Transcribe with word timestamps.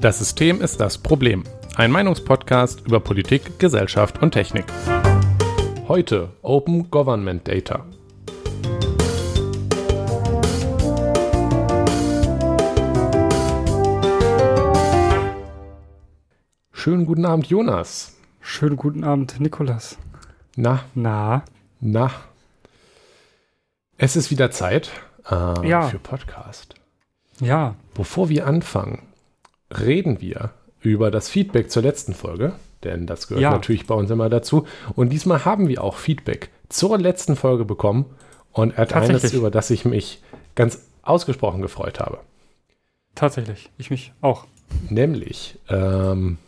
Das 0.00 0.18
System 0.18 0.60
ist 0.60 0.80
das 0.80 0.98
Problem. 0.98 1.44
Ein 1.76 1.90
Meinungspodcast 1.90 2.86
über 2.86 3.00
Politik, 3.00 3.58
Gesellschaft 3.58 4.22
und 4.22 4.32
Technik. 4.32 4.64
Heute 5.88 6.30
Open 6.42 6.90
Government 6.90 7.46
Data. 7.46 7.84
Schönen 16.72 17.06
guten 17.06 17.26
Abend, 17.26 17.46
Jonas. 17.46 18.16
Schönen 18.40 18.76
guten 18.76 19.04
Abend, 19.04 19.38
Nikolas. 19.40 19.98
Na, 20.56 20.80
Na, 20.94 21.44
na. 21.80 22.10
Es 23.98 24.16
ist 24.16 24.30
wieder 24.30 24.50
Zeit 24.50 24.90
äh, 25.30 25.68
Ja. 25.68 25.82
für 25.82 25.98
Podcast. 25.98 26.74
ja, 27.40 27.74
Bevor 27.94 28.28
wir 28.30 28.46
anfangen, 28.46 29.02
reden 29.78 30.20
wir 30.20 30.50
über 30.80 31.10
das 31.10 31.28
Feedback 31.28 31.70
zur 31.70 31.82
letzten 31.82 32.14
Folge, 32.14 32.52
denn 32.84 33.06
das 33.06 33.28
gehört 33.28 33.42
Ja. 33.42 33.50
natürlich 33.50 33.86
bei 33.86 33.94
uns 33.94 34.10
immer 34.10 34.28
dazu. 34.28 34.66
Und 34.96 35.10
diesmal 35.10 35.44
haben 35.44 35.68
wir 35.68 35.84
auch 35.84 35.96
Feedback 35.96 36.48
zur 36.68 36.98
letzten 36.98 37.36
Folge 37.36 37.64
bekommen 37.64 38.06
und 38.52 38.78
eines, 38.78 38.90
Tatsächlich. 38.90 39.34
über 39.34 39.50
das 39.50 39.70
ich 39.70 39.84
mich 39.84 40.22
ganz 40.54 40.82
ausgesprochen 41.02 41.62
gefreut 41.62 42.00
habe. 42.00 42.18
tatsächlich. 43.14 43.70
Ich 43.76 43.90
mich 43.90 44.12
auch. 44.20 44.46
Nämlich, 44.88 45.58
ähm, 45.68 46.38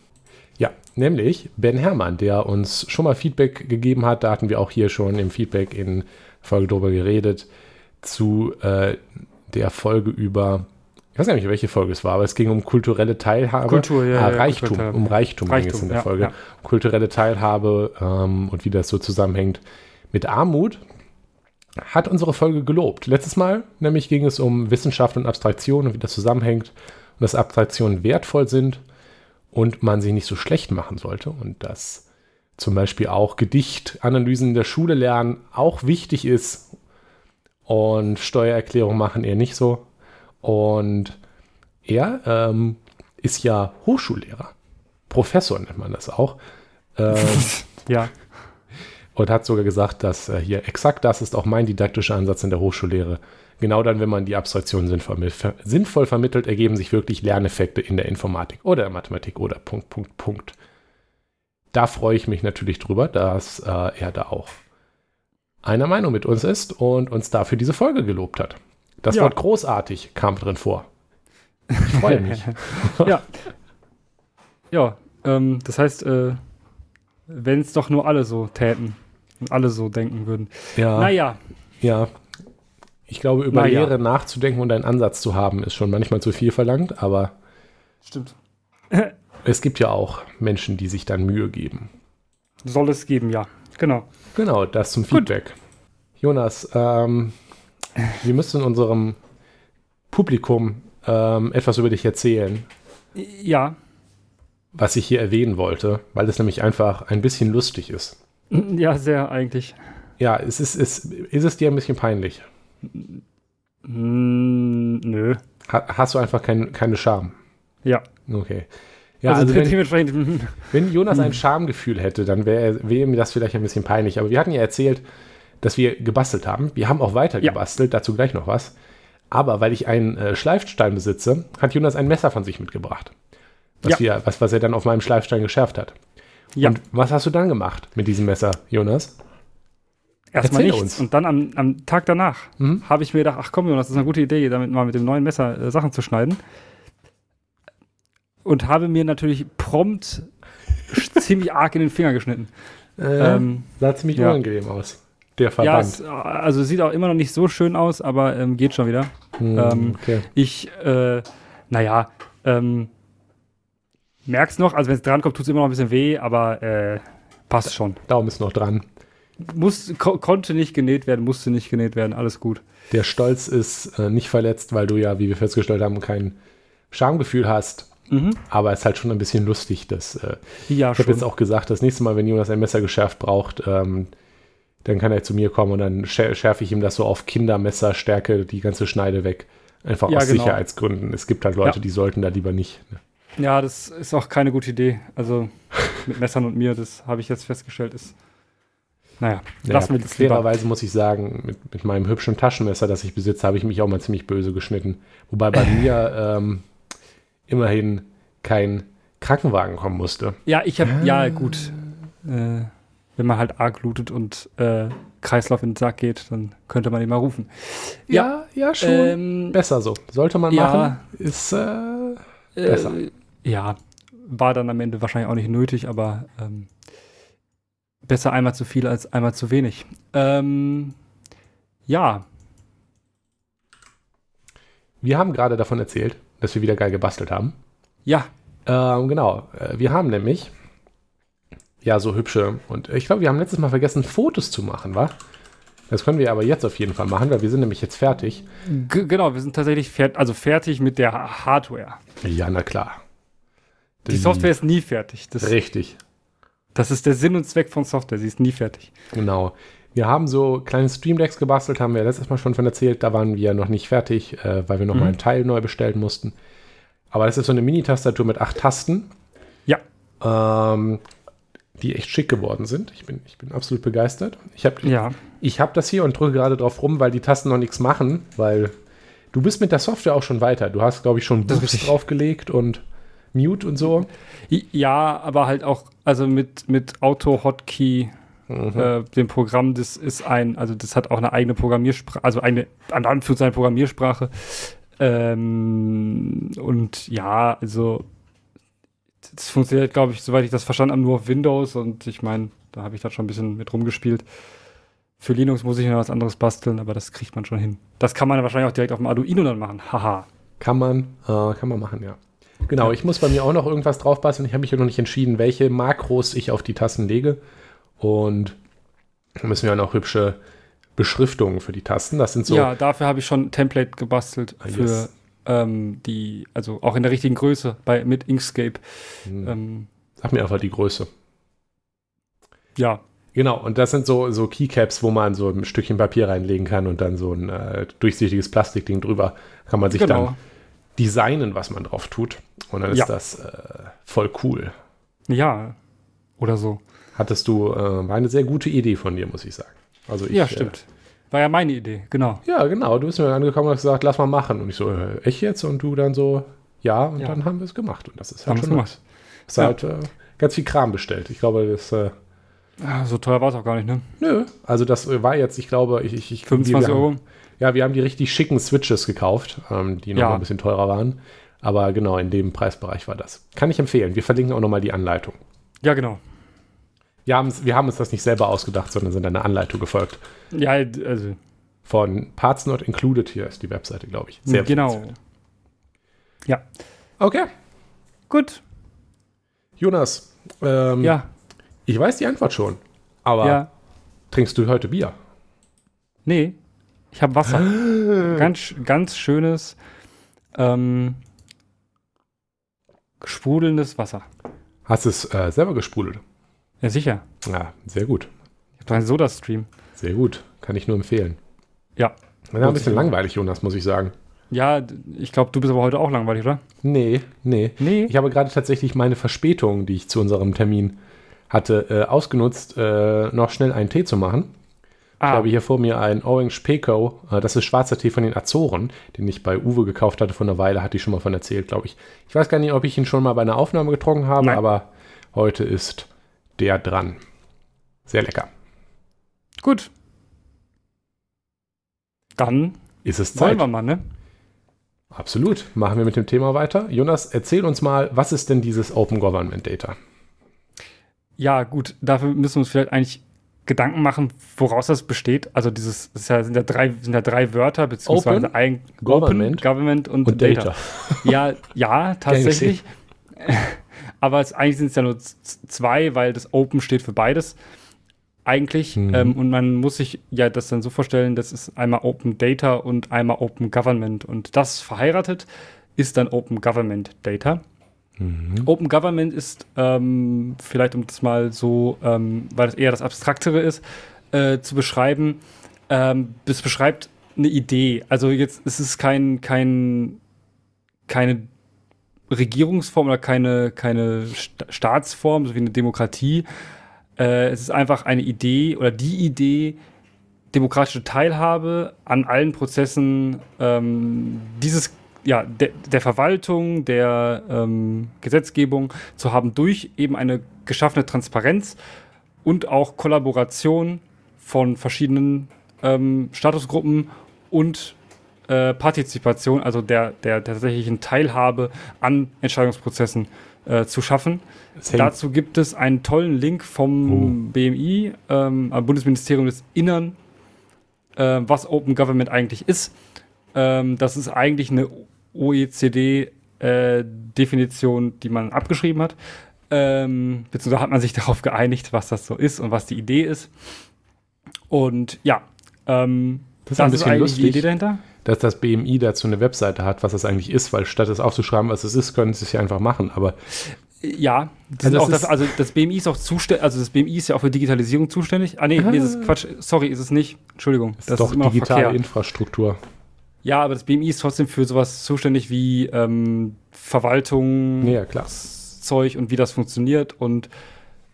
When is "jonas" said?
96.21-96.71, 120.93-121.19, 131.73-131.97, 138.69-139.17, 143.69-143.87, 182.27-182.51, 389.77-390.33, 413.35-413.63, 446.91-447.27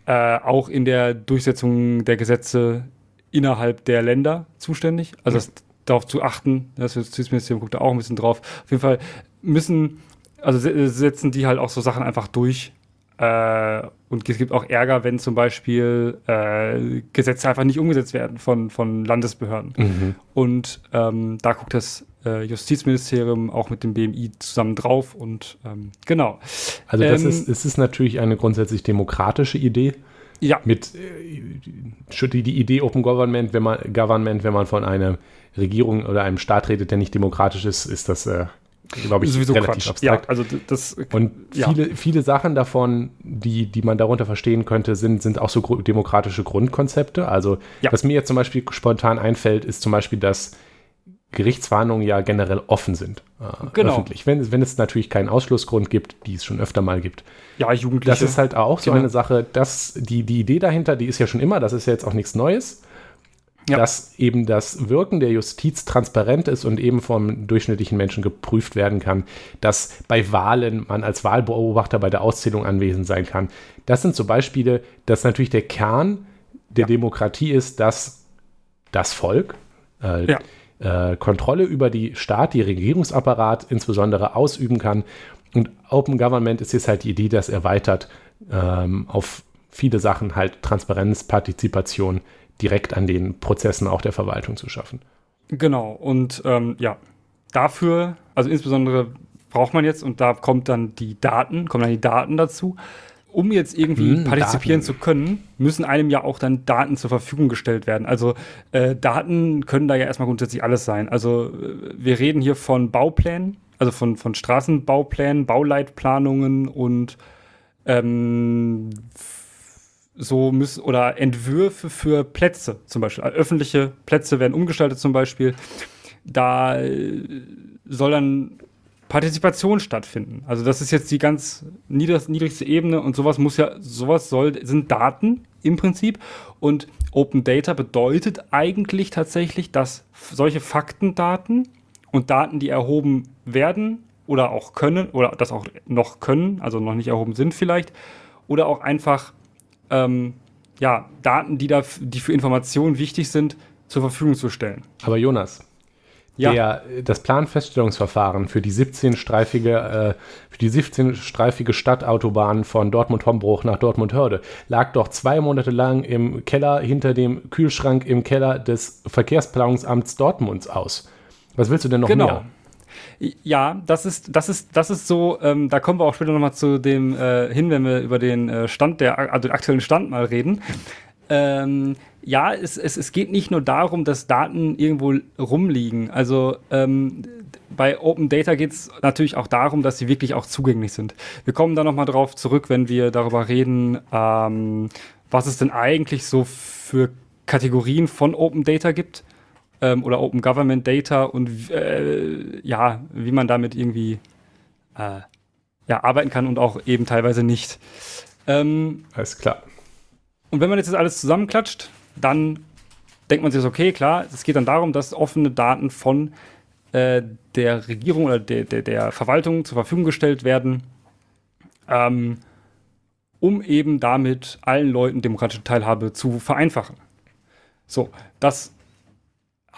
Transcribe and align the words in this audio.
äh, 0.07 0.39
auch 0.39 0.69
in 0.71 0.85
der 0.85 1.13
Durchsetzung 1.15 2.05
der 2.05 2.17
Gesetze 2.17 2.85
innerhalb 3.31 3.85
der 3.85 4.03
Länder 4.03 4.47
zuständig. 4.57 5.13
Also 5.25 5.37
das, 5.39 5.53
darauf 5.91 6.07
zu 6.07 6.23
achten, 6.23 6.71
das 6.77 6.95
Justizministerium 6.95 7.61
guckt 7.61 7.75
da 7.75 7.79
auch 7.79 7.91
ein 7.93 7.97
bisschen 7.99 8.17
drauf. 8.17 8.41
Auf 8.65 8.71
jeden 8.71 8.81
Fall 8.81 8.99
müssen, 9.43 9.99
also 10.41 10.59
se- 10.59 10.89
setzen 10.89 11.31
die 11.31 11.47
halt 11.47 11.59
auch 11.59 11.69
so 11.69 11.81
Sachen 11.81 12.03
einfach 12.03 12.29
durch. 12.29 12.73
Äh, 13.19 13.83
und 14.11 14.29
es 14.29 14.39
gibt 14.39 14.53
auch 14.53 14.65
Ärger, 14.69 15.03
wenn 15.03 15.19
zum 15.19 15.35
Beispiel 15.35 16.19
äh, 16.29 17.03
Gesetze 17.13 17.49
einfach 17.49 17.65
nicht 17.65 17.79
umgesetzt 17.79 18.15
werden 18.15 18.39
von, 18.39 18.71
von 18.71 19.05
Landesbehörden. 19.05 19.73
Mhm. 19.77 20.15
Und 20.35 20.81
ähm, 20.93 21.39
da 21.43 21.53
guckt 21.55 21.75
das 21.75 22.07
äh, 22.25 22.45
Justizministerium 22.45 23.51
auch 23.51 23.71
mit 23.71 23.83
dem 23.83 23.95
BMI 23.95 24.31
zusammen 24.39 24.77
drauf 24.77 25.15
und 25.17 25.59
ähm, 25.65 25.91
genau. 26.07 26.39
Also 26.87 27.05
das 27.05 27.23
Ähm, 27.23 27.29
ist, 27.29 27.49
es 27.49 27.65
ist 27.65 27.77
natürlich 27.77 28.21
eine 28.21 28.37
grundsätzlich 28.37 28.85
demokratische 28.85 29.59
Idee. 29.59 29.95
Ja, 30.41 30.61
Mit 30.65 30.95
äh, 30.95 32.27
die, 32.29 32.43
die 32.45 32.59
Idee 32.61 32.83
Open 32.83 33.03
Government, 33.03 33.53
wenn 33.53 33.65
man 33.65 33.79
Government, 33.93 34.45
wenn 34.45 34.53
man 34.53 34.67
von 34.67 34.85
einer 34.85 35.19
Regierung 35.59 36.07
oder 36.07 36.23
einem 36.23 36.39
Staat 36.39 36.69
redet, 36.69 36.91
der 36.91 36.99
nicht 36.99 37.15
demokratisch 37.15 37.65
ist, 37.65 37.87
ist 37.87 38.09
das, 38.09 38.27
äh, 38.27 38.47
glaube 39.07 39.25
ich, 39.27 39.33
sowieso 39.33 39.53
relativ 39.53 39.75
Quatsch. 39.75 39.89
abstrakt. 39.91 40.25
Ja, 40.25 40.29
also 40.31 40.45
das 40.67 40.97
Und 41.13 41.33
Ja. 41.55 41.69
viele, 41.69 41.95
viele 41.97 42.23
Sachen 42.23 42.55
davon, 42.55 43.11
die, 43.23 43.67
die 43.67 43.83
man 43.83 43.99
darunter 43.99 44.25
verstehen 44.27 44.65
könnte, 44.65 44.97
sind, 44.97 45.23
sind 45.23 45.39
auch 45.41 45.51
so 45.51 45.61
gru- 45.61 45.83
demokratische 45.83 46.43
Grundkonzepte. 46.45 47.29
Also, 47.29 47.59
Ja. 47.83 47.93
was 47.93 48.03
mir 48.05 48.15
jetzt 48.15 48.29
zum 48.29 48.37
Beispiel 48.37 48.63
spontan 48.71 49.19
einfällt, 49.19 49.65
ist 49.65 49.83
zum 49.83 49.93
Beispiel, 49.93 50.19
dass 50.19 50.53
Gerichtsverhandlungen 51.33 52.07
ja 52.07 52.23
generell 52.23 52.63
offen 52.69 52.95
sind. 52.95 53.23
Äh, 53.39 53.67
Genau. 53.75 53.93
Öffentlich. 53.93 54.27
Wenn, 54.27 54.51
wenn 54.51 54.63
es 54.63 54.79
natürlich 54.79 55.11
keinen 55.11 55.29
Ausschlussgrund 55.29 55.91
gibt, 55.91 56.17
die 56.27 56.35
es 56.35 56.45
schon 56.45 56.59
öfter 56.59 56.81
mal 56.81 57.03
gibt. 57.03 57.23
ja, 57.59 57.71
Jugendliche. 57.73 58.11
Das 58.11 58.23
ist 58.23 58.39
halt 58.39 58.55
auch 58.55 58.79
so 58.79 58.91
Genau. 58.91 59.01
eine 59.01 59.09
Sache, 59.11 59.45
dass 59.53 59.93
die, 59.95 60.23
die 60.23 60.41
Idee 60.41 60.59
dahinter, 60.59 60.97
die 60.97 61.05
ist 61.07 61.19
ja 61.19 61.27
schon 61.27 61.41
immer, 61.41 61.61
das 61.61 61.75
ist 61.75 61.85
ja 61.87 61.93
jetzt 61.93 62.05
auch 62.07 62.15
nichts 62.15 62.35
Neues, 62.35 62.83
Ja. 63.69 63.77
dass 63.79 64.19
eben 64.19 64.47
das 64.47 64.89
Wirken 64.89 65.21
der 65.21 65.31
Justiz 65.31 65.85
transparent 65.85 66.49
ist 66.49 66.65
und 66.65 66.81
eben 66.81 67.01
vom 67.01 67.47
durchschnittlichen 67.47 67.97
Menschen 67.99 68.23
geprüft 68.23 68.77
werden 68.77 69.01
kann, 69.01 69.25
dass 69.61 70.03
bei 70.09 70.31
Wahlen 70.33 70.85
man 70.89 71.05
als 71.05 71.25
Wahlbeobachter 71.25 71.99
bei 71.99 72.11
der 72.11 72.23
Auszählung 72.23 72.67
anwesend 72.67 73.07
sein 73.07 73.27
kann. 73.27 73.49
Das 73.87 74.03
sind 74.03 74.15
so 74.17 74.25
Beispiele, 74.25 74.83
dass 75.07 75.25
natürlich 75.25 75.51
der 75.51 75.63
Kern 75.63 76.27
der 76.71 76.87
Demokratie 76.87 77.51
ist, 77.51 77.81
dass 77.81 78.25
das 78.93 79.13
Volk 79.13 79.55
äh, 80.03 80.27
Ja. 80.31 81.13
äh, 81.13 81.17
Kontrolle 81.17 81.65
über 81.65 81.91
die 81.91 82.15
Staat, 82.15 82.55
die 82.55 82.63
Regierungsapparat 82.63 83.67
insbesondere 83.71 84.37
ausüben 84.37 84.79
kann. 84.79 85.05
Und 85.55 85.71
Open 85.89 86.19
Government 86.19 86.61
ist 86.61 86.73
jetzt 86.73 86.89
halt 86.89 87.05
die 87.05 87.11
Idee, 87.11 87.29
das 87.29 87.49
erweitert 87.49 88.09
ähm, 88.51 89.07
auf 89.09 89.43
viele 89.71 89.99
Sachen 89.99 90.37
halt 90.37 90.63
Transparenz, 90.63 91.25
Partizipation 91.25 92.21
direkt 92.63 92.97
an 92.97 93.07
den 93.07 93.39
Prozessen 93.41 93.87
auch 93.87 94.01
der 94.03 94.13
Verwaltung 94.13 94.57
zu 94.57 94.69
schaffen. 94.69 95.01
Genau, 95.49 95.93
und 95.93 96.43
ähm, 96.45 96.77
ja, 96.79 96.97
dafür, 97.53 98.17
also 98.35 98.51
insbesondere 98.51 99.09
braucht 99.51 99.73
man 99.75 99.85
jetzt, 99.85 100.03
und 100.03 100.21
da 100.21 100.35
kommt 100.35 100.69
dann 100.69 100.95
die 100.95 101.19
Daten, 101.21 101.69
kommen 101.69 101.83
dann 101.83 101.93
die 101.93 102.01
Daten 102.01 102.37
dazu. 102.37 102.77
Um 103.31 103.53
jetzt 103.53 103.77
irgendwie 103.79 104.17
Hm, 104.17 104.25
partizipieren 104.25 104.81
Daten. 104.81 104.87
zu 104.87 104.95
können, 104.95 105.45
müssen 105.59 105.85
einem 105.85 106.09
ja 106.11 106.25
auch 106.25 106.39
dann 106.39 106.65
Daten 106.65 106.97
zur 106.97 107.11
Verfügung 107.11 107.49
gestellt 107.49 107.87
werden. 107.87 108.07
Also 108.07 108.35
äh, 108.73 108.97
Daten 108.97 109.67
können 109.67 109.87
da 109.87 109.95
ja 109.97 110.07
erstmal 110.07 110.27
grundsätzlich 110.27 110.63
alles 110.63 110.85
sein. 110.87 111.09
Also 111.09 111.53
äh, 111.53 111.93
wir 111.97 112.19
reden 112.19 112.41
hier 112.41 112.57
von 112.57 112.91
Bauplänen, 112.91 113.59
also 113.79 113.93
von, 113.93 114.17
von 114.17 114.35
Straßenbauplänen, 114.35 115.45
Bauleitplanungen 115.47 116.69
und 116.69 117.19
ähm, 117.85 118.91
so 120.19 120.53
müssen 120.53 120.83
oder 120.83 121.19
Entwürfe 121.19 121.89
für 121.89 122.25
Plätze 122.25 122.81
zum 122.87 123.01
Beispiel. 123.01 123.25
Also 123.25 123.37
öffentliche 123.37 123.93
Plätze 124.05 124.41
werden 124.41 124.53
umgestaltet 124.55 124.99
zum 124.99 125.13
Beispiel. 125.13 125.55
Da 126.25 126.81
äh, 126.81 127.23
soll 127.87 128.11
dann 128.11 128.59
Partizipation 129.09 129.81
stattfinden. 129.81 130.45
Also 130.47 130.65
das 130.65 130.83
ist 130.83 130.91
jetzt 130.91 131.11
die 131.11 131.19
ganz 131.19 131.65
niedrig, 131.89 132.29
niedrigste 132.29 132.67
Ebene 132.67 133.01
und 133.01 133.17
sowas 133.17 133.39
muss 133.39 133.57
ja, 133.57 133.77
sowas 133.81 134.29
soll, 134.29 134.65
sind 134.65 134.91
Daten 134.91 135.45
im 135.63 135.77
Prinzip. 135.77 136.19
Und 136.61 136.89
Open 137.13 137.45
Data 137.45 137.73
bedeutet 137.73 138.45
eigentlich 138.51 139.11
tatsächlich, 139.11 139.73
dass 139.73 140.05
solche 140.13 140.61
Faktendaten 140.61 141.69
und 142.13 142.29
Daten, 142.31 142.59
die 142.59 142.69
erhoben 142.69 143.29
werden 143.45 144.05
oder 144.27 144.51
auch 144.51 144.75
können 144.75 145.09
oder 145.11 145.31
das 145.39 145.53
auch 145.53 145.67
noch 145.87 146.21
können, 146.21 146.61
also 146.61 146.81
noch 146.81 146.95
nicht 146.95 147.09
erhoben 147.09 147.35
sind 147.35 147.55
vielleicht, 147.55 147.93
oder 148.47 148.67
auch 148.67 148.81
einfach 148.81 149.33
ähm, 149.91 150.35
ja, 150.81 151.09
Daten, 151.23 151.59
die, 151.59 151.67
da, 151.67 151.83
die 152.01 152.21
für 152.21 152.33
Informationen 152.33 152.99
wichtig 152.99 153.31
sind, 153.31 153.57
zur 153.89 154.03
Verfügung 154.03 154.35
zu 154.35 154.49
stellen. 154.49 154.83
Aber 155.03 155.17
Jonas, 155.17 155.61
Ja, 156.37 156.53
der, 156.53 156.83
das 157.03 157.23
Planfeststellungsverfahren 157.23 158.49
für 158.49 158.61
die 158.61 158.71
17-streifige 158.71 160.11
äh, 160.11 160.15
für 160.51 160.59
die 160.59 160.71
17-streifige 160.71 161.73
Stadtautobahn 161.73 162.65
von 162.65 162.91
Dortmund-Hombruch 162.91 163.65
nach 163.65 163.79
Dortmund-Hörde 163.79 164.41
lag 164.69 164.93
doch 164.93 165.09
zwei 165.09 165.41
Monate 165.41 165.71
lang 165.71 166.05
im 166.05 166.45
Keller 166.45 166.81
hinter 166.81 167.15
dem 167.15 167.51
Kühlschrank 167.51 168.07
im 168.07 168.23
Keller 168.23 168.59
des 168.59 169.03
Verkehrsplanungsamts 169.07 170.17
Dortmunds 170.17 170.69
aus. 170.69 171.11
Was 171.57 171.71
willst 171.71 171.85
du 171.85 171.89
denn 171.89 172.03
noch 172.03 172.09
genau. 172.09 172.27
mehr? 172.27 172.45
Ja, 173.43 173.83
das 173.87 174.07
ist, 174.07 174.35
das 174.35 174.49
ist, 174.49 174.77
das 174.77 174.91
ist 174.91 175.07
so, 175.07 175.39
ähm, 175.43 175.69
da 175.69 175.81
kommen 175.81 175.99
wir 176.01 176.05
auch 176.05 176.15
später 176.15 176.33
nochmal 176.33 176.53
zu 176.53 176.79
dem 176.79 177.17
äh, 177.17 177.53
hin, 177.53 177.71
wenn 177.71 177.85
wir 177.85 178.01
über 178.01 178.19
den 178.19 178.49
äh, 178.49 178.69
Stand, 178.69 179.01
der, 179.01 179.19
also 179.19 179.49
den 179.49 179.53
aktuellen 179.53 179.81
Stand 179.81 180.11
mal 180.11 180.25
reden. 180.25 180.63
Ähm, 181.29 181.97
ja, 182.23 182.53
es, 182.53 182.77
es, 182.77 182.97
es 182.97 183.13
geht 183.13 183.31
nicht 183.31 183.51
nur 183.51 183.61
darum, 183.61 184.05
dass 184.05 184.27
Daten 184.27 184.77
irgendwo 184.77 185.15
rumliegen. 185.39 186.11
Also 186.11 186.57
ähm, 186.71 187.23
bei 187.75 188.01
Open 188.01 188.29
Data 188.29 188.55
geht 188.55 188.73
es 188.73 188.91
natürlich 189.03 189.37
auch 189.37 189.47
darum, 189.47 189.83
dass 189.83 189.99
sie 189.99 190.09
wirklich 190.09 190.35
auch 190.35 190.47
zugänglich 190.47 190.93
sind. 190.93 191.15
Wir 191.45 191.55
kommen 191.55 191.75
da 191.75 191.85
nochmal 191.85 192.07
drauf 192.07 192.35
zurück, 192.35 192.69
wenn 192.69 192.89
wir 192.89 193.11
darüber 193.11 193.49
reden, 193.49 193.99
ähm, 194.13 194.89
was 195.31 195.47
es 195.47 195.59
denn 195.59 195.71
eigentlich 195.71 196.27
so 196.27 196.45
für 196.45 197.11
Kategorien 197.47 198.09
von 198.09 198.35
Open 198.35 198.65
Data 198.65 198.93
gibt 198.93 199.25
ähm, 199.81 200.05
oder 200.05 200.21
Open 200.21 200.41
Government 200.41 200.87
Data 200.87 201.25
und 201.25 201.71
äh, 201.71 202.61
ja, 202.67 203.01
wie 203.13 203.33
man 203.33 203.49
damit 203.49 203.75
irgendwie 203.75 204.19
äh, 204.97 205.21
ja, 205.87 206.05
arbeiten 206.05 206.31
kann 206.31 206.47
und 206.47 206.59
auch 206.59 206.81
eben 206.87 207.07
teilweise 207.07 207.43
nicht. 207.43 207.79
Ähm, 208.47 209.05
Alles 209.15 209.39
klar. 209.39 209.63
und 210.51 210.61
wenn 210.61 210.71
man 210.71 210.79
jetzt 210.79 210.89
das 210.89 210.95
alles 210.95 211.21
zusammenklatscht, 211.21 211.91
dann 212.17 212.61
denkt 213.31 213.43
man 213.43 213.53
sich, 213.53 213.65
okay, 213.65 213.93
klar, 213.93 214.25
es 214.33 214.43
geht 214.43 214.57
dann 214.57 214.65
darum, 214.65 214.93
dass 214.93 215.15
offene 215.15 215.51
Daten 215.51 215.91
von 215.91 216.33
äh, 216.93 217.23
der 217.55 217.89
Regierung 217.89 218.25
oder 218.25 218.39
der, 218.39 218.65
der, 218.65 218.83
der 218.83 219.13
Verwaltung 219.13 219.65
zur 219.65 219.77
Verfügung 219.77 220.05
gestellt 220.05 220.45
werden, 220.45 220.83
ähm, 221.89 222.39
um 223.41 223.63
eben 223.63 224.01
damit 224.01 224.59
allen 224.63 224.91
Leuten 224.91 225.23
demokratische 225.23 225.63
Teilhabe 225.63 226.13
zu 226.13 226.39
vereinfachen. 226.39 226.97
So, 227.87 228.11
das 228.41 228.73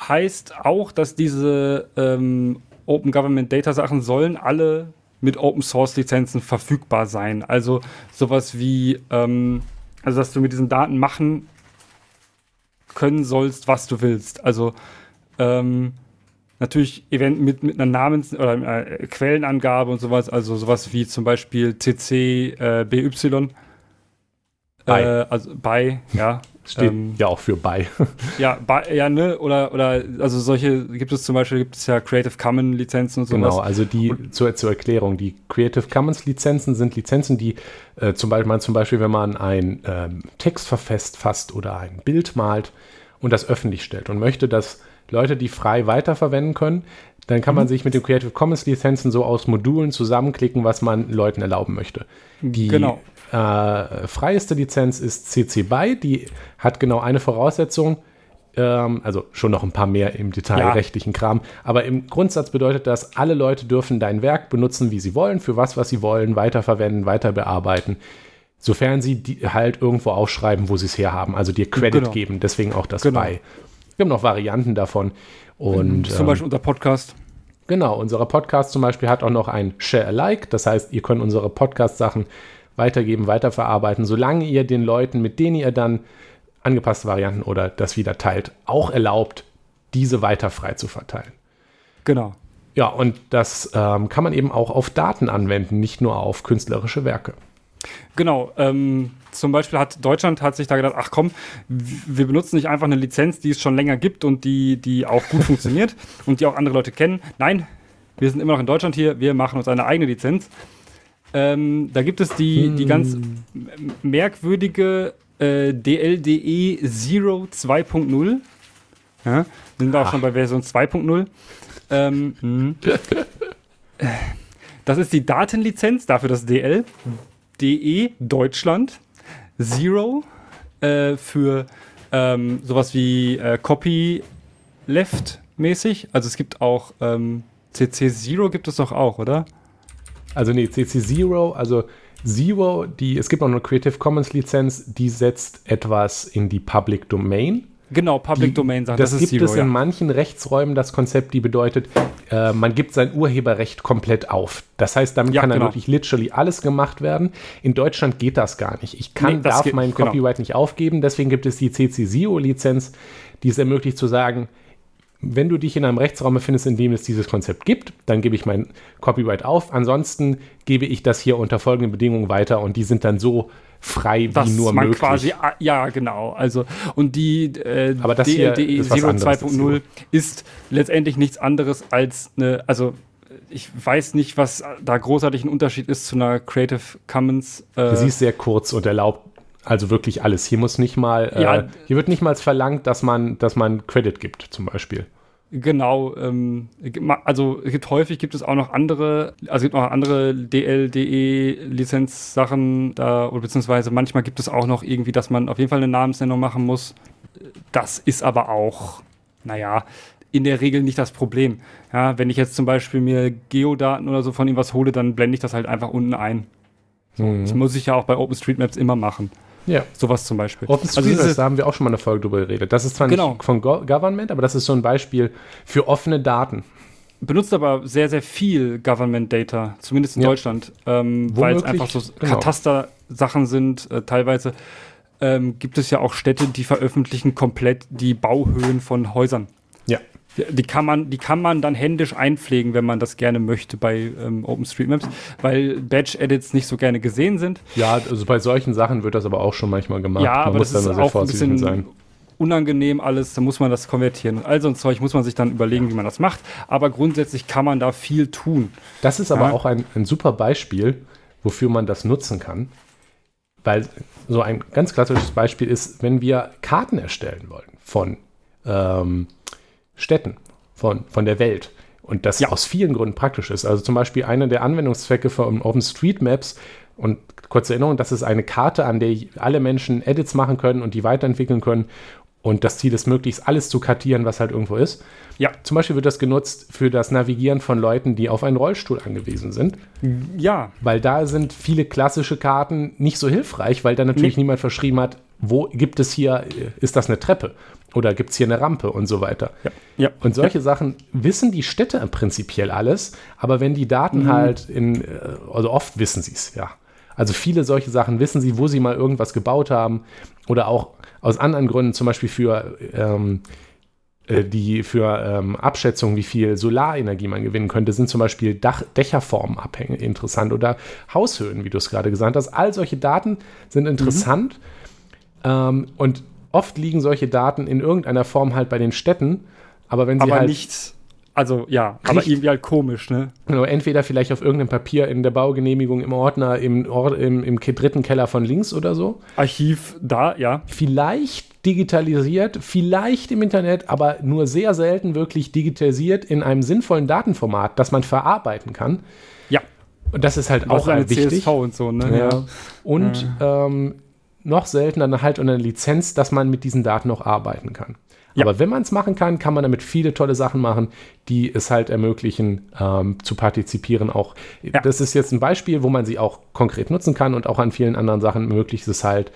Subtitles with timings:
[0.08, 6.40] heißt auch, dass diese ähm, Open Government Data Sachen sollen alle mit Open Source Lizenzen
[6.40, 7.44] verfügbar sein.
[7.44, 7.80] Also
[8.12, 9.62] sowas wie, ähm,
[10.02, 11.48] also dass du mit diesen Daten machen
[12.94, 14.44] können sollst, was du willst.
[14.44, 14.74] Also
[15.38, 15.92] ähm,
[16.58, 18.54] natürlich event mit, mit einer Namens- oder
[18.86, 23.48] äh, Quellenangabe und sowas, also sowas wie zum Beispiel CC äh, BY.
[24.84, 25.02] Bei.
[25.02, 26.42] Äh, also bei, ja.
[26.64, 27.88] Steht Ähm, ja auch für bei.
[28.38, 32.00] ja, bei, ja, ne, oder, oder, also solche gibt es zum Beispiel, gibt es ja
[32.00, 33.54] Creative Commons Lizenzen und sowas.
[33.54, 37.56] Genau, also die zur, zur Erklärung, die Creative Commons Lizenzen sind Lizenzen, die
[37.96, 42.02] äh, zum Beispiel, man zum Beispiel, wenn man einen ähm, Text verfasst fasst oder ein
[42.04, 42.72] Bild malt
[43.20, 46.84] und das öffentlich stellt und möchte, dass Leute die frei weiterverwenden können,
[47.26, 47.60] dann kann mhm.
[47.60, 51.74] man sich mit den Creative Commons Lizenzen so aus Modulen zusammenklicken, was man Leuten erlauben
[51.74, 52.06] möchte.
[52.42, 53.00] Die genau.
[53.32, 56.26] Äh, freieste Lizenz ist CC BY, die
[56.58, 57.98] hat genau eine Voraussetzung,
[58.56, 61.18] ähm, also schon noch ein paar mehr im detailrechtlichen ja.
[61.18, 65.40] Kram, aber im Grundsatz bedeutet das, alle Leute dürfen dein Werk benutzen, wie sie wollen,
[65.40, 67.96] für was, was sie wollen, weiterverwenden, weiter bearbeiten.
[68.58, 72.10] Sofern sie halt irgendwo aufschreiben, wo sie es herhaben, also dir Credit genau.
[72.10, 73.20] geben, deswegen auch das genau.
[73.20, 73.40] bei.
[73.96, 75.12] Wir haben noch Varianten davon.
[75.56, 77.14] Und, zum ähm, Beispiel unser Podcast.
[77.66, 80.48] Genau, unser Podcast zum Beispiel hat auch noch ein Share Alike.
[80.50, 82.26] Das heißt, ihr könnt unsere Podcast-Sachen
[82.76, 86.00] weitergeben, weiterverarbeiten, solange ihr den Leuten, mit denen ihr dann
[86.62, 89.44] angepasste Varianten oder das wieder teilt, auch erlaubt,
[89.94, 91.32] diese weiter frei zu verteilen.
[92.04, 92.34] Genau.
[92.74, 97.04] Ja, und das ähm, kann man eben auch auf Daten anwenden, nicht nur auf künstlerische
[97.04, 97.34] Werke.
[98.16, 98.52] Genau.
[98.56, 101.30] Ähm, zum Beispiel hat Deutschland hat sich da gedacht, ach komm,
[101.68, 105.26] wir benutzen nicht einfach eine Lizenz, die es schon länger gibt und die, die auch
[105.28, 105.96] gut funktioniert
[106.26, 107.20] und die auch andere Leute kennen.
[107.38, 107.66] Nein,
[108.18, 110.48] wir sind immer noch in Deutschland hier, wir machen uns eine eigene Lizenz.
[111.32, 112.76] Ähm, da gibt es die, hm.
[112.76, 113.16] die ganz
[114.02, 118.38] merkwürdige äh, DLDE Zero 2.0.
[119.24, 119.46] Ja,
[119.78, 121.26] sind wir auch schon bei Version 2.0.
[121.90, 122.76] Ähm, hm.
[124.84, 126.84] das ist die Datenlizenz, dafür das DL.
[127.60, 128.98] DE Deutschland.
[129.60, 130.24] Zero
[130.80, 131.66] äh, für
[132.12, 134.22] ähm, sowas wie äh, Copy
[134.86, 136.08] Left mäßig.
[136.12, 139.44] Also es gibt auch ähm, CC Zero gibt es doch auch, oder?
[140.34, 141.84] Also nee, CC Zero, also
[142.24, 147.08] Zero, die, es gibt auch eine Creative Commons Lizenz, die setzt etwas in die Public
[147.08, 147.66] Domain.
[147.92, 148.98] Genau, Public die, Domain Sachen.
[148.98, 149.64] Das, das gibt Zero, es in ja.
[149.64, 151.88] manchen Rechtsräumen, das Konzept, die bedeutet,
[152.30, 154.62] äh, man gibt sein Urheberrecht komplett auf.
[154.76, 155.64] Das heißt, damit ja, kann genau.
[155.64, 157.32] dann wirklich literally alles gemacht werden.
[157.62, 159.00] In Deutschland geht das gar nicht.
[159.00, 160.06] Ich kann, nee, darf geht, mein genau.
[160.06, 162.92] Copyright nicht aufgeben, deswegen gibt es die CC Zero Lizenz,
[163.42, 164.48] die es ermöglicht zu sagen,
[165.22, 168.34] wenn du dich in einem Rechtsraum befindest, in dem es dieses Konzept gibt, dann gebe
[168.34, 168.68] ich mein
[169.00, 169.72] Copyright auf.
[169.72, 174.30] Ansonsten gebe ich das hier unter folgenden Bedingungen weiter und die sind dann so frei
[174.32, 175.00] wie nur man möglich.
[175.00, 176.30] Quasi, ah, ja, genau.
[176.30, 182.94] Also und die äh, Aber das DLDE 2.0 ist letztendlich nichts anderes als eine, also
[183.48, 187.64] ich weiß nicht, was da großartig ein Unterschied ist zu einer Creative Commons.
[187.76, 189.29] Äh, Sie ist sehr kurz und erlaubt
[189.64, 190.46] also wirklich alles.
[190.46, 193.56] Hier muss nicht mal, äh, ja, äh, hier wird nicht mal verlangt, dass man, dass
[193.56, 195.06] man Credit gibt, zum Beispiel.
[195.52, 196.68] Genau, ähm,
[197.24, 202.94] also es gibt häufig gibt es auch noch andere, also es gibt noch andere DLDE-Lizenzsachen
[202.94, 205.88] da, oder beziehungsweise manchmal gibt es auch noch irgendwie, dass man auf jeden Fall eine
[205.88, 206.94] Namensnennung machen muss.
[207.72, 209.02] Das ist aber auch,
[209.42, 209.84] naja,
[210.30, 211.58] in der Regel nicht das Problem.
[211.92, 215.16] Ja, wenn ich jetzt zum Beispiel mir Geodaten oder so von ihm was hole, dann
[215.16, 216.46] blende ich das halt einfach unten ein.
[217.14, 217.42] So, mhm.
[217.42, 219.32] Das muss ich ja auch bei OpenStreetMaps immer machen.
[219.66, 219.84] Ja.
[219.92, 220.68] Sowas zum Beispiel.
[220.68, 222.72] OpenStreetMaps, also da haben wir auch schon mal eine Folge drüber geredet.
[222.72, 223.30] Das ist zwar genau.
[223.30, 225.32] nicht von Go Government, aber das ist so ein Beispiel
[225.64, 226.64] für offene Daten.
[227.20, 230.28] Benutzt aber sehr, sehr viel Government Data, zumindest in ja.
[230.28, 232.34] Deutschland, ähm, weil es einfach so genau.
[232.34, 233.90] Kataster-Sachen sind.
[233.90, 234.54] Äh, teilweise
[235.20, 239.48] ähm, gibt es ja auch Städte, die veröffentlichen komplett die Bauhöhen von Häusern.
[240.36, 244.12] Die kann, man, die kann man dann händisch einpflegen, wenn man das gerne möchte bei
[244.18, 245.08] ähm, OpenStreetMaps,
[245.42, 247.60] weil Batch-Edits nicht so gerne gesehen sind.
[247.74, 250.24] Ja, also bei solchen Sachen wird das aber auch schon manchmal gemacht.
[250.24, 251.86] Ja, man aber muss das dann ist auch ein bisschen sein.
[252.38, 254.38] unangenehm alles, da muss man das konvertieren.
[254.38, 256.40] Und all so ein Zeug muss man sich dann überlegen, wie man das macht.
[256.68, 258.72] Aber grundsätzlich kann man da viel tun.
[259.02, 259.52] Das ist aber ja.
[259.52, 261.04] auch ein, ein super Beispiel,
[261.42, 262.68] wofür man das nutzen kann.
[263.64, 263.88] Weil
[264.28, 268.16] so ein ganz klassisches Beispiel ist, wenn wir Karten erstellen wollen von
[268.64, 269.26] ähm,
[270.00, 270.36] Städten,
[270.74, 271.70] von, von der Welt.
[272.02, 272.48] Und das ja.
[272.48, 273.64] aus vielen Gründen praktisch ist.
[273.64, 276.58] Also zum Beispiel einer der Anwendungszwecke von OpenStreetMaps
[276.96, 280.94] und kurze Erinnerung, das ist eine Karte, an der alle Menschen Edits machen können und
[280.94, 281.86] die weiterentwickeln können.
[282.42, 285.04] Und das Ziel ist möglichst alles zu kartieren, was halt irgendwo ist.
[285.36, 285.52] Ja.
[285.62, 289.52] Zum Beispiel wird das genutzt für das Navigieren von Leuten, die auf einen Rollstuhl angewiesen
[289.52, 289.76] sind.
[290.38, 290.72] Ja.
[290.80, 294.42] Weil da sind viele klassische Karten nicht so hilfreich, weil da natürlich nee.
[294.42, 296.44] niemand verschrieben hat, wo gibt es hier,
[296.80, 297.54] ist das eine Treppe?
[297.94, 299.50] Oder gibt es hier eine Rampe und so weiter.
[299.64, 299.70] Ja.
[299.96, 300.10] ja.
[300.20, 300.62] Und solche ja.
[300.62, 304.32] Sachen wissen die Städte prinzipiell alles, aber wenn die Daten mhm.
[304.32, 305.08] halt in, äh,
[305.52, 306.70] also oft wissen sie es, ja.
[307.16, 310.04] Also viele solche Sachen wissen sie, wo sie mal irgendwas gebaut haben
[310.48, 313.42] oder auch aus anderen Gründen, zum Beispiel für ähm,
[314.30, 318.82] äh, die für ähm, Abschätzung, wie viel Solarenergie man gewinnen könnte, sind zum Beispiel Dach
[318.96, 320.76] Dächerformen abhängig interessant oder
[321.12, 322.48] Haushöhen, wie du es gerade gesagt hast.
[322.48, 324.58] All solche Daten sind interessant
[325.44, 325.50] mhm.
[325.50, 329.44] ähm, und oft liegen solche Daten in irgendeiner Form halt bei den Städten,
[329.88, 330.70] aber wenn sie aber halt nicht
[331.34, 332.10] Also ja, Richtig.
[332.10, 333.32] aber irgendwie halt komisch, ne?
[333.46, 337.58] Genau, entweder vielleicht auf irgendeinem Papier in der Baugenehmigung im Ordner im, Or im, im
[337.60, 339.20] dritten Keller von links oder so.
[339.36, 340.62] Archiv da, ja.
[340.66, 347.78] Vielleicht digitalisiert, vielleicht im Internet, aber nur sehr selten wirklich digitalisiert in einem sinnvollen Datenformat,
[347.78, 349.00] das man verarbeiten kann.
[349.50, 349.60] Ja.
[350.10, 351.28] Und das ist halt auch eine wichtig.
[351.28, 352.18] CSV und so, ne?
[352.18, 352.44] Ja.
[352.82, 353.66] Und ja.
[353.66, 353.96] Ähm,
[354.42, 357.96] noch seltener dann halt unter einer Lizenz, dass man mit diesen Daten auch arbeiten kann.
[358.34, 358.44] Ja.
[358.44, 360.88] Aber wenn man es machen kann, kann man damit viele tolle Sachen machen,
[361.28, 364.08] die es halt ermöglichen, ähm, zu partizipieren.
[364.08, 364.80] Auch ja.
[364.80, 367.72] das ist jetzt ein Beispiel, wo man sie auch konkret nutzen kann und auch an
[367.72, 369.32] vielen anderen Sachen möglich ist es halt,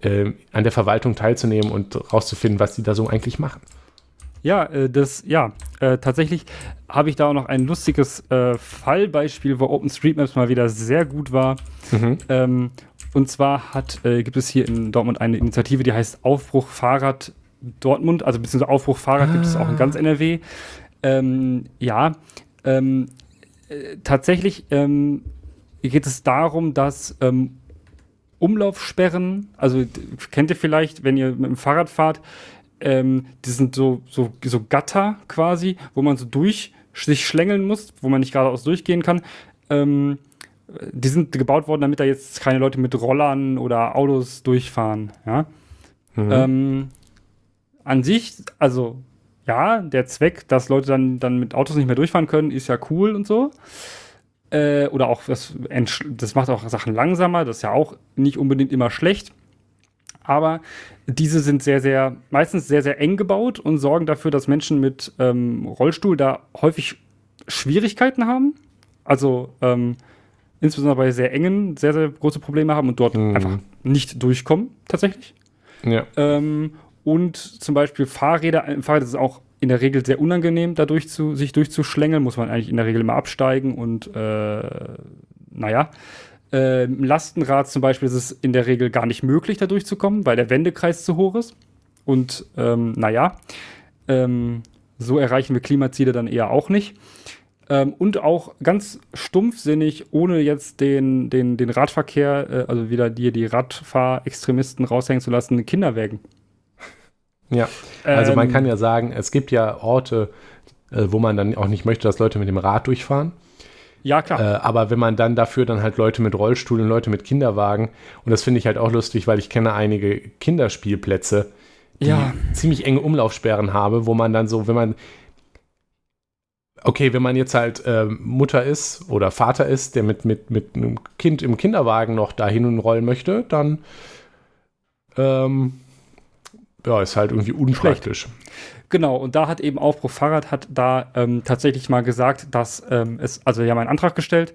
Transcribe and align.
äh, 0.00 0.32
an 0.52 0.62
der 0.62 0.72
Verwaltung 0.72 1.14
teilzunehmen 1.14 1.70
und 1.70 2.12
rauszufinden, 2.12 2.60
was 2.60 2.74
die 2.74 2.82
da 2.82 2.94
so 2.94 3.08
eigentlich 3.08 3.38
machen. 3.38 3.60
Ja, 4.42 4.64
äh, 4.64 4.88
das, 4.88 5.24
ja, 5.26 5.52
äh, 5.80 5.98
tatsächlich 5.98 6.44
habe 6.88 7.10
ich 7.10 7.16
da 7.16 7.28
auch 7.28 7.32
noch 7.32 7.46
ein 7.46 7.66
lustiges 7.66 8.20
äh, 8.30 8.56
Fallbeispiel, 8.56 9.60
wo 9.60 9.66
OpenStreetMaps 9.66 10.36
mal 10.36 10.48
wieder 10.48 10.68
sehr 10.68 11.04
gut 11.04 11.32
war. 11.32 11.56
Mhm. 11.90 12.18
Ähm, 12.28 12.70
und 13.14 13.28
zwar 13.28 13.74
hat, 13.74 14.04
äh, 14.04 14.22
gibt 14.22 14.36
es 14.36 14.48
hier 14.48 14.66
in 14.66 14.92
Dortmund 14.92 15.20
eine 15.20 15.36
Initiative, 15.36 15.82
die 15.82 15.92
heißt 15.92 16.24
Aufbruch 16.24 16.68
Fahrrad 16.68 17.32
Dortmund, 17.80 18.22
also 18.22 18.38
beziehungsweise 18.38 18.70
Aufbruch 18.70 18.98
Fahrrad 18.98 19.30
ah. 19.30 19.32
gibt 19.32 19.46
es 19.46 19.56
auch 19.56 19.68
in 19.68 19.76
ganz 19.76 19.96
ah. 19.96 20.00
NRW. 20.00 20.40
Ähm, 21.02 21.64
ja, 21.78 22.12
ähm, 22.64 23.06
äh, 23.68 23.96
tatsächlich 24.04 24.64
ähm, 24.70 25.22
geht 25.82 26.06
es 26.06 26.22
darum, 26.22 26.74
dass 26.74 27.16
ähm, 27.20 27.58
Umlaufsperren, 28.38 29.48
also 29.56 29.84
kennt 30.30 30.50
ihr 30.50 30.56
vielleicht, 30.56 31.02
wenn 31.02 31.16
ihr 31.16 31.30
mit 31.30 31.46
dem 31.46 31.56
Fahrrad 31.56 31.90
fahrt, 31.90 32.20
ähm, 32.80 33.26
die 33.44 33.50
sind 33.50 33.74
so, 33.74 34.02
so, 34.08 34.32
so 34.44 34.64
Gatter 34.68 35.18
quasi, 35.26 35.76
wo 35.94 36.02
man 36.02 36.16
so 36.16 36.24
durch 36.24 36.72
sich 36.94 37.26
schlängeln 37.26 37.64
muss, 37.64 37.92
wo 38.00 38.08
man 38.08 38.20
nicht 38.20 38.32
geradeaus 38.32 38.62
durchgehen 38.64 39.02
kann. 39.02 39.22
Ähm, 39.70 40.18
die 40.92 41.08
sind 41.08 41.32
gebaut 41.32 41.66
worden, 41.68 41.80
damit 41.80 42.00
da 42.00 42.04
jetzt 42.04 42.40
keine 42.40 42.58
Leute 42.58 42.78
mit 42.78 43.00
Rollern 43.00 43.58
oder 43.58 43.96
Autos 43.96 44.42
durchfahren. 44.42 45.12
Ja? 45.26 45.46
Mhm. 46.14 46.32
Ähm, 46.32 46.88
an 47.84 48.02
sich, 48.02 48.36
also 48.58 48.98
ja, 49.46 49.80
der 49.80 50.06
Zweck, 50.06 50.46
dass 50.48 50.68
Leute 50.68 50.88
dann, 50.88 51.18
dann 51.18 51.38
mit 51.38 51.54
Autos 51.54 51.76
nicht 51.76 51.86
mehr 51.86 51.96
durchfahren 51.96 52.26
können, 52.26 52.50
ist 52.50 52.68
ja 52.68 52.78
cool 52.90 53.14
und 53.14 53.26
so. 53.26 53.50
Äh, 54.50 54.88
oder 54.88 55.08
auch, 55.08 55.22
das, 55.24 55.54
das 56.10 56.34
macht 56.34 56.50
auch 56.50 56.68
Sachen 56.68 56.94
langsamer, 56.94 57.44
das 57.44 57.58
ist 57.58 57.62
ja 57.62 57.72
auch 57.72 57.96
nicht 58.16 58.36
unbedingt 58.36 58.72
immer 58.72 58.90
schlecht. 58.90 59.32
Aber 60.22 60.60
diese 61.06 61.40
sind 61.40 61.62
sehr, 61.62 61.80
sehr, 61.80 62.16
meistens 62.28 62.68
sehr, 62.68 62.82
sehr 62.82 63.00
eng 63.00 63.16
gebaut 63.16 63.58
und 63.58 63.78
sorgen 63.78 64.04
dafür, 64.04 64.30
dass 64.30 64.46
Menschen 64.46 64.78
mit 64.78 65.12
ähm, 65.18 65.64
Rollstuhl 65.66 66.18
da 66.18 66.40
häufig 66.60 66.96
Schwierigkeiten 67.46 68.26
haben. 68.26 68.54
Also 69.04 69.54
ähm, 69.62 69.96
insbesondere 70.60 70.96
bei 70.96 71.10
sehr 71.10 71.32
engen, 71.32 71.76
sehr, 71.76 71.92
sehr 71.92 72.08
große 72.08 72.40
Probleme 72.40 72.74
haben 72.74 72.88
und 72.88 73.00
dort 73.00 73.14
mhm. 73.14 73.34
einfach 73.34 73.58
nicht 73.82 74.22
durchkommen, 74.22 74.70
tatsächlich. 74.88 75.34
Ja. 75.84 76.06
Ähm, 76.16 76.72
und 77.04 77.36
zum 77.36 77.74
Beispiel 77.74 78.06
Fahrräder, 78.06 78.64
ein 78.64 78.82
Fahrrad 78.82 79.02
ist 79.02 79.14
auch 79.14 79.40
in 79.60 79.68
der 79.68 79.80
Regel 79.80 80.04
sehr 80.04 80.20
unangenehm, 80.20 80.74
dadurch 80.74 81.08
zu, 81.08 81.34
sich 81.34 81.52
durchzuschlängeln, 81.52 82.22
muss 82.22 82.36
man 82.36 82.50
eigentlich 82.50 82.68
in 82.68 82.76
der 82.76 82.86
Regel 82.86 83.00
immer 83.00 83.14
absteigen 83.14 83.74
und 83.74 84.14
äh, 84.14 84.62
naja. 85.50 85.90
Äh, 86.52 86.84
Im 86.84 87.04
Lastenrad 87.04 87.68
zum 87.68 87.82
Beispiel 87.82 88.08
ist 88.08 88.14
es 88.14 88.32
in 88.32 88.52
der 88.52 88.66
Regel 88.66 88.88
gar 88.88 89.04
nicht 89.04 89.22
möglich, 89.22 89.58
da 89.58 89.66
durchzukommen, 89.66 90.24
weil 90.24 90.36
der 90.36 90.48
Wendekreis 90.48 91.04
zu 91.04 91.16
hoch 91.16 91.34
ist. 91.34 91.54
Und 92.06 92.46
ähm, 92.56 92.92
naja, 92.92 93.36
ähm, 94.06 94.62
so 94.98 95.18
erreichen 95.18 95.54
wir 95.54 95.60
Klimaziele 95.60 96.12
dann 96.12 96.26
eher 96.26 96.50
auch 96.50 96.70
nicht. 96.70 96.96
Ähm, 97.70 97.92
und 97.98 98.18
auch 98.18 98.54
ganz 98.62 98.98
stumpfsinnig, 99.12 100.06
ohne 100.10 100.40
jetzt 100.40 100.80
den, 100.80 101.28
den, 101.28 101.56
den 101.56 101.70
Radverkehr, 101.70 102.46
äh, 102.50 102.64
also 102.68 102.88
wieder 102.90 103.10
dir 103.10 103.30
die 103.30 103.46
Radfahrextremisten 103.46 104.84
raushängen 104.84 105.20
zu 105.20 105.30
lassen, 105.30 105.66
Kinderwägen. 105.66 106.20
Ja, 107.50 107.68
also 108.04 108.32
ähm, 108.32 108.36
man 108.36 108.50
kann 108.50 108.66
ja 108.66 108.76
sagen, 108.76 109.12
es 109.12 109.30
gibt 109.30 109.50
ja 109.50 109.82
Orte, 109.82 110.30
äh, 110.90 111.04
wo 111.08 111.18
man 111.18 111.36
dann 111.36 111.54
auch 111.56 111.68
nicht 111.68 111.84
möchte, 111.84 112.08
dass 112.08 112.18
Leute 112.18 112.38
mit 112.38 112.48
dem 112.48 112.58
Rad 112.58 112.86
durchfahren. 112.86 113.32
Ja, 114.02 114.22
klar. 114.22 114.40
Äh, 114.40 114.58
aber 114.60 114.90
wenn 114.90 114.98
man 114.98 115.16
dann 115.16 115.34
dafür 115.34 115.66
dann 115.66 115.82
halt 115.82 115.96
Leute 115.96 116.22
mit 116.22 116.34
Rollstuhl 116.34 116.80
und 116.80 116.88
Leute 116.88 117.10
mit 117.10 117.24
Kinderwagen, 117.24 117.90
und 118.24 118.30
das 118.30 118.42
finde 118.42 118.58
ich 118.58 118.66
halt 118.66 118.78
auch 118.78 118.92
lustig, 118.92 119.26
weil 119.26 119.38
ich 119.38 119.50
kenne 119.50 119.74
einige 119.74 120.20
Kinderspielplätze, 120.20 121.52
die 122.00 122.06
ja. 122.06 122.32
ziemlich 122.52 122.86
enge 122.86 123.00
Umlaufsperren 123.00 123.72
habe, 123.72 124.06
wo 124.06 124.14
man 124.14 124.32
dann 124.32 124.46
so, 124.46 124.68
wenn 124.68 124.74
man 124.74 124.94
okay, 126.84 127.12
wenn 127.12 127.22
man 127.22 127.36
jetzt 127.36 127.54
halt 127.54 127.84
äh, 127.86 128.04
Mutter 128.04 128.64
ist 128.64 129.08
oder 129.08 129.30
Vater 129.30 129.66
ist, 129.66 129.94
der 129.94 130.02
mit, 130.02 130.24
mit, 130.24 130.50
mit 130.50 130.74
einem 130.74 130.98
Kind 131.18 131.42
im 131.42 131.56
Kinderwagen 131.56 132.14
noch 132.14 132.32
dahin 132.32 132.64
und 132.64 132.78
rollen 132.78 133.04
möchte, 133.04 133.44
dann 133.48 133.78
ähm, 135.16 135.80
ja, 136.86 137.02
ist 137.02 137.16
halt 137.16 137.32
irgendwie 137.32 137.52
unpraktisch. 137.52 138.28
Genau, 138.88 139.16
und 139.16 139.34
da 139.34 139.46
hat 139.48 139.60
eben 139.60 139.78
Aufbruch 139.78 140.10
Fahrrad 140.10 140.50
hat 140.50 140.66
da 140.70 141.10
ähm, 141.14 141.42
tatsächlich 141.44 141.90
mal 141.90 142.02
gesagt, 142.02 142.54
dass 142.54 142.82
ähm, 142.90 143.18
es, 143.20 143.44
also 143.44 143.62
wir 143.62 143.70
haben 143.70 143.78
einen 143.78 143.90
Antrag 143.90 144.14
gestellt 144.14 144.54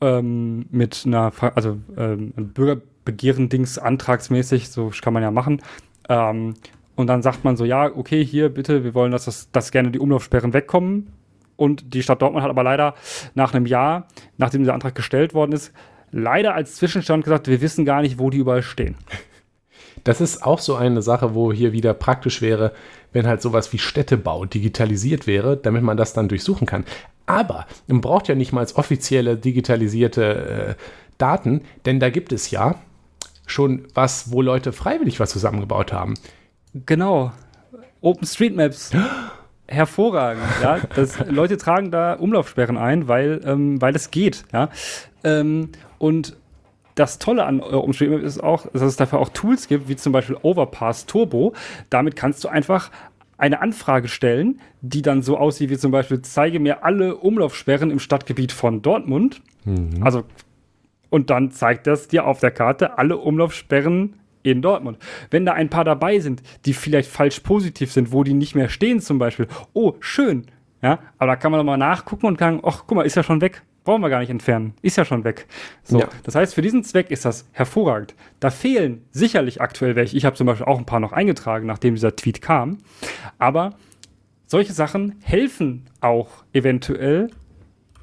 ähm, 0.00 0.66
mit 0.70 1.04
einer, 1.06 1.32
also 1.54 1.78
ähm, 1.96 2.32
Bürgerbegehren-Dings 2.36 3.78
antragsmäßig, 3.78 4.68
so 4.68 4.92
kann 5.00 5.14
man 5.14 5.22
ja 5.22 5.30
machen. 5.30 5.62
Ähm, 6.08 6.54
und 6.96 7.06
dann 7.06 7.22
sagt 7.22 7.44
man 7.44 7.56
so, 7.56 7.64
ja, 7.64 7.90
okay, 7.94 8.24
hier 8.24 8.48
bitte, 8.48 8.84
wir 8.84 8.94
wollen, 8.94 9.12
dass, 9.12 9.24
das, 9.26 9.50
dass 9.52 9.70
gerne 9.70 9.90
die 9.90 9.98
Umlaufsperren 9.98 10.52
wegkommen. 10.52 11.12
Und 11.56 11.94
die 11.94 12.02
Stadt 12.02 12.22
Dortmund 12.22 12.42
hat 12.42 12.50
aber 12.50 12.62
leider 12.62 12.94
nach 13.34 13.54
einem 13.54 13.66
Jahr, 13.66 14.08
nachdem 14.36 14.62
dieser 14.62 14.74
Antrag 14.74 14.94
gestellt 14.94 15.34
worden 15.34 15.52
ist, 15.52 15.72
leider 16.10 16.54
als 16.54 16.76
Zwischenstand 16.76 17.24
gesagt, 17.24 17.48
wir 17.48 17.60
wissen 17.60 17.84
gar 17.84 18.02
nicht, 18.02 18.18
wo 18.18 18.30
die 18.30 18.38
überall 18.38 18.62
stehen. 18.62 18.96
Das 20.04 20.20
ist 20.20 20.44
auch 20.44 20.58
so 20.58 20.76
eine 20.76 21.02
Sache, 21.02 21.34
wo 21.34 21.52
hier 21.52 21.72
wieder 21.72 21.92
praktisch 21.94 22.40
wäre, 22.42 22.72
wenn 23.12 23.26
halt 23.26 23.42
sowas 23.42 23.72
wie 23.72 23.78
Städtebau 23.78 24.44
digitalisiert 24.44 25.26
wäre, 25.26 25.56
damit 25.56 25.82
man 25.82 25.96
das 25.96 26.12
dann 26.12 26.28
durchsuchen 26.28 26.66
kann. 26.66 26.84
Aber 27.26 27.66
man 27.88 28.00
braucht 28.00 28.28
ja 28.28 28.34
nicht 28.34 28.52
mal 28.52 28.60
als 28.60 28.76
offizielle 28.76 29.36
digitalisierte 29.36 30.76
äh, 30.78 30.82
Daten, 31.18 31.62
denn 31.86 31.98
da 31.98 32.10
gibt 32.10 32.32
es 32.32 32.50
ja 32.50 32.76
schon 33.46 33.86
was, 33.94 34.30
wo 34.30 34.42
Leute 34.42 34.72
freiwillig 34.72 35.18
was 35.18 35.30
zusammengebaut 35.30 35.92
haben. 35.92 36.14
Genau. 36.74 37.32
OpenStreetMaps. 38.00 38.92
Hervorragend, 39.68 40.42
ja. 40.62 40.78
Das, 40.94 41.18
Leute 41.28 41.56
tragen 41.56 41.90
da 41.90 42.14
Umlaufsperren 42.14 42.76
ein, 42.76 43.08
weil, 43.08 43.40
ähm, 43.44 43.80
weil 43.80 43.94
es 43.96 44.10
geht, 44.10 44.44
ja. 44.52 44.68
Ähm, 45.24 45.70
und 45.98 46.36
das 46.94 47.18
Tolle 47.18 47.44
an 47.44 47.60
OpenStreetMap 47.60 48.22
ist 48.22 48.42
auch, 48.42 48.66
dass 48.72 48.82
es 48.82 48.96
dafür 48.96 49.18
auch 49.18 49.28
Tools 49.28 49.68
gibt, 49.68 49.88
wie 49.88 49.96
zum 49.96 50.12
Beispiel 50.12 50.36
Overpass 50.40 51.06
Turbo. 51.06 51.52
Damit 51.90 52.16
kannst 52.16 52.42
du 52.42 52.48
einfach 52.48 52.90
eine 53.38 53.60
Anfrage 53.60 54.08
stellen, 54.08 54.60
die 54.80 55.02
dann 55.02 55.20
so 55.20 55.36
aussieht 55.36 55.68
wie 55.68 55.76
zum 55.76 55.92
Beispiel, 55.92 56.22
zeige 56.22 56.58
mir 56.58 56.84
alle 56.84 57.16
Umlaufsperren 57.16 57.90
im 57.90 57.98
Stadtgebiet 57.98 58.50
von 58.50 58.80
Dortmund. 58.80 59.42
Mhm. 59.64 60.02
Also, 60.02 60.24
und 61.10 61.28
dann 61.28 61.50
zeigt 61.50 61.86
das 61.86 62.08
dir 62.08 62.26
auf 62.26 62.40
der 62.40 62.50
Karte 62.50 62.98
alle 62.98 63.18
Umlaufsperren 63.18 64.16
in 64.52 64.62
Dortmund. 64.62 64.98
Wenn 65.30 65.44
da 65.46 65.52
ein 65.52 65.70
paar 65.70 65.84
dabei 65.84 66.18
sind, 66.18 66.42
die 66.64 66.74
vielleicht 66.74 67.10
falsch 67.10 67.40
positiv 67.40 67.92
sind, 67.92 68.12
wo 68.12 68.24
die 68.24 68.34
nicht 68.34 68.54
mehr 68.54 68.68
stehen 68.68 69.00
zum 69.00 69.18
Beispiel, 69.18 69.48
oh, 69.72 69.94
schön. 70.00 70.46
Ja, 70.82 70.98
aber 71.18 71.32
da 71.32 71.36
kann 71.36 71.50
man 71.50 71.60
doch 71.60 71.64
mal 71.64 71.76
nachgucken 71.76 72.26
und 72.26 72.38
sagen, 72.38 72.60
ach, 72.62 72.84
guck 72.86 72.96
mal, 72.96 73.06
ist 73.06 73.16
ja 73.16 73.22
schon 73.22 73.40
weg 73.40 73.62
brauchen 73.86 74.02
wir 74.02 74.10
gar 74.10 74.18
nicht 74.18 74.30
entfernen. 74.30 74.74
Ist 74.82 74.98
ja 74.98 75.06
schon 75.06 75.24
weg. 75.24 75.46
So, 75.82 76.00
ja. 76.00 76.08
das 76.24 76.34
heißt, 76.34 76.54
für 76.54 76.60
diesen 76.60 76.84
Zweck 76.84 77.10
ist 77.10 77.24
das 77.24 77.48
hervorragend. 77.52 78.14
Da 78.40 78.50
fehlen 78.50 79.04
sicherlich 79.12 79.62
aktuell 79.62 79.96
welche. 79.96 80.16
Ich 80.16 80.26
habe 80.26 80.36
zum 80.36 80.46
Beispiel 80.46 80.66
auch 80.66 80.78
ein 80.78 80.84
paar 80.84 81.00
noch 81.00 81.12
eingetragen, 81.12 81.66
nachdem 81.66 81.94
dieser 81.94 82.14
Tweet 82.14 82.42
kam. 82.42 82.78
Aber 83.38 83.76
solche 84.46 84.74
Sachen 84.74 85.14
helfen 85.22 85.86
auch 86.00 86.44
eventuell, 86.52 87.30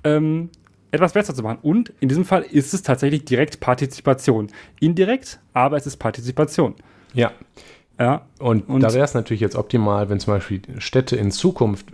ähm, 0.04 0.50
etwas 0.94 1.14
besser 1.14 1.34
zu 1.34 1.42
machen. 1.42 1.58
Und 1.64 1.92
in 2.00 2.08
diesem 2.08 2.24
Fall 2.24 2.44
ist 2.44 2.74
es 2.74 2.84
tatsächlich 2.84 3.26
direkt 3.26 3.60
Partizipation. 3.60 4.48
Indirekt, 4.80 5.40
aber 5.54 5.76
es 5.76 5.88
ist 5.88 5.98
Partizipation. 5.98 6.76
Ja. 7.14 7.32
Ja. 8.00 8.22
Und, 8.40 8.70
und 8.70 8.82
da 8.82 8.94
wäre 8.94 9.04
es 9.04 9.14
natürlich 9.14 9.42
jetzt 9.42 9.56
optimal, 9.56 10.10
wenn 10.10 10.20
zum 10.20 10.34
Beispiel 10.34 10.62
Städte 10.78 11.16
in 11.16 11.32
Zukunft 11.32 11.88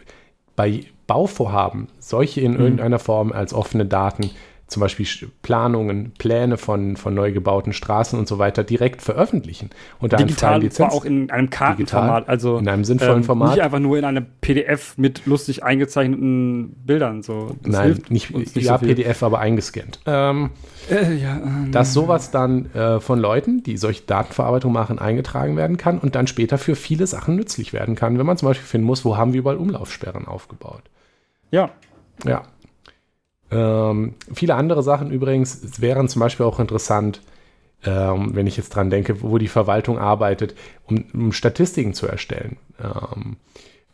bei 0.56 0.84
Bauvorhaben 1.08 1.88
solche 2.00 2.42
in 2.42 2.54
mhm. 2.54 2.60
irgendeiner 2.60 3.00
Form 3.00 3.32
als 3.32 3.54
offene 3.54 3.86
Daten 3.86 4.32
zum 4.70 4.82
Beispiel 4.82 5.08
Planungen, 5.42 6.12
Pläne 6.18 6.58
von, 6.58 6.96
von 6.96 7.14
neu 7.14 7.32
gebauten 7.32 7.74
Straßen 7.74 8.18
und 8.18 8.28
so 8.28 8.38
weiter 8.38 8.64
direkt 8.64 9.02
veröffentlichen. 9.02 9.72
Und 10.00 10.18
Digital 10.18 10.62
und 10.64 10.72
zwar 10.72 10.94
auch 10.94 11.06
in 11.06 11.32
einem 11.32 11.50
Kartenformat, 11.50 12.22
Digital, 12.22 12.32
also 12.32 12.58
in 12.60 12.68
einem 12.68 12.86
sinnvollen 12.86 13.18
ähm, 13.18 13.24
Format. 13.24 13.56
Nicht 13.56 13.64
einfach 13.64 13.80
nur 13.80 13.98
in 13.98 14.06
einem 14.06 14.28
PDF 14.42 14.96
mit 14.98 15.26
lustig 15.26 15.64
eingezeichneten 15.64 16.76
Bildern. 16.86 17.24
So. 17.24 17.56
Das 17.64 17.74
Nein, 17.74 18.04
nicht, 18.10 18.36
nicht 18.36 18.56
ja, 18.56 18.78
so 18.78 18.86
PDF, 18.86 19.24
aber 19.24 19.40
eingescannt. 19.40 20.00
Ähm, 20.06 20.52
äh, 20.90 21.16
ja, 21.16 21.38
ähm, 21.38 21.72
dass 21.72 21.94
sowas 21.94 22.30
dann 22.30 22.72
äh, 22.74 23.00
von 23.00 23.20
Leuten, 23.20 23.64
die 23.64 23.76
solche 23.76 24.04
Datenverarbeitung 24.04 24.72
machen, 24.72 25.00
eingetragen 25.00 25.58
werden 25.58 25.78
kann 25.78 25.98
und 25.98 26.14
dann 26.14 26.28
später 26.28 26.60
für 26.60 26.76
viele 26.76 27.08
Sachen 27.08 27.36
nützlich 27.36 27.74
werden 27.74 27.96
kann, 27.96 28.20
wenn 28.20 28.26
man 28.26 28.38
zum 28.38 28.48
Beispiel 28.50 28.68
finden 28.68 28.86
muss, 28.86 29.04
wo 29.04 29.18
haben 29.18 29.34
wir 29.34 29.40
überall 29.40 29.58
Umlaufsperren 29.58 30.28
aufgebaut. 30.28 30.84
Ja. 31.50 31.72
Ja, 32.26 32.44
ähm, 33.52 34.16
viele 34.34 34.56
andere 34.56 34.84
Sachen 34.84 35.12
übrigens 35.12 35.82
wären 35.82 36.08
zum 36.08 36.20
Beispiel 36.20 36.46
auch 36.46 36.60
interessant, 36.60 37.22
ähm, 37.86 38.36
wenn 38.36 38.48
ich 38.48 38.58
jetzt 38.58 38.70
dran 38.70 38.90
denke, 38.90 39.22
wo 39.22 39.38
die 39.38 39.48
Verwaltung 39.48 39.98
arbeitet, 39.98 40.56
um, 40.86 41.06
um 41.14 41.32
Statistiken 41.32 41.94
zu 41.94 42.08
erstellen. 42.08 42.58
Ähm, 42.80 43.38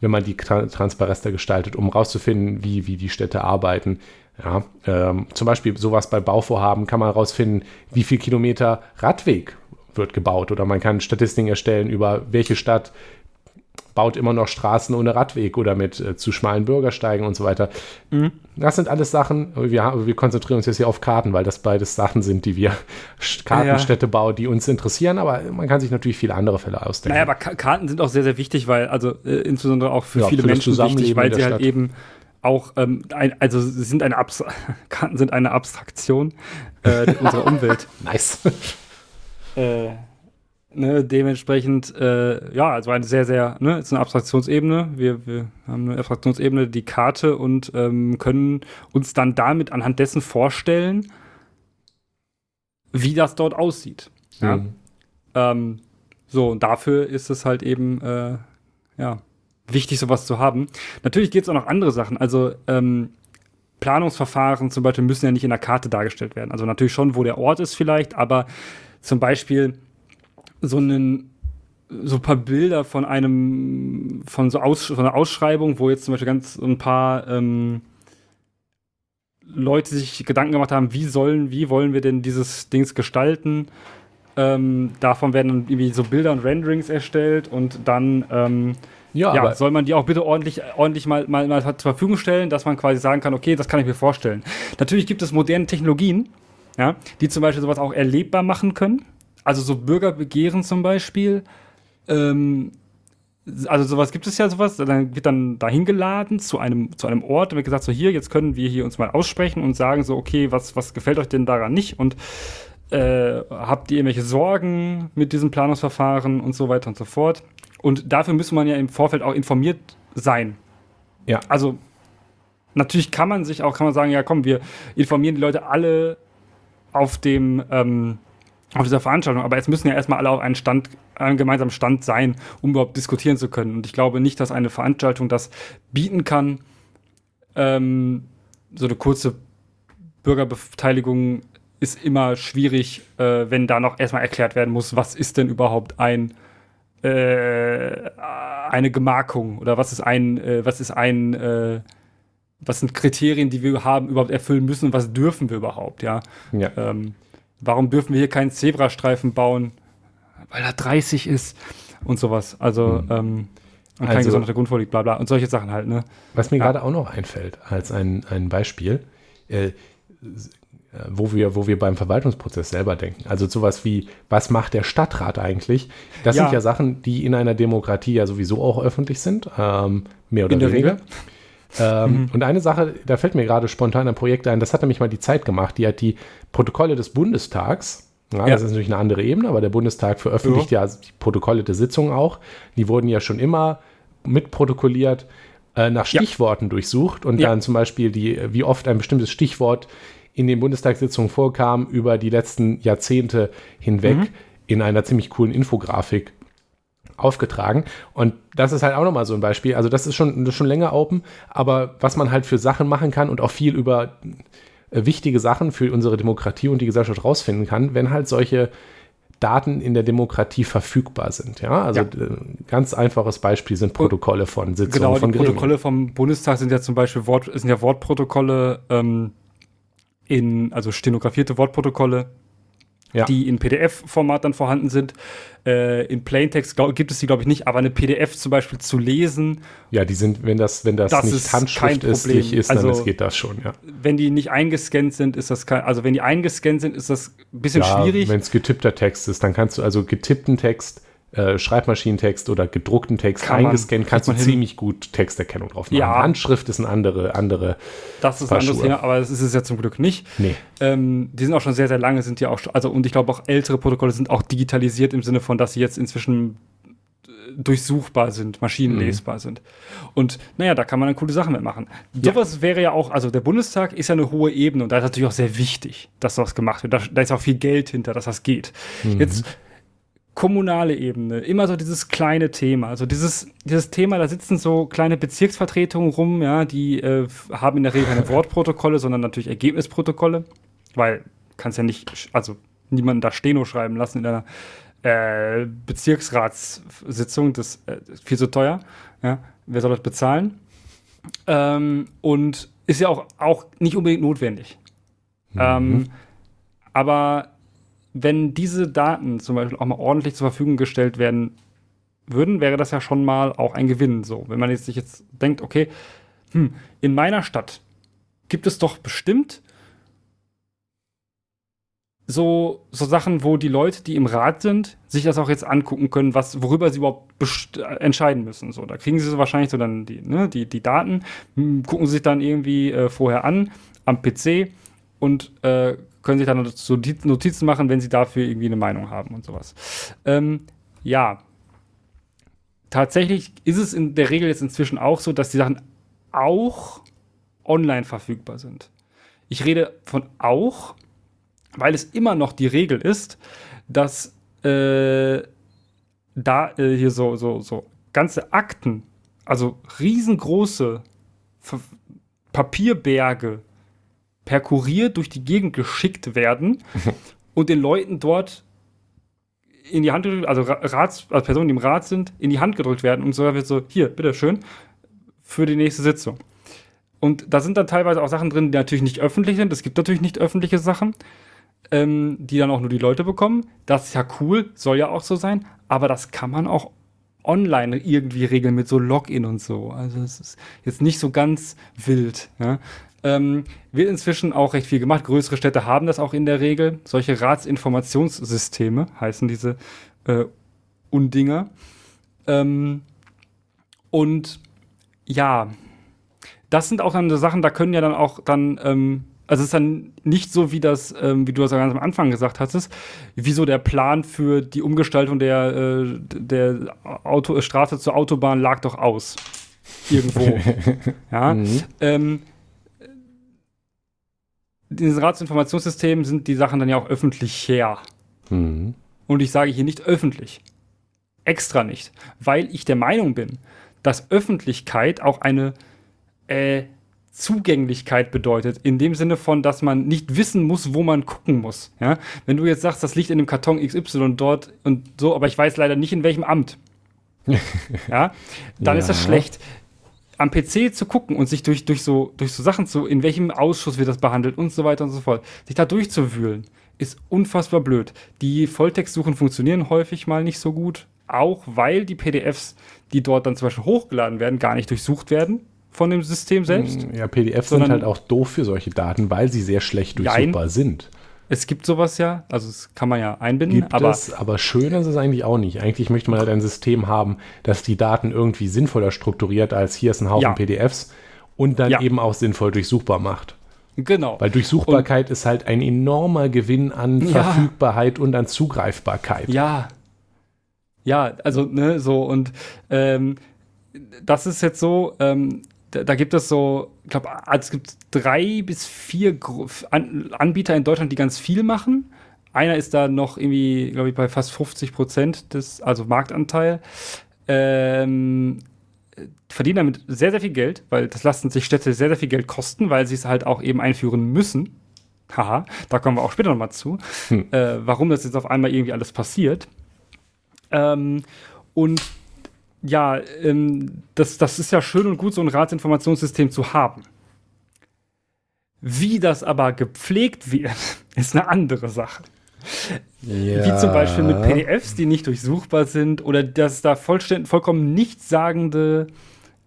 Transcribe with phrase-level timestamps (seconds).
[0.01, 3.99] wenn man die tra transparenter gestaltet, um herauszufinden, wie, wie die Städte arbeiten.
[4.43, 9.55] Ja, ähm, zum Beispiel sowas bei Bauvorhaben kann man herausfinden, wie viel Kilometer Radweg
[9.93, 12.91] wird gebaut oder man kann Statistiken erstellen über welche Stadt
[13.95, 17.69] baut immer noch Straßen ohne Radweg oder mit äh, zu schmalen Bürgersteigen und so weiter.
[18.11, 18.33] Mhm.
[18.57, 21.95] Das sind alles Sachen, wir, wir, konzentrieren uns jetzt hier auf Karten, weil das beides
[21.95, 22.73] Sachen sind, die wir
[23.45, 27.17] Kartenstädte bauen, die uns interessieren, aber man kann sich natürlich viele andere Fälle ausdenken.
[27.17, 30.27] Naja, aber Karten sind auch sehr, sehr wichtig, weil, also äh, insbesondere auch für ja,
[30.27, 31.61] viele für Menschen wichtig, weil sie halt Stadt.
[31.61, 31.91] eben
[32.41, 34.43] auch, ähm, ein, also sind eine Abs
[34.89, 36.33] Karten sind eine Abstraktion
[36.83, 37.87] äh, unserer Umwelt.
[38.03, 38.39] nice.
[39.55, 39.87] äh,
[40.77, 44.89] Ne, dementsprechend, äh, ja, also eine sehr, sehr, ne, ist eine Abstraktionsebene.
[44.97, 48.59] Wir, wir haben eine Abstraktionsebene, die Karte und ähm, können
[48.91, 51.09] uns dann damit anhand dessen vorstellen,
[52.91, 54.11] wie das dort aussieht.
[54.41, 54.57] Ja?
[54.57, 54.73] Mhm.
[55.33, 55.79] Ähm,
[56.27, 58.37] so, und dafür ist es halt eben, äh,
[58.97, 59.19] ja,
[59.71, 60.67] wichtig, sowas zu haben.
[61.03, 62.17] Natürlich gibt es auch noch andere Sachen.
[62.17, 63.11] Also, ähm,
[63.79, 66.51] Planungsverfahren zum Beispiel müssen ja nicht in der Karte dargestellt werden.
[66.51, 68.47] Also natürlich schon, wo der Ort ist vielleicht, aber
[69.01, 69.77] zum Beispiel
[70.67, 71.31] so einen
[71.89, 76.13] so ein paar Bilder von einem, von so Aus, von einer Ausschreibung, wo jetzt zum
[76.13, 77.81] Beispiel ganz ein paar ähm,
[79.45, 83.67] Leute sich Gedanken gemacht haben, wie sollen, wie wollen wir denn dieses Dings gestalten?
[84.37, 88.73] Ähm, davon werden dann irgendwie so Bilder und Renderings erstellt und dann ähm,
[89.13, 92.49] ja, ja soll man die auch bitte ordentlich, ordentlich mal, mal, mal zur Verfügung stellen,
[92.49, 94.43] dass man quasi sagen kann, okay, das kann ich mir vorstellen.
[94.77, 96.27] Natürlich gibt es moderne Technologien,
[96.77, 99.05] ja, die zum Beispiel sowas auch erlebbar machen können.
[99.45, 101.43] Also so Bürgerbegehren zum Beispiel.
[102.09, 102.73] Ähm,
[103.67, 107.23] also sowas gibt es ja sowas, dann wird dann dahin geladen zu einem, zu einem
[107.23, 110.03] Ort und wird gesagt, so hier, jetzt können wir hier uns mal aussprechen und sagen
[110.03, 112.15] so, okay, was, was gefällt euch denn daran nicht und
[112.89, 117.43] äh, habt ihr irgendwelche Sorgen mit diesem Planungsverfahren und so weiter und so fort.
[117.81, 119.79] Und dafür müsste man ja im Vorfeld auch informiert
[120.15, 120.57] sein.
[121.27, 121.39] Ja.
[121.47, 121.77] Also
[122.73, 124.59] natürlich kann man sich auch, kann man sagen, ja komm, wir
[124.95, 126.17] informieren die Leute alle
[126.93, 128.17] auf dem, ähm,
[128.75, 129.43] auf dieser Veranstaltung.
[129.43, 132.97] Aber es müssen ja erstmal alle auf einen Stand, einen gemeinsamen Stand sein, um überhaupt
[132.97, 133.75] diskutieren zu können.
[133.75, 135.49] Und ich glaube nicht, dass eine Veranstaltung das
[135.91, 136.59] bieten kann.
[137.55, 138.25] Ähm,
[138.75, 139.35] so eine kurze
[140.23, 141.41] Bürgerbeteiligung
[141.79, 145.99] ist immer schwierig, äh, wenn da noch erstmal erklärt werden muss, was ist denn überhaupt
[145.99, 146.33] ein
[147.05, 148.09] äh,
[148.69, 151.81] eine Gemarkung oder was ist ein, äh, was ist ein, äh,
[152.59, 156.21] was sind Kriterien, die wir haben, überhaupt erfüllen müssen und was dürfen wir überhaupt, ja.
[156.51, 156.71] ja.
[156.75, 157.13] Ähm,
[157.61, 159.71] warum dürfen wir hier keinen Zebrastreifen bauen?
[160.49, 161.57] Weil er 30 ist
[162.03, 162.57] und sowas.
[162.59, 163.11] Also, mhm.
[163.11, 163.47] ähm,
[163.99, 165.15] und kein also, gesonderter Grund vorliegt, bla bla.
[165.15, 166.03] Und solche Sachen halt, ne?
[166.33, 166.65] Was mir ja.
[166.65, 169.03] gerade auch noch einfällt, als ein, ein Beispiel,
[169.47, 169.71] äh,
[171.09, 173.27] wo wir, wo wir beim Verwaltungsprozess selber denken.
[173.27, 175.89] Also sowas wie, was macht der Stadtrat eigentlich?
[176.23, 176.43] Das ja.
[176.43, 180.59] sind ja Sachen, die in einer Demokratie ja sowieso auch öffentlich sind, ähm, mehr oder
[180.59, 180.93] weniger.
[180.93, 180.97] Regel.
[181.79, 182.29] Ähm, mhm.
[182.33, 185.09] Und eine Sache, da fällt mir gerade spontan ein Projekt ein, das hat nämlich mal
[185.09, 186.15] die Zeit gemacht, die hat die
[186.51, 188.53] Protokolle des Bundestags, ja, ja.
[188.53, 191.75] das ist natürlich eine andere Ebene, aber der Bundestag veröffentlicht ja, ja die Protokolle der
[191.75, 192.39] Sitzungen auch.
[192.75, 193.79] Die wurden ja schon immer
[194.23, 195.27] mitprotokolliert,
[195.75, 199.87] äh, nach Stichworten durchsucht und dann zum Beispiel die, wie oft ein bestimmtes Stichwort
[200.33, 204.27] in den Bundestagssitzungen vorkam über die letzten Jahrzehnte hinweg mhm.
[204.67, 206.33] in einer ziemlich coolen Infografik
[207.17, 207.85] aufgetragen.
[208.13, 209.75] Und das ist halt auch nochmal so ein Beispiel.
[209.75, 212.87] Also das ist schon, das ist schon länger open, aber was man halt für Sachen
[212.87, 214.17] machen kann und auch viel über
[214.91, 218.69] äh, wichtige Sachen für unsere Demokratie und die Gesellschaft rausfinden kann, wenn halt solche
[219.39, 221.61] Daten in der Demokratie verfügbar sind.
[221.61, 222.05] Ja, also ja.
[222.05, 226.71] Äh, ganz einfaches Beispiel sind Protokolle von Sitzungen genau, von die Protokolle vom Bundestag sind
[226.71, 229.31] ja zum Beispiel Wort, sind ja Wortprotokolle ähm,
[230.27, 232.29] in, also stenografierte Wortprotokolle
[233.15, 233.25] ja.
[233.25, 235.13] die in PDF-Format dann vorhanden sind.
[235.65, 238.77] Äh, in Plaintext glaub, gibt es die, glaube ich, nicht, aber eine PDF zum Beispiel
[238.77, 239.61] zu lesen.
[239.89, 243.35] Ja, die sind, wenn das, wenn das, das nicht handschriftlich ist, dann also, geht das
[243.35, 243.73] schon, ja.
[243.81, 247.35] Wenn die nicht eingescannt sind, ist das kein, also wenn die eingescannt sind, ist das
[247.53, 248.29] ein bisschen ja, schwierig.
[248.29, 251.04] Wenn es getippter Text ist, dann kannst du also getippten Text
[251.35, 254.53] äh, Schreibmaschinentext oder gedruckten Text Kann eingescannt, man- kannst du kriegt man hin.
[254.53, 255.97] ziemlich gut Texterkennung drauf machen.
[255.99, 256.21] Ja.
[256.21, 257.75] Handschrift ist eine andere, andere.
[258.21, 258.87] Das ist Paar ein anderes Schuhe.
[258.87, 260.25] Thema, aber das ist es ja zum Glück nicht.
[260.37, 260.55] Nee.
[260.79, 263.11] Ähm, die sind auch schon sehr, sehr lange, sind ja auch schon, also und ich
[263.11, 266.57] glaube auch ältere Protokolle sind auch digitalisiert im Sinne von, dass sie jetzt inzwischen
[267.27, 269.61] äh, durchsuchbar sind, maschinenlesbar sind.
[270.13, 271.87] Und naja, da kann man dann coole Sachen mitmachen.
[272.21, 275.03] Sowas wäre ja auch, also der Bundestag ist ja eine hohe Ebene und da ist
[275.03, 276.93] natürlich auch sehr wichtig, dass sowas gemacht wird.
[276.93, 278.71] Da, da ist auch viel Geld hinter, dass das geht.
[279.17, 279.45] Jetzt
[280.35, 282.89] kommunale Ebene, immer so dieses kleine Thema.
[282.89, 287.83] Also dieses, dieses Thema, da sitzen so kleine Bezirksvertretungen rum, ja, die äh, haben in
[287.83, 290.43] der Regel keine Wortprotokolle, sondern natürlich Ergebnisprotokolle,
[290.93, 291.23] weil
[291.57, 292.57] kannst ja nicht, also
[292.89, 294.43] niemanden da Steno schreiben lassen in einer
[295.03, 298.81] äh, Bezirksratssitzung, das äh, ist viel zu teuer.
[299.23, 299.39] Ja.
[299.67, 300.59] Wer soll das bezahlen?
[301.47, 304.77] Ähm, und ist ja auch, auch nicht unbedingt notwendig.
[305.57, 306.09] Ähm,
[306.91, 307.54] aber
[308.17, 311.57] wenn diese Daten zum Beispiel auch mal ordentlich zur Verfügung gestellt werden
[312.27, 314.23] würden, wäre das ja schon mal auch ein Gewinn.
[314.23, 315.89] So, wenn man jetzt sich jetzt denkt, okay,
[316.53, 317.81] hm, in meiner Stadt
[318.47, 319.61] gibt es doch bestimmt
[322.25, 326.09] so, so Sachen, wo die Leute, die im Rat sind, sich das auch jetzt angucken
[326.09, 328.71] können, was, worüber sie überhaupt äh, entscheiden müssen.
[328.71, 331.25] So, da kriegen sie so wahrscheinlich so dann die, ne, die, die Daten,
[331.55, 333.71] hm, gucken sie sich dann irgendwie äh, vorher an
[334.05, 334.71] am PC
[335.19, 336.47] und äh, können sich
[337.01, 339.75] die Notizen machen, wenn sie dafür irgendwie eine Meinung haben und sowas.
[340.25, 340.61] Ähm,
[341.03, 341.43] ja.
[342.89, 345.81] Tatsächlich ist es in der Regel jetzt inzwischen auch so, dass die Sachen
[346.31, 347.01] auch
[347.63, 348.89] online verfügbar sind.
[349.49, 350.95] Ich rede von auch,
[351.77, 353.37] weil es immer noch die Regel ist,
[353.87, 354.33] dass
[354.63, 355.43] äh,
[356.33, 359.03] da äh, hier so, so, so ganze Akten,
[359.45, 361.03] also riesengroße
[362.51, 363.61] Papierberge
[364.45, 366.83] per Kurier durch die Gegend geschickt werden
[367.53, 368.63] und den Leuten dort
[369.91, 372.59] in die Hand gedrückt, also Ra- Rats, also Personen, die im Rat sind, in die
[372.59, 374.59] Hand gedrückt werden und so wird so, hier, bitteschön,
[375.43, 376.39] für die nächste Sitzung.
[377.19, 379.71] Und da sind dann teilweise auch Sachen drin, die natürlich nicht öffentlich sind.
[379.71, 381.15] Es gibt natürlich nicht öffentliche Sachen,
[381.91, 383.67] ähm, die dann auch nur die Leute bekommen.
[383.85, 386.91] Das ist ja cool, soll ja auch so sein, aber das kann man auch
[387.47, 389.91] online irgendwie regeln mit so Login und so.
[389.91, 392.49] Also es ist jetzt nicht so ganz wild.
[392.59, 392.79] Ja.
[393.23, 395.23] Ähm, wird inzwischen auch recht viel gemacht.
[395.23, 396.99] Größere Städte haben das auch in der Regel.
[397.05, 399.77] Solche Ratsinformationssysteme heißen diese
[400.25, 400.45] äh,
[401.09, 401.69] Undinger.
[402.45, 403.01] Ähm,
[404.11, 404.59] und
[405.25, 405.69] ja,
[406.69, 409.67] das sind auch dann so Sachen, da können ja dann auch dann, ähm, also es
[409.67, 412.91] ist dann nicht so, wie das, ähm, wie du das ganz am Anfang gesagt hattest,
[413.35, 418.79] wie so der Plan für die Umgestaltung der, äh, der Auto, Straße zur Autobahn lag
[418.79, 419.35] doch aus.
[420.09, 420.59] Irgendwo.
[421.31, 421.55] ja.
[421.99, 422.41] Ähm,
[424.89, 427.99] in diesen Ratsinformationssystemen sind die Sachen dann ja auch öffentlich her.
[428.49, 428.95] Mhm.
[429.27, 430.61] Und ich sage hier nicht öffentlich.
[431.43, 432.11] Extra nicht.
[432.39, 433.59] Weil ich der Meinung bin,
[434.03, 435.73] dass Öffentlichkeit auch eine
[436.47, 436.83] äh,
[437.35, 438.79] Zugänglichkeit bedeutet.
[438.83, 441.91] In dem Sinne von, dass man nicht wissen muss, wo man gucken muss.
[441.99, 442.17] Ja?
[442.45, 445.57] Wenn du jetzt sagst, das liegt in dem Karton XY dort und so, aber ich
[445.57, 446.77] weiß leider nicht, in welchem Amt.
[448.07, 448.31] ja,
[448.79, 449.25] dann ist das Ja.
[449.25, 449.59] schlecht.
[450.37, 453.51] Am PC zu gucken und sich durch, durch, so, durch so Sachen zu, in welchem
[453.51, 456.65] Ausschuss wird das behandelt und so weiter und so fort, sich da durchzuwühlen,
[456.97, 458.13] ist unfassbar blöd.
[458.41, 462.75] Die Volltextsuchen funktionieren häufig mal nicht so gut, auch weil die PDFs,
[463.11, 465.61] die dort dann zum Beispiel hochgeladen werden, gar nicht durchsucht werden
[465.95, 467.07] von dem System selbst.
[467.13, 471.09] Ja, PDFs sind halt auch doof für solche Daten, weil sie sehr schlecht durchsuchbar sind.
[471.47, 474.93] Es gibt sowas ja, also das kann man ja einbinden, Gibt aber es, aber schön
[474.93, 475.79] ist es eigentlich auch nicht.
[475.79, 480.09] Eigentlich möchte man halt ein System haben, das die Daten irgendwie sinnvoller strukturiert, als hier
[480.09, 480.53] ist ein Haufen Ja.
[480.53, 481.13] PDFs
[481.55, 482.01] und dann Ja.
[482.01, 483.55] eben auch sinnvoll durchsuchbar macht.
[483.95, 484.37] genau.
[484.41, 487.43] Weil Durchsuchbarkeit ist halt ein enormer Gewinn an Ja.
[487.43, 489.47] Verfügbarkeit und an Zugreifbarkeit.
[489.49, 489.87] Ja.
[491.03, 492.51] Ja, also, ne, so, und
[492.89, 493.35] ähm,
[494.23, 495.61] das ist jetzt so, ähm,
[495.95, 499.37] da, da gibt es so, ich glaube, es gibt drei bis vier
[499.91, 502.11] Anbieter in Deutschland, die ganz viel machen.
[502.53, 506.81] Einer ist da noch irgendwie, glaube ich, bei fast 50 Prozent des, also Marktanteil.
[507.47, 508.59] Ähm,
[509.49, 512.47] verdienen damit sehr, sehr viel Geld, weil das lassen sich Städte sehr, sehr viel Geld
[512.47, 514.79] kosten, weil sie es halt auch eben einführen müssen.
[515.35, 516.97] Haha, da kommen wir auch später nochmal zu,
[517.29, 519.67] äh, warum das jetzt auf einmal irgendwie alles passiert.
[520.71, 521.23] Ähm,
[521.73, 522.01] und
[522.85, 527.03] ja, ähm, das, das ist ja schön und gut, so ein Ratsinformationssystem zu haben.
[528.81, 530.71] Wie das aber gepflegt wird,
[531.15, 532.23] ist eine andere Sache.
[533.21, 539.07] Wie zum Beispiel mit PDFs, die nicht durchsuchbar sind oder dass da vollkommen nichtssagende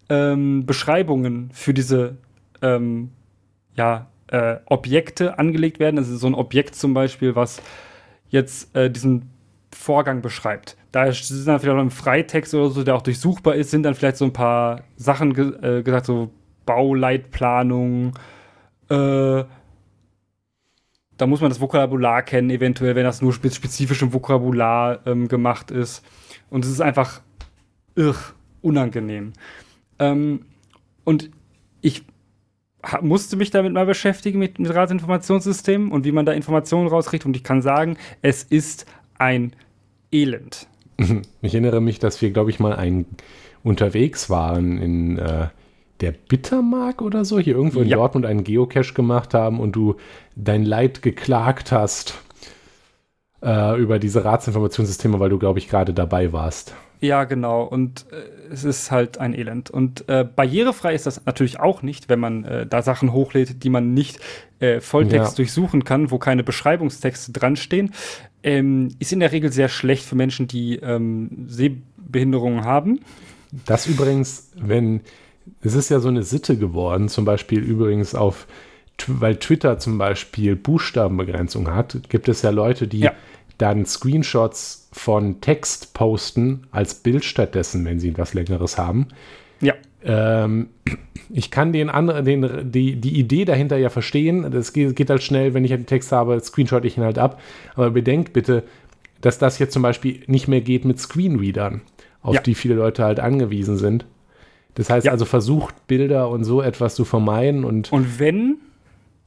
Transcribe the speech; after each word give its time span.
ähm, 0.09 0.67
Beschreibungen 0.67 1.51
für 1.53 1.75
diese 1.75 2.17
ähm, 2.63 3.11
ja, 3.77 4.09
äh, 4.29 4.57
Objekte 4.67 5.39
angelegt 5.39 5.79
werden. 5.79 5.99
Also 5.99 6.17
so 6.17 6.27
ein 6.27 6.35
Objekt 6.35 6.75
zum 6.75 6.95
Beispiel, 6.95 7.35
was 7.37 7.63
jetzt 8.31 8.75
äh, 8.77 8.91
diesen 8.91 9.31
Vorgang 9.75 10.23
beschreibt. 10.23 10.77
Da 10.93 11.13
sind 11.13 11.47
dann 11.47 11.61
vielleicht 11.61 11.77
noch 11.77 11.83
im 11.83 11.91
Freitext 11.91 12.55
oder 12.55 12.71
so, 12.71 12.85
der 12.85 12.97
auch 12.97 13.03
durchsuchbar 13.03 13.55
ist, 13.55 13.71
sind 13.71 13.83
dann 13.83 13.95
vielleicht 13.95 14.17
so 14.17 14.25
ein 14.25 14.33
paar 14.33 14.83
Sachen 14.97 15.35
ge 15.35 15.79
äh, 15.79 15.83
gesagt, 15.83 16.07
so 16.07 16.31
Bauleitplanung, 16.65 18.15
äh, 18.89 19.45
da 21.19 21.27
muss 21.27 21.41
man 21.41 21.51
das 21.51 21.61
Vokabular 21.61 22.23
kennen, 22.23 22.49
eventuell, 22.51 22.95
wenn 22.95 23.05
das 23.05 23.21
nur 23.21 23.33
spezifisch 23.33 24.05
Vokabular 24.13 25.01
ähm, 25.07 25.29
gemacht 25.29 25.71
ist. 25.71 26.05
Und 26.49 26.65
es 26.65 26.71
ist 26.71 26.81
einfach 26.81 27.21
irr, 27.97 28.17
unangenehm. 28.63 29.33
Ähm, 29.99 30.47
und 31.05 31.31
ich 31.81 32.05
musste 33.01 33.37
mich 33.37 33.51
damit 33.51 33.73
mal 33.73 33.87
beschäftigen 33.87 34.39
mit, 34.39 34.59
mit 34.59 34.73
Ratsinformationssystemen 34.73 35.91
und 35.91 36.05
wie 36.05 36.13
man 36.13 36.25
da 36.25 36.33
Informationen 36.33 36.87
rauskriegt. 36.87 37.27
Und 37.27 37.37
ich 37.37 37.43
kann 37.43 37.63
sagen, 37.63 37.97
es 38.23 38.45
ist 38.45 38.87
ein 39.19 39.53
Elend. 40.13 40.67
Ich 41.43 41.55
erinnere 41.55 41.81
mich, 41.81 42.01
dass 42.01 42.21
wir, 42.21 42.33
glaube 42.33 42.51
ich, 42.51 42.59
mal 42.59 42.75
ein 42.75 43.07
unterwegs 43.63 44.31
waren 44.31 44.79
in 44.79 45.19
äh, 45.19 45.47
der 46.01 46.13
Bittermark 46.13 47.03
oder 47.03 47.25
so, 47.25 47.39
hier 47.39 47.55
irgendwo 47.55 47.81
in 47.81 47.89
ja. 47.89 47.97
Dortmund 47.97 48.27
einen 48.27 48.45
Geocache 48.45 48.95
gemacht 48.95 49.35
haben 49.35 49.61
und 49.61 49.73
du 49.73 49.97
dein 50.35 50.65
Leid 50.65 51.03
geklagt 51.03 51.71
hast 51.73 52.15
äh, 53.43 53.81
über 53.81 53.99
diese 53.99 54.25
Ratsinformationssysteme, 54.25 55.21
weil 55.21 55.31
du, 55.31 55.39
glaube 55.39 55.59
ich, 55.59 55.69
gerade 55.69 55.95
dabei 55.95 56.33
warst. 56.33 56.75
Ja, 57.01 57.25
genau. 57.25 57.63
Und 57.63 58.07
äh, 58.11 58.53
es 58.53 58.65
ist 58.65 58.91
halt 58.91 59.19
ein 59.19 59.35
Elend. 59.35 59.71
Und 59.71 60.09
äh, 60.09 60.25
barrierefrei 60.25 60.95
ist 60.95 61.07
das 61.07 61.25
natürlich 61.27 61.61
auch 61.61 61.83
nicht, 61.83 62.09
wenn 62.09 62.19
man 62.19 62.45
äh, 62.45 62.67
da 62.67 62.83
Sachen 62.83 63.13
hochlädt, 63.13 63.63
die 63.63 63.71
man 63.71 63.95
nicht 63.95 64.19
äh, 64.59 64.81
Volltext 64.81 65.33
ja. 65.33 65.37
durchsuchen 65.37 65.85
kann, 65.85 66.11
wo 66.11 66.19
keine 66.19 66.43
Beschreibungstexte 66.43 67.33
dran 67.33 67.57
stehen. 67.57 67.93
Ähm, 68.43 68.89
ist 68.99 69.13
in 69.13 69.21
der 69.21 69.33
Regel 69.33 69.53
sehr 69.53 69.69
schlecht 69.69 70.05
für 70.05 70.17
Menschen, 70.17 70.49
die 70.49 70.77
ähm, 70.77 71.47
Sehbehinderungen 71.47 72.65
haben. 72.65 73.01
Das 73.65 73.87
übrigens, 73.87 74.51
wenn 74.57 75.01
es 75.63 75.75
ist 75.75 75.89
ja 75.89 76.01
so 76.01 76.09
eine 76.09 76.23
Sitte 76.23 76.57
geworden, 76.57 77.09
zum 77.09 77.25
Beispiel 77.25 77.61
übrigens 77.61 78.15
auf, 78.15 78.47
weil 79.07 79.37
Twitter 79.37 79.79
zum 79.79 79.99
Beispiel 79.99 80.57
Buchstabenbegrenzung 80.57 81.73
hat, 81.73 81.99
gibt 82.09 82.29
es 82.29 82.43
ja 82.43 82.51
Leute, 82.51 82.89
die 82.89 83.01
ja. 83.01 83.13
Dann 83.59 83.85
Screenshots 83.87 84.89
von 84.93 85.41
Text 85.41 85.95
posten 85.95 86.67
als 86.71 86.95
Bild 86.95 87.25
stattdessen, 87.25 87.85
wenn 87.85 88.01
sie 88.01 88.09
etwas 88.09 88.35
Längeres 88.35 88.79
haben. 88.79 89.09
Ja. 89.61 89.75
Ähm, 90.05 90.69
ich 91.31 91.51
kann 91.51 91.73
den 91.73 91.91
anderen, 91.91 92.25
den, 92.25 92.73
die, 92.73 92.97
die 92.97 93.19
Idee 93.19 93.45
dahinter 93.45 93.77
ja 93.77 93.91
verstehen. 93.91 94.51
Das 94.51 94.73
geht, 94.73 94.97
geht 94.97 95.11
halt 95.11 95.23
schnell, 95.23 95.55
wenn 95.55 95.65
ich 95.65 95.73
einen 95.73 95.87
Text 95.87 96.13
habe, 96.13 96.41
screenshot 96.41 96.85
ich 96.85 96.97
ihn 96.97 97.05
halt 97.05 97.19
ab. 97.19 97.41
Aber 97.75 97.91
bedenkt 97.91 98.33
bitte, 98.33 98.63
dass 99.21 99.39
das 99.39 99.59
jetzt 99.59 99.73
zum 99.73 99.83
Beispiel 99.83 100.23
nicht 100.27 100.49
mehr 100.49 100.61
geht 100.61 100.85
mit 100.85 100.99
Screenreadern, 101.01 101.83
auf 102.23 102.37
ja. 102.37 102.41
die 102.41 102.55
viele 102.55 102.75
Leute 102.75 103.05
halt 103.05 103.21
angewiesen 103.21 103.77
sind. 103.77 104.07
Das 104.75 104.91
heißt 104.91 105.07
ja. 105.07 105.13
also, 105.13 105.25
versucht 105.25 105.89
Bilder 105.89 106.31
und 106.31 106.45
so 106.45 106.63
etwas 106.63 106.95
zu 106.95 107.05
vermeiden 107.05 107.65
und. 107.65 107.93
Und 107.93 108.21
wenn, 108.21 108.59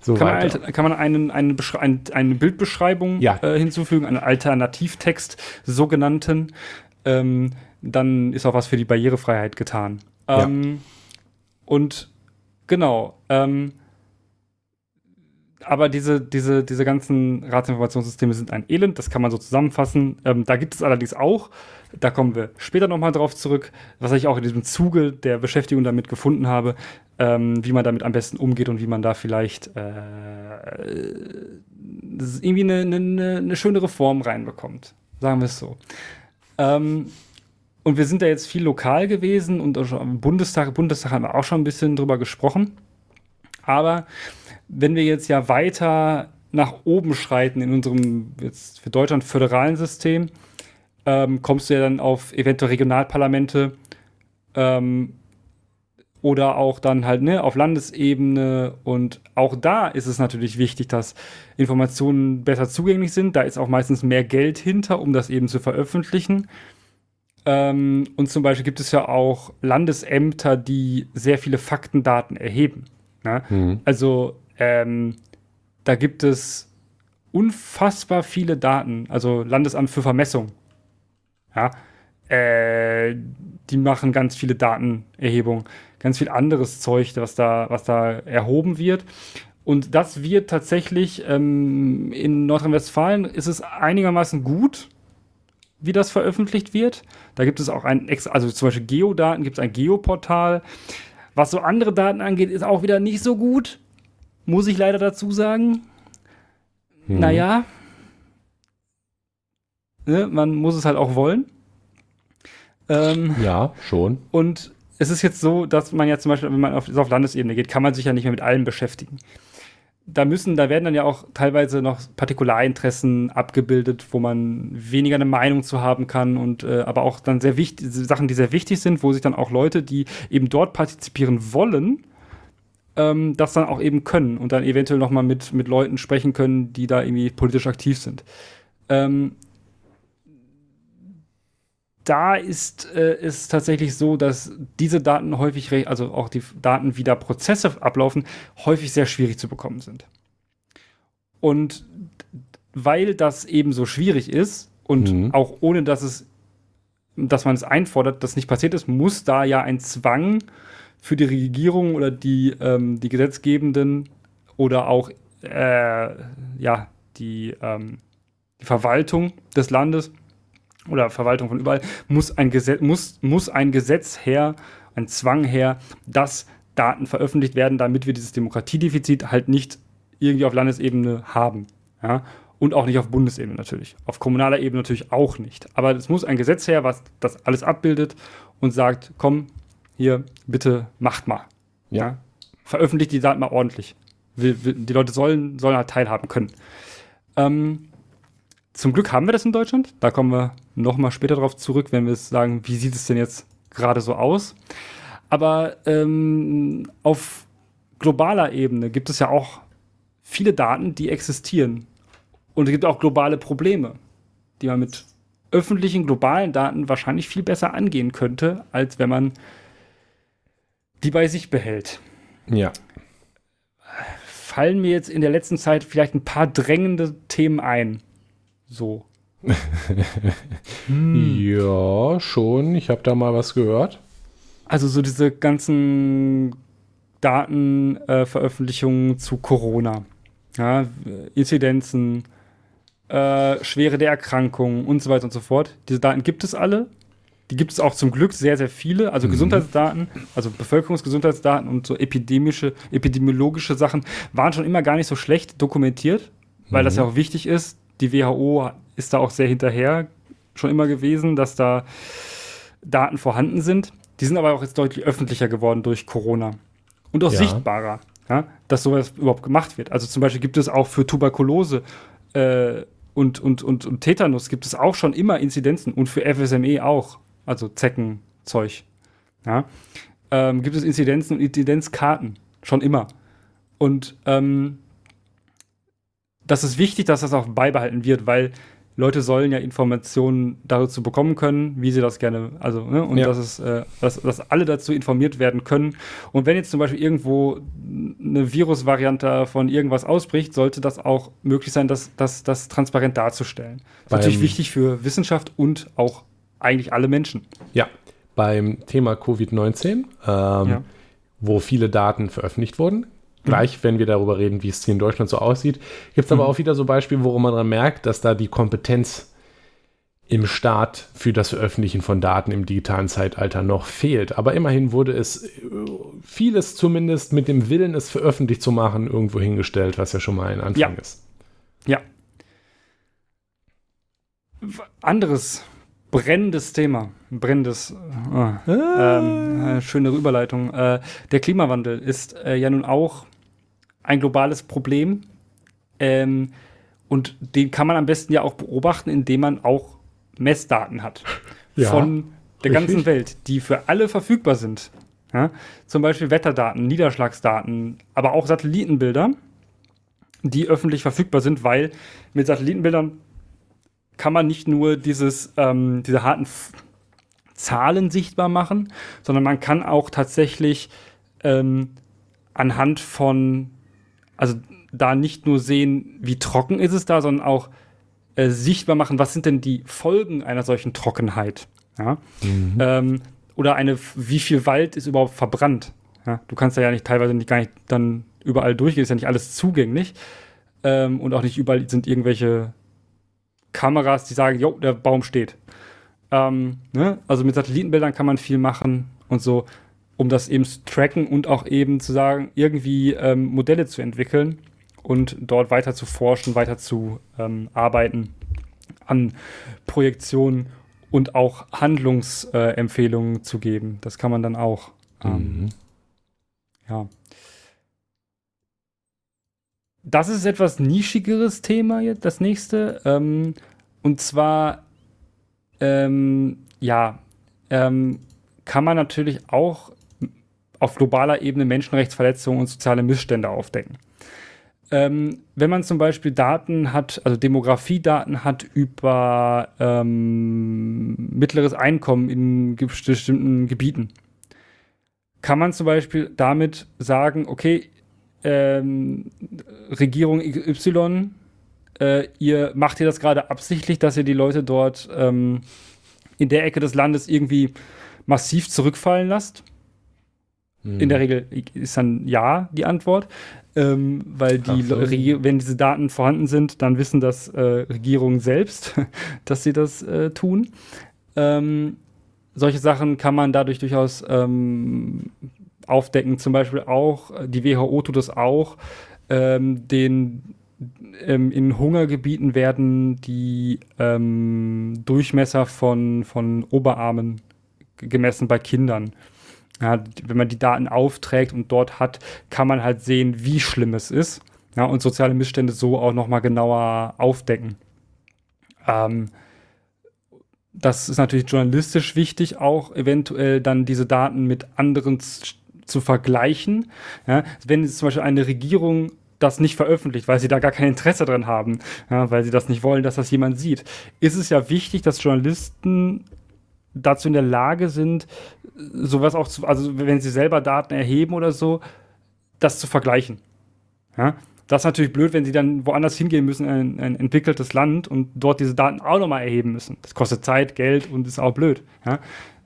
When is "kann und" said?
126.08-126.64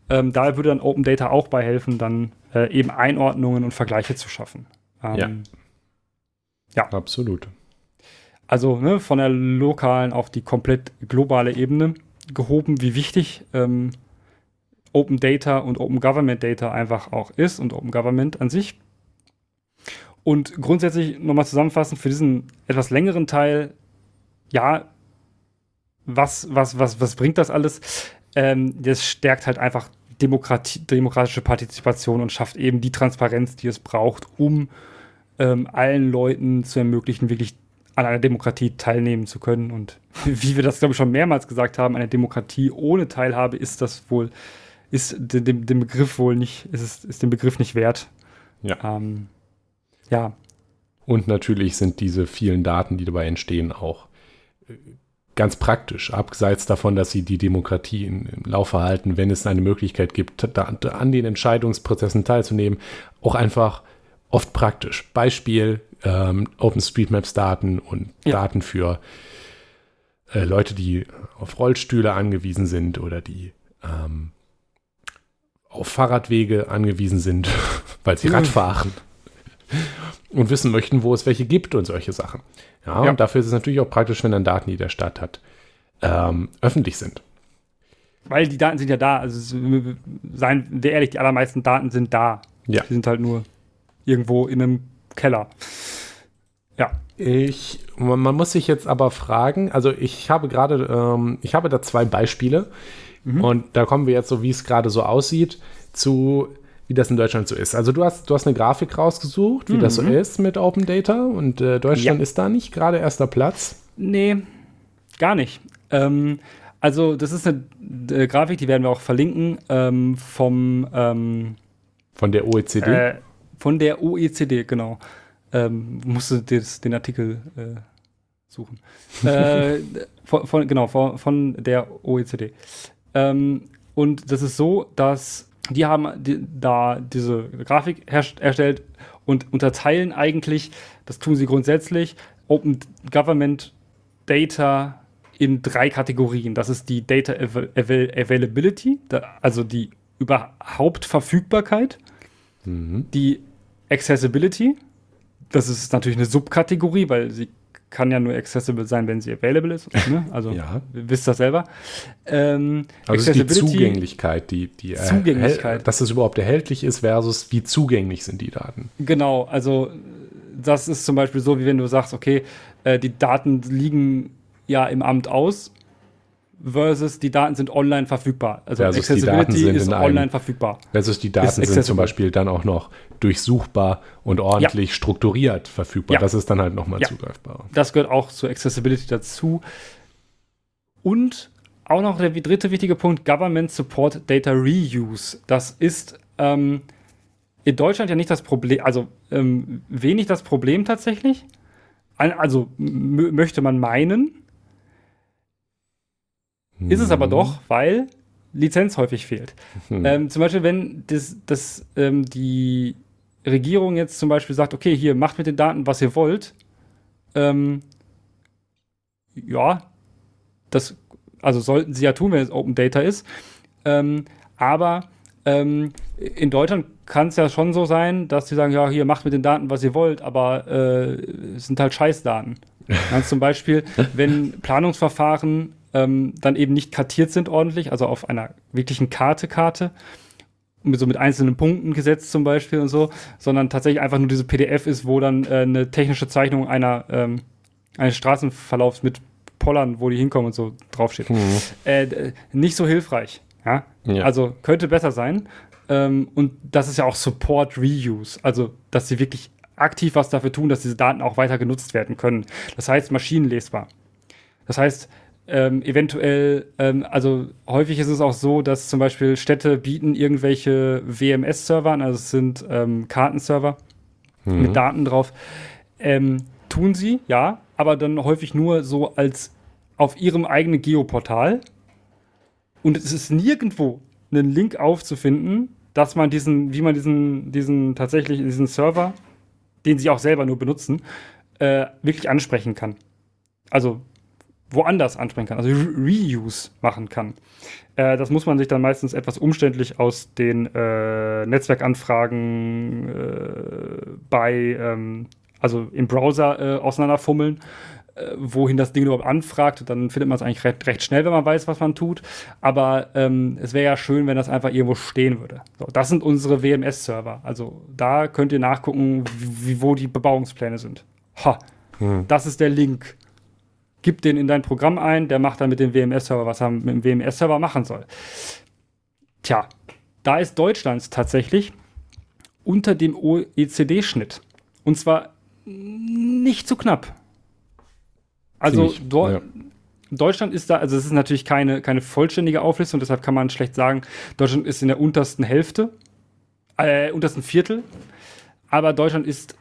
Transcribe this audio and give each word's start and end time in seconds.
Ähm, 0.10 0.34
da 0.34 0.56
würde 0.56 0.70
dann 0.70 0.82
Open 0.82 1.04
Data 1.04 1.30
auch 1.30 1.48
bei 1.48 1.64
helfen, 1.64 1.98
dann 1.98 2.32
äh, 2.54 2.72
eben 2.72 2.92
Einordnungen 2.92 3.64
und 3.64 3.74
Vergleiche 3.74 4.16
zu 4.16 4.30
schaffen. 4.30 4.68
Ähm, 5.04 5.18
ja. 5.18 5.30
Ja. 6.76 6.90
Absolut. 6.90 7.48
Also 8.48 8.78
ne, 8.78 9.00
von 9.00 9.18
der 9.18 9.30
lokalen 9.30 10.14
auf 10.14 10.30
die 10.30 10.42
komplett 10.42 10.92
globale 11.08 11.56
Ebene 11.56 11.96
gehoben, 12.34 12.82
wie 12.82 12.96
wichtig 12.96 13.44
ähm, 13.54 13.92
Open 14.94 15.20
Data 15.20 15.58
und 15.58 15.80
Open 15.80 16.00
Government 16.00 16.44
Data 16.44 16.72
einfach 16.72 17.12
auch 17.12 17.32
ist 17.32 17.60
und 17.60 17.74
Open 17.74 17.92
Government 17.92 18.42
an 18.42 18.50
sich. 18.50 18.80
Und 20.24 20.60
grundsätzlich 20.62 21.20
nochmal 21.20 21.46
zusammenfassend 21.46 22.00
für 22.00 22.10
diesen 22.10 22.48
etwas 22.68 22.90
längeren 22.90 23.28
Teil, 23.28 23.74
ja, 24.52 24.90
was, 26.06 26.48
was, 26.54 26.80
was, 26.80 27.00
was 27.00 27.16
bringt 27.16 27.38
das 27.38 27.50
alles? 27.50 27.82
Ähm, 28.36 28.82
das 28.82 29.06
stärkt 29.06 29.48
halt 29.48 29.58
einfach 29.58 29.90
Demokratie, 30.22 30.80
demokratische 30.80 31.42
Partizipation 31.42 32.22
und 32.22 32.32
schafft 32.32 32.56
eben 32.56 32.82
die 32.82 32.92
Transparenz, 32.92 33.56
die 33.56 33.68
es 33.68 33.80
braucht, 33.80 34.28
um 34.38 34.70
ähm, 35.40 35.68
allen 35.72 36.12
Leuten 36.12 36.64
zu 36.64 36.80
ermöglichen, 36.80 37.30
wirklich 37.30 37.56
an 37.96 38.06
einer 38.06 38.20
Demokratie 38.20 38.72
teilnehmen 38.78 39.26
zu 39.26 39.40
können. 39.40 39.72
Und 39.72 40.00
wie 40.26 40.56
wir 40.56 40.64
das, 40.64 40.80
glaube 40.80 40.94
ich, 40.94 40.98
schon 40.98 41.12
mehrmals 41.12 41.48
gesagt 41.48 41.78
haben, 41.78 41.96
eine 41.96 42.08
Demokratie 42.08 42.72
ohne 42.72 43.08
Teilhabe 43.08 43.58
ist 43.58 43.82
das 43.82 44.10
wohl, 44.10 44.30
ist 44.92 45.16
dem, 45.18 45.66
dem 45.66 45.80
Begriff 45.80 46.20
wohl 46.20 46.36
nicht, 46.36 46.68
ist, 46.72 47.06
ist 47.06 47.24
dem 47.24 47.30
Begriff 47.30 47.60
nicht 47.60 47.76
wert. 47.76 48.08
Ja. 48.62 48.78
Ähm, 48.84 49.28
ja. 50.10 50.34
Und 51.06 51.28
natürlich 51.28 51.78
sind 51.78 52.00
diese 52.00 52.26
vielen 52.26 52.64
Daten, 52.64 52.98
die 52.98 53.06
dabei 53.06 53.28
entstehen, 53.28 53.72
auch 53.72 54.08
äh, 54.68 54.74
ganz 55.36 55.58
praktisch, 55.58 56.14
abseits 56.14 56.66
davon, 56.66 56.96
dass 56.96 57.12
sie 57.12 57.24
die 57.24 57.38
Demokratie 57.38 58.06
im 58.06 58.28
Laufe 58.46 58.80
halten, 58.80 59.18
wenn 59.18 59.30
es 59.30 59.46
eine 59.46 59.62
Möglichkeit 59.62 60.14
gibt, 60.14 60.48
da, 60.54 60.64
an 60.64 61.12
den 61.12 61.26
Entscheidungsprozessen 61.26 62.24
teilzunehmen, 62.24 62.80
auch 63.22 63.36
einfach 63.36 63.84
oft 64.30 64.54
praktisch. 64.54 65.10
Beispiel 65.14 65.82
ähm, 66.04 66.48
OpenStreetMaps-Daten 66.58 67.80
und 67.80 68.12
ja. 68.24 68.34
Daten 68.34 68.62
für 68.62 69.00
äh, 70.34 70.44
Leute, 70.44 70.74
die 70.74 71.06
auf 71.38 71.60
Rollstühle 71.60 72.14
angewiesen 72.14 72.66
sind 72.66 73.00
oder 73.00 73.22
die 73.22 73.52
ähm, 73.84 74.32
auf 75.70 75.88
Fahrradwege 75.88 76.70
angewiesen 76.70 77.20
sind, 77.20 77.50
weil 78.04 78.18
sie 78.18 78.30
mhm. 78.30 78.36
Rad 78.36 78.48
fahren 78.48 78.94
und 80.30 80.50
wissen 80.50 80.72
möchten, 80.72 81.04
wo 81.04 81.14
es 81.14 81.26
welche 81.26 81.46
gibt 81.46 81.76
und 81.76 81.86
solche 81.86 82.14
Sachen. 82.14 82.42
Ja, 82.86 83.04
ja. 83.04 83.10
und 83.10 83.20
dafür 83.20 83.40
ist 83.40 83.48
es 83.48 83.54
natürlich 83.54 83.80
auch 83.80 83.90
praktisch, 83.90 84.24
wenn 84.24 84.32
dann 84.32 84.44
Daten, 84.44 84.70
die 84.70 84.78
der 84.78 84.90
Stadt 84.90 85.22
hat, 85.22 85.40
ähm, 86.02 86.50
öffentlich 86.62 86.98
sind. 86.98 87.22
Weil 88.26 88.48
die 88.48 88.58
Daten 88.58 88.78
sind 88.78 88.90
ja 88.90 88.98
da. 88.98 89.18
Also, 89.18 89.58
seien 90.34 90.68
wir 90.72 90.92
ehrlich, 90.92 91.12
die 91.12 91.20
allermeisten 91.20 91.64
Daten 91.64 91.92
sind 91.92 92.14
da. 92.14 92.42
Ja. 92.68 92.84
Die 92.84 92.94
sind 92.94 93.06
halt 93.08 93.20
nur 93.20 93.44
irgendwo 94.06 94.48
in 94.48 94.62
einem 94.62 94.84
Keller. 95.16 95.48
Ja. 96.78 96.92
Ich, 97.18 97.80
man, 97.98 98.20
man 98.20 98.36
muss 98.36 98.52
sich 98.52 98.68
jetzt 98.68 98.88
aber 98.88 99.10
fragen, 99.12 99.72
also 99.72 99.92
ich 99.92 100.30
habe 100.30 100.48
gerade, 100.48 100.86
ähm, 100.86 101.38
ich 101.42 101.56
habe 101.56 101.70
da 101.70 101.82
zwei 101.82 102.04
Beispiele 102.04 102.72
mhm. 103.24 103.44
und 103.44 103.66
da 103.74 103.86
kommen 103.86 104.06
wir 104.06 104.14
jetzt 104.14 104.28
so, 104.28 104.42
wie 104.42 104.50
es 104.50 104.66
gerade 104.66 104.90
so 104.90 105.04
aussieht, 105.04 105.60
zu 105.94 106.50
wie 106.88 106.94
das 106.94 107.10
in 107.10 107.18
Deutschland 107.18 107.48
so 107.48 107.56
ist. 107.56 107.76
Also 107.76 107.92
du 107.92 108.04
hast, 108.04 108.30
du 108.30 108.34
hast 108.36 108.46
eine 108.46 108.56
Grafik 108.56 108.98
rausgesucht, 108.98 109.70
wie 109.70 109.76
mhm. 109.76 109.80
das 109.80 109.96
so 109.96 110.04
mhm. 110.04 110.12
ist 110.12 110.40
mit 110.40 110.58
Open 110.58 110.86
Data 110.86 111.26
und 111.26 111.62
äh, 111.62 111.80
Deutschland 111.80 112.20
ja. 112.20 112.24
ist 112.24 112.38
da 112.38 112.50
nicht 112.50 112.72
gerade 112.72 112.98
erster 112.98 113.28
Platz. 113.28 113.82
Nee, 113.98 114.38
gar 115.18 115.36
nicht. 115.36 115.62
Ähm, 115.90 116.40
also 116.80 117.16
das 117.16 117.32
ist 117.32 117.48
eine, 117.48 117.64
eine, 118.12 118.28
Grafik, 118.28 118.60
die 118.60 118.68
werden 118.68 118.84
wir 118.84 118.90
auch 118.90 119.00
verlinken 119.00 119.58
ähm, 119.70 120.18
vom 120.18 120.88
ähm, 120.94 121.56
von 122.14 122.32
der 122.32 122.48
OECD. 122.48 122.86
Äh, 122.90 123.16
von 123.58 123.80
der 123.80 124.02
OECD, 124.02 124.64
genau. 124.64 125.00
Ähm, 125.52 126.02
musste 126.06 126.42
des, 126.42 126.82
den 126.82 126.94
Artikel 126.94 127.42
äh, 127.56 127.80
suchen. 128.48 128.80
äh, 129.24 129.80
von, 130.24 130.48
von, 130.48 130.68
genau, 130.68 130.88
von, 130.88 131.18
von 131.18 131.56
der 131.58 131.88
OECD. 132.06 132.54
Ähm, 133.14 133.64
und 133.96 134.32
das 134.32 134.42
ist 134.42 134.58
so, 134.58 134.92
dass 134.96 135.50
die 135.70 135.86
haben 135.86 136.24
die, 136.24 136.46
da 136.60 137.00
diese 137.00 137.50
Grafik 137.66 138.12
erstellt 138.12 138.84
und 139.26 139.52
unterteilen 139.52 140.12
eigentlich, 140.14 140.72
das 141.06 141.20
tun 141.20 141.36
sie 141.36 141.46
grundsätzlich, 141.46 142.16
Open 142.48 142.80
Government 143.12 143.74
Data 144.26 145.02
in 145.38 145.62
drei 145.62 145.90
Kategorien. 145.90 146.54
Das 146.54 146.70
ist 146.70 146.90
die 146.90 147.06
Data 147.06 147.34
Avail 147.34 148.12
Availability, 148.16 149.00
also 149.42 149.64
die 149.64 149.90
überhaupt 150.20 151.06
Verfügbarkeit, 151.06 151.98
mhm. 152.64 153.08
die 153.14 153.42
Accessibility, 153.90 154.76
das 155.50 155.70
ist 155.70 155.94
natürlich 155.94 156.18
eine 156.18 156.26
Subkategorie, 156.26 157.10
weil 157.10 157.32
sie 157.32 157.50
kann 157.96 158.12
ja 158.12 158.20
nur 158.20 158.34
accessible 158.34 158.86
sein, 158.86 159.08
wenn 159.08 159.22
sie 159.22 159.32
available 159.32 159.74
ist. 159.74 159.88
Ne? 160.10 160.26
Also 160.32 160.52
ja. 160.52 160.82
wisst 160.92 161.30
das 161.30 161.38
selber. 161.38 161.64
Ähm, 162.26 162.88
also 163.08 163.32
die 163.32 163.48
Zugänglichkeit, 163.48 164.52
die, 164.52 164.68
die 164.68 164.96
Zugänglichkeit. 164.96 165.88
dass 165.88 166.02
es 166.02 166.12
überhaupt 166.12 166.38
erhältlich 166.38 166.84
ist 166.84 167.00
versus 167.00 167.54
wie 167.54 167.64
zugänglich 167.64 168.26
sind 168.26 168.42
die 168.42 168.52
Daten. 168.52 168.90
Genau, 169.00 169.44
also 169.46 169.92
das 170.62 170.90
ist 170.90 171.06
zum 171.06 171.16
Beispiel 171.16 171.40
so, 171.40 171.58
wie 171.58 171.66
wenn 171.66 171.78
du 171.78 171.88
sagst, 171.88 172.14
okay, 172.14 172.44
äh, 172.84 173.00
die 173.00 173.18
Daten 173.18 173.62
liegen 173.62 174.32
ja 174.68 174.88
im 174.88 175.02
Amt 175.02 175.30
aus 175.30 175.72
versus 176.64 177.20
die 177.20 177.32
Daten 177.32 177.56
sind 177.56 177.70
online 177.70 178.08
verfügbar. 178.08 178.62
Also 178.66 178.84
versus 178.84 179.10
Accessibility 179.10 179.70
ist 179.70 179.92
online 179.92 180.22
einem, 180.22 180.30
verfügbar. 180.30 180.80
Versus 180.92 181.20
die 181.20 181.32
Daten 181.32 181.66
sind 181.66 181.84
zum 181.84 181.98
Beispiel 181.98 182.32
dann 182.32 182.48
auch 182.48 182.64
noch 182.64 182.90
durchsuchbar 183.20 184.02
und 184.24 184.40
ordentlich 184.40 184.90
ja. 184.90 184.96
strukturiert 184.96 185.68
verfügbar. 185.68 186.16
Ja. 186.16 186.20
Das 186.20 186.34
ist 186.34 186.50
dann 186.50 186.62
halt 186.62 186.74
nochmal 186.74 187.02
ja. 187.02 187.08
zugreifbar. 187.08 187.66
Das 187.74 187.94
gehört 187.94 188.12
auch 188.12 188.30
zur 188.30 188.50
Accessibility 188.50 189.08
dazu. 189.08 189.62
Und 191.04 191.52
auch 191.86 192.02
noch 192.02 192.18
der 192.18 192.32
dritte 192.32 192.72
wichtige 192.72 192.96
Punkt, 192.96 193.26
Government 193.26 193.72
Support 193.72 194.22
Data 194.28 194.52
Reuse. 194.52 195.40
Das 195.46 195.72
ist 195.72 196.18
ähm, 196.38 196.82
in 197.64 197.76
Deutschland 197.76 198.10
ja 198.10 198.16
nicht 198.16 198.30
das 198.30 198.42
Problem, 198.42 198.84
also 198.84 199.08
ähm, 199.32 199.82
wenig 199.88 200.26
das 200.26 200.44
Problem 200.44 200.86
tatsächlich. 200.86 201.46
Also 202.18 202.70
möchte 202.78 203.62
man 203.62 203.78
meinen, 203.78 204.45
hm. 206.86 206.92
Ist 206.92 207.02
es 207.02 207.12
aber 207.12 207.28
doch, 207.28 207.60
weil 207.68 208.08
Lizenz 208.54 208.98
häufig 208.98 209.26
fehlt. 209.26 209.54
Hm. 209.90 210.06
Ähm, 210.06 210.30
zum 210.30 210.40
Beispiel, 210.40 210.64
wenn 210.64 211.04
das, 211.08 211.38
das, 211.46 211.86
ähm, 211.96 212.26
die 212.26 212.96
Regierung 213.46 213.98
jetzt 213.98 214.18
zum 214.20 214.30
Beispiel 214.30 214.56
sagt, 214.56 214.74
okay, 214.74 214.96
hier 214.96 215.16
macht 215.16 215.38
mit 215.38 215.48
den 215.48 215.56
Daten, 215.56 215.86
was 215.88 216.02
ihr 216.02 216.16
wollt, 216.16 216.54
ähm, 217.36 217.82
ja, 219.36 219.84
das, 220.70 220.96
also 221.42 221.60
sollten 221.60 221.94
sie 221.94 222.06
ja 222.06 222.14
tun, 222.14 222.32
wenn 222.32 222.42
es 222.42 222.52
Open 222.52 222.76
Data 222.76 223.02
ist. 223.02 223.26
Ähm, 223.84 224.26
aber 224.58 225.10
ähm, 225.46 225.92
in 226.18 226.50
Deutschland 226.50 226.86
kann 227.06 227.28
es 227.28 227.36
ja 227.36 227.50
schon 227.50 227.74
so 227.74 227.86
sein, 227.86 228.28
dass 228.28 228.48
sie 228.48 228.56
sagen, 228.56 228.74
ja, 228.74 228.90
hier 228.90 229.06
macht 229.06 229.26
mit 229.26 229.34
den 229.34 229.44
Daten, 229.44 229.70
was 229.70 229.84
ihr 229.84 229.94
wollt, 229.94 230.22
aber 230.22 230.68
äh, 230.68 231.56
es 231.56 231.68
sind 231.68 231.80
halt 231.80 231.94
Scheißdaten. 231.94 232.56
Ja, 233.12 233.24
zum 233.24 233.40
Beispiel, 233.40 233.84
wenn 234.14 234.62
Planungsverfahren 234.62 235.74
ähm, 235.96 236.34
dann 236.42 236.58
eben 236.58 236.74
nicht 236.74 236.92
kartiert 236.92 237.32
sind 237.32 237.48
ordentlich, 237.48 237.92
also 237.92 238.06
auf 238.06 238.30
einer 238.30 238.54
wirklichen 238.74 239.10
Karte, 239.10 239.48
Karte, 239.48 239.92
so 240.84 241.08
mit 241.08 241.18
einzelnen 241.18 241.56
Punkten 241.56 241.94
gesetzt 241.94 242.32
zum 242.32 242.44
Beispiel 242.44 242.80
und 242.80 242.90
so, 242.90 243.10
sondern 243.40 243.70
tatsächlich 243.70 244.02
einfach 244.02 244.20
nur 244.20 244.28
diese 244.28 244.44
PDF 244.44 244.86
ist, 244.86 245.06
wo 245.06 245.20
dann 245.20 245.46
äh, 245.46 245.62
eine 245.62 245.90
technische 245.90 246.28
Zeichnung 246.28 246.68
einer, 246.68 247.06
ähm, 247.10 247.42
eines 247.98 248.18
Straßenverlaufs 248.18 249.02
mit 249.02 249.22
Pollern, 249.58 250.00
wo 250.00 250.10
die 250.10 250.18
hinkommen 250.18 250.48
und 250.48 250.54
so 250.54 250.76
draufsteht. 250.92 251.30
Mhm. 251.30 251.40
Äh, 251.86 252.34
nicht 252.52 252.76
so 252.76 252.86
hilfreich. 252.86 253.42
Ja? 253.66 253.86
ja? 254.04 254.24
Also 254.24 254.54
könnte 254.62 254.90
besser 254.90 255.12
sein. 255.12 255.48
Ähm, 255.88 256.30
und 256.36 256.52
das 256.62 256.90
ist 256.90 256.98
ja 256.98 257.06
auch 257.06 257.16
Support 257.16 257.78
Reuse, 257.78 258.38
also 258.44 258.74
dass 258.92 259.08
sie 259.08 259.18
wirklich 259.18 259.50
aktiv 259.78 260.16
was 260.16 260.30
dafür 260.30 260.52
tun, 260.52 260.70
dass 260.70 260.82
diese 260.82 260.96
Daten 260.96 261.22
auch 261.22 261.38
weiter 261.38 261.58
genutzt 261.58 261.94
werden 261.94 262.18
können. 262.18 262.46
Das 262.76 262.90
heißt 262.90 263.12
maschinenlesbar. 263.12 263.88
Das 264.68 264.78
heißt, 264.78 265.10
ähm, 265.48 265.84
eventuell, 265.84 266.66
ähm, 266.80 267.06
also 267.10 267.48
häufig 267.68 268.00
ist 268.00 268.08
es 268.08 268.22
auch 268.22 268.34
so, 268.34 268.62
dass 268.62 268.90
zum 268.90 269.00
Beispiel 269.00 269.38
Städte 269.38 269.78
bieten 269.78 270.16
irgendwelche 270.16 271.04
WMS-Server 271.06 271.92
an, 271.92 272.02
also 272.02 272.16
es 272.16 272.32
sind 272.32 272.66
ähm, 272.70 273.08
Kartenserver 273.08 273.78
mhm. 274.46 274.62
mit 274.62 274.76
Daten 274.76 275.06
drauf. 275.06 275.34
Ähm, 276.00 276.38
tun 276.70 276.94
sie, 276.96 277.20
ja, 277.28 277.62
aber 277.78 277.96
dann 277.96 278.24
häufig 278.24 278.54
nur 278.54 278.84
so 278.84 279.16
als 279.16 279.52
auf 279.98 280.20
ihrem 280.20 280.46
eigenen 280.46 280.82
Geoportal. 280.82 281.62
Und 282.82 282.98
es 282.98 283.14
ist 283.14 283.32
nirgendwo 283.32 284.02
einen 284.32 284.52
Link 284.52 284.78
aufzufinden, 284.78 285.70
dass 285.94 286.16
man 286.16 286.30
diesen, 286.30 286.74
wie 286.74 286.82
man 286.82 286.94
diesen, 286.94 287.52
diesen 287.52 287.96
tatsächlich, 287.96 288.40
diesen 288.40 288.68
Server, 288.68 289.14
den 289.86 290.00
sie 290.00 290.10
auch 290.10 290.20
selber 290.20 290.46
nur 290.46 290.58
benutzen, 290.58 291.02
äh, 291.60 291.86
wirklich 292.02 292.30
ansprechen 292.30 292.76
kann. 292.76 292.96
Also 293.70 294.02
woanders 294.76 295.18
ansprechen 295.18 295.48
kann, 295.48 295.58
also 295.58 295.70
Reuse 295.70 296.70
machen 296.82 297.10
kann. 297.10 297.34
Äh, 297.96 298.18
das 298.18 298.30
muss 298.30 298.46
man 298.46 298.58
sich 298.58 298.68
dann 298.68 298.82
meistens 298.82 299.14
etwas 299.14 299.38
umständlich 299.38 300.00
aus 300.00 300.34
den 300.34 300.74
äh, 300.74 301.46
Netzwerkanfragen 301.46 303.10
äh, 303.10 304.08
bei, 304.30 304.54
ähm, 304.54 305.28
also 305.60 305.88
im 305.92 306.08
Browser 306.08 306.60
äh, 306.60 306.80
auseinanderfummeln 306.80 307.60
äh, 308.16 308.32
wohin 308.38 308.78
das 308.78 308.94
Ding 308.94 309.04
überhaupt 309.04 309.26
anfragt. 309.26 309.90
Dann 309.90 310.10
findet 310.10 310.30
man 310.30 310.38
es 310.38 310.42
eigentlich 310.42 310.64
recht, 310.64 310.88
recht, 310.88 311.04
schnell, 311.04 311.26
wenn 311.26 311.34
man 311.34 311.46
weiß, 311.46 311.68
was 311.68 311.82
man 311.82 311.96
tut. 311.96 312.22
Aber 312.62 313.10
ähm, 313.14 313.58
es 313.62 313.74
wäre 313.74 313.84
ja 313.84 313.98
schön, 313.98 314.26
wenn 314.26 314.38
das 314.38 314.48
einfach 314.48 314.72
irgendwo 314.72 314.96
stehen 314.96 315.42
würde. 315.42 315.62
So, 315.78 315.86
das 315.92 316.08
sind 316.08 316.24
unsere 316.24 316.64
WMS-Server. 316.64 317.42
Also 317.44 317.82
da 317.96 318.28
könnt 318.28 318.54
ihr 318.54 318.60
nachgucken, 318.60 319.26
wie, 319.38 319.82
wo 319.82 319.96
die 319.96 320.08
Bebauungspläne 320.08 320.78
sind. 320.78 321.04
Ha, 321.44 321.60
hm. 322.00 322.26
das 322.28 322.46
ist 322.46 322.62
der 322.62 322.70
Link. 322.70 323.18
Gib 324.06 324.22
den 324.22 324.38
in 324.38 324.46
dein 324.46 324.62
Programm 324.62 325.00
ein, 325.00 325.30
der 325.30 325.40
macht 325.40 325.62
dann 325.62 325.72
mit 325.72 325.80
dem 325.80 325.96
WMS-Server, 325.96 326.46
was 326.46 326.62
er 326.62 326.70
mit 326.70 326.88
dem 326.90 327.04
WMS-Server 327.04 327.58
machen 327.58 327.86
soll. 327.86 328.06
Tja, 329.42 329.68
da 330.22 330.38
ist 330.38 330.60
Deutschland 330.60 331.10
tatsächlich 331.10 331.74
unter 332.64 332.94
dem 332.94 333.16
OECD-Schnitt. 333.16 334.42
Und 334.84 334.96
zwar 334.96 335.34
nicht 335.66 336.68
zu 336.68 336.76
knapp. 336.76 337.16
Also 338.60 338.94
Do 339.10 339.28
ja. 339.28 339.42
Deutschland 340.12 340.54
ist 340.54 340.70
da, 340.70 340.78
also 340.78 340.98
es 340.98 341.06
ist 341.06 341.12
natürlich 341.12 341.44
keine, 341.44 341.82
keine 341.82 342.02
vollständige 342.02 342.62
Auflistung, 342.62 343.00
deshalb 343.00 343.24
kann 343.24 343.34
man 343.34 343.50
schlecht 343.50 343.74
sagen, 343.74 344.04
Deutschland 344.38 344.68
ist 344.68 344.84
in 344.84 344.88
der 344.90 345.00
untersten 345.00 345.44
Hälfte, 345.44 345.90
äh, 346.78 347.12
untersten 347.12 347.42
Viertel, 347.42 347.82
aber 348.70 348.94
Deutschland 348.94 349.26
ist 349.26 349.56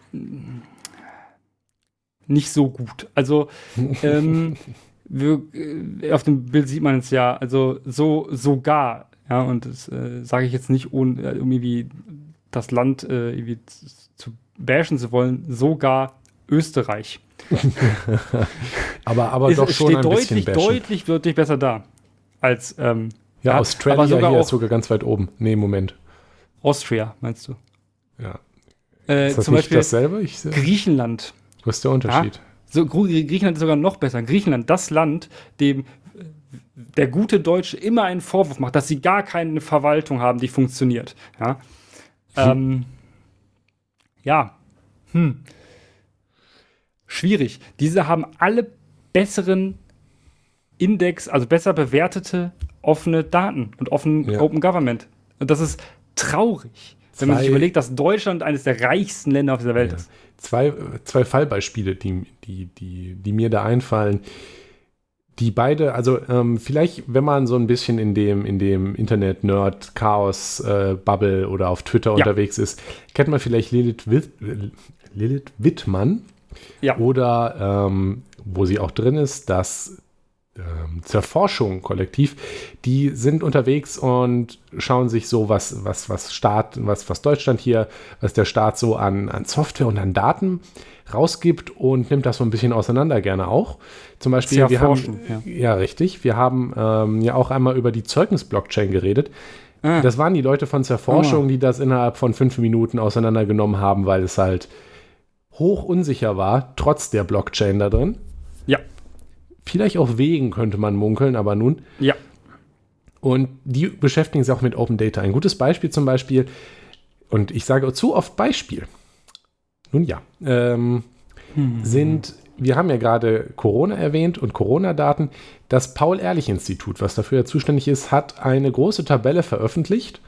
nicht 2.26 2.50
so 2.50 2.68
gut. 2.70 3.08
Also 3.14 3.48
ähm, 4.02 4.56
wir, 5.04 5.42
äh, 5.52 6.12
auf 6.12 6.22
dem 6.22 6.46
Bild 6.46 6.68
sieht 6.68 6.82
man 6.82 6.98
es 6.98 7.10
ja, 7.10 7.36
also 7.36 7.80
so 7.84 8.28
sogar, 8.30 9.10
ja, 9.28 9.42
und 9.42 9.66
das 9.66 9.88
äh, 9.88 10.24
sage 10.24 10.46
ich 10.46 10.52
jetzt 10.52 10.70
nicht, 10.70 10.92
ohne 10.92 11.22
äh, 11.22 11.36
irgendwie 11.36 11.88
das 12.50 12.70
Land 12.70 13.04
äh, 13.04 13.32
irgendwie 13.32 13.58
zu 14.16 14.32
bashen 14.58 14.98
zu 14.98 15.12
wollen, 15.12 15.44
sogar 15.48 16.20
Österreich. 16.48 17.20
aber 19.04 19.32
aber 19.32 19.50
ist, 19.50 19.58
doch 19.58 19.68
schon 19.68 19.88
steht 19.88 19.96
ein 19.98 20.02
deutlich, 20.02 20.44
bisschen 20.44 20.54
deutlich, 20.54 21.04
deutlich 21.04 21.34
besser 21.34 21.56
da. 21.56 21.84
Als, 22.40 22.76
ähm, 22.78 23.08
ja, 23.42 23.52
ja 23.52 23.58
Australia 23.58 24.06
sogar 24.06 24.30
hier 24.30 24.40
ist 24.40 24.48
sogar 24.48 24.68
ganz 24.68 24.90
weit 24.90 25.04
oben. 25.04 25.28
Nee, 25.38 25.56
Moment. 25.56 25.94
Austria, 26.62 27.14
meinst 27.20 27.48
du? 27.48 27.56
Ja. 28.18 28.38
Äh, 29.08 29.28
ist 29.28 29.38
das 29.38 29.44
zum 29.44 29.54
Beispiel 29.54 29.78
dasselbe? 29.78 30.22
Ich, 30.22 30.42
Griechenland. 30.42 31.34
Was 31.64 31.76
ist 31.76 31.84
der 31.84 31.90
Unterschied? 31.92 32.36
Ja, 32.36 32.42
so, 32.66 32.86
Griechenland 32.86 33.56
ist 33.56 33.60
sogar 33.60 33.76
noch 33.76 33.96
besser. 33.96 34.22
Griechenland, 34.22 34.68
das 34.68 34.90
Land, 34.90 35.28
dem 35.60 35.84
der 36.74 37.06
gute 37.06 37.40
Deutsche 37.40 37.76
immer 37.76 38.02
einen 38.02 38.20
Vorwurf 38.20 38.58
macht, 38.58 38.74
dass 38.74 38.88
sie 38.88 39.00
gar 39.00 39.22
keine 39.22 39.60
Verwaltung 39.60 40.20
haben, 40.20 40.40
die 40.40 40.48
funktioniert. 40.48 41.14
Ja. 41.40 41.60
Hm. 42.34 42.50
Ähm, 42.50 42.84
ja. 44.24 44.56
Hm 45.12 45.40
schwierig. 47.14 47.60
Diese 47.80 48.08
haben 48.08 48.26
alle 48.38 48.66
besseren 49.12 49.78
Index, 50.78 51.28
also 51.28 51.46
besser 51.46 51.72
bewertete 51.72 52.52
offene 52.82 53.24
Daten 53.24 53.70
und 53.78 53.92
offen 53.92 54.28
ja. 54.28 54.40
Open 54.40 54.60
Government. 54.60 55.08
Und 55.38 55.50
das 55.50 55.60
ist 55.60 55.82
traurig, 56.16 56.96
wenn 57.18 57.28
man 57.28 57.38
sich 57.38 57.48
überlegt, 57.48 57.76
dass 57.76 57.94
Deutschland 57.94 58.42
eines 58.42 58.64
der 58.64 58.80
reichsten 58.80 59.30
Länder 59.30 59.54
auf 59.54 59.60
dieser 59.60 59.74
Welt 59.74 59.92
ja. 59.92 59.96
ist. 59.96 60.10
Zwei, 60.36 60.72
zwei 61.04 61.24
Fallbeispiele, 61.24 61.96
die, 61.96 62.26
die, 62.44 62.66
die, 62.66 63.14
die 63.14 63.32
mir 63.32 63.50
da 63.50 63.62
einfallen 63.62 64.20
die 65.38 65.50
beide, 65.50 65.94
also 65.94 66.18
ähm, 66.28 66.58
vielleicht, 66.58 67.04
wenn 67.06 67.24
man 67.24 67.46
so 67.46 67.56
ein 67.56 67.66
bisschen 67.66 67.98
in 67.98 68.14
dem, 68.14 68.44
in 68.46 68.58
dem 68.58 68.94
Internet-Nerd-Chaos-Bubble 68.94 71.42
äh, 71.42 71.46
oder 71.46 71.68
auf 71.70 71.82
Twitter 71.82 72.10
ja. 72.10 72.16
unterwegs 72.16 72.58
ist, 72.58 72.82
kennt 73.14 73.30
man 73.30 73.40
vielleicht 73.40 73.72
Lilith, 73.72 74.08
Witt, 74.08 74.30
Lilith 75.12 75.52
Wittmann. 75.58 76.22
Ja. 76.80 76.96
Oder 76.98 77.88
ähm, 77.88 78.22
wo 78.44 78.64
sie 78.64 78.78
auch 78.78 78.92
drin 78.92 79.16
ist, 79.16 79.50
das 79.50 80.00
Zerforschung 81.02 81.82
kollektiv, 81.82 82.36
die 82.84 83.10
sind 83.10 83.42
unterwegs 83.42 83.98
und 83.98 84.58
schauen 84.78 85.08
sich 85.08 85.28
so, 85.28 85.48
was, 85.48 85.84
was, 85.84 86.08
was 86.08 86.32
Staat, 86.32 86.78
was, 86.86 87.10
was 87.10 87.22
Deutschland 87.22 87.60
hier, 87.60 87.88
was 88.20 88.34
der 88.34 88.44
Staat 88.44 88.78
so 88.78 88.94
an, 88.94 89.28
an 89.28 89.46
Software 89.46 89.88
und 89.88 89.98
an 89.98 90.12
Daten 90.12 90.60
rausgibt 91.12 91.76
und 91.76 92.10
nimmt 92.10 92.24
das 92.24 92.36
so 92.36 92.44
ein 92.44 92.50
bisschen 92.50 92.72
auseinander 92.72 93.20
gerne 93.20 93.48
auch. 93.48 93.78
Zum 94.20 94.32
Beispiel, 94.32 94.68
wir 94.68 94.80
haben, 94.80 95.20
ja. 95.28 95.42
ja. 95.44 95.74
richtig, 95.74 96.22
wir 96.22 96.36
haben 96.36 96.72
ähm, 96.76 97.20
ja 97.20 97.34
auch 97.34 97.50
einmal 97.50 97.76
über 97.76 97.90
die 97.90 98.04
Zeugnis-Blockchain 98.04 98.90
geredet. 98.92 99.30
Ah. 99.82 100.00
Das 100.00 100.18
waren 100.18 100.34
die 100.34 100.40
Leute 100.40 100.66
von 100.66 100.84
Zerforschung, 100.84 101.44
oh. 101.44 101.48
die 101.48 101.58
das 101.58 101.80
innerhalb 101.80 102.16
von 102.16 102.32
fünf 102.32 102.58
Minuten 102.58 102.98
auseinandergenommen 102.98 103.80
haben, 103.80 104.06
weil 104.06 104.22
es 104.22 104.38
halt 104.38 104.68
hoch 105.52 105.82
unsicher 105.82 106.36
war, 106.36 106.74
trotz 106.76 107.10
der 107.10 107.24
Blockchain 107.24 107.78
da 107.78 107.90
drin. 107.90 108.18
Ja. 108.66 108.78
Vielleicht 109.66 109.96
auch 109.96 110.18
wegen, 110.18 110.50
könnte 110.50 110.78
man 110.78 110.94
munkeln, 110.94 111.36
aber 111.36 111.54
nun. 111.54 111.82
Ja. 111.98 112.14
Und 113.20 113.48
die 113.64 113.86
beschäftigen 113.86 114.44
sich 114.44 114.52
auch 114.52 114.60
mit 114.60 114.76
Open 114.76 114.98
Data. 114.98 115.20
Ein 115.20 115.32
gutes 115.32 115.56
Beispiel 115.56 115.90
zum 115.90 116.04
Beispiel, 116.04 116.46
und 117.30 117.50
ich 117.50 117.64
sage 117.64 117.92
zu 117.92 118.14
oft 118.14 118.36
Beispiel. 118.36 118.86
Nun 119.92 120.04
ja, 120.04 120.20
ähm, 120.44 121.04
hm. 121.54 121.80
sind, 121.84 122.34
wir 122.58 122.76
haben 122.76 122.90
ja 122.90 122.96
gerade 122.96 123.50
Corona 123.56 123.96
erwähnt 123.96 124.38
und 124.38 124.52
Corona-Daten. 124.52 125.30
Das 125.68 125.94
Paul-Ehrlich-Institut, 125.94 127.00
was 127.00 127.14
dafür 127.14 127.38
ja 127.38 127.44
zuständig 127.44 127.88
ist, 127.88 128.12
hat 128.12 128.44
eine 128.44 128.70
große 128.70 129.04
Tabelle 129.04 129.42
veröffentlicht 129.42 130.20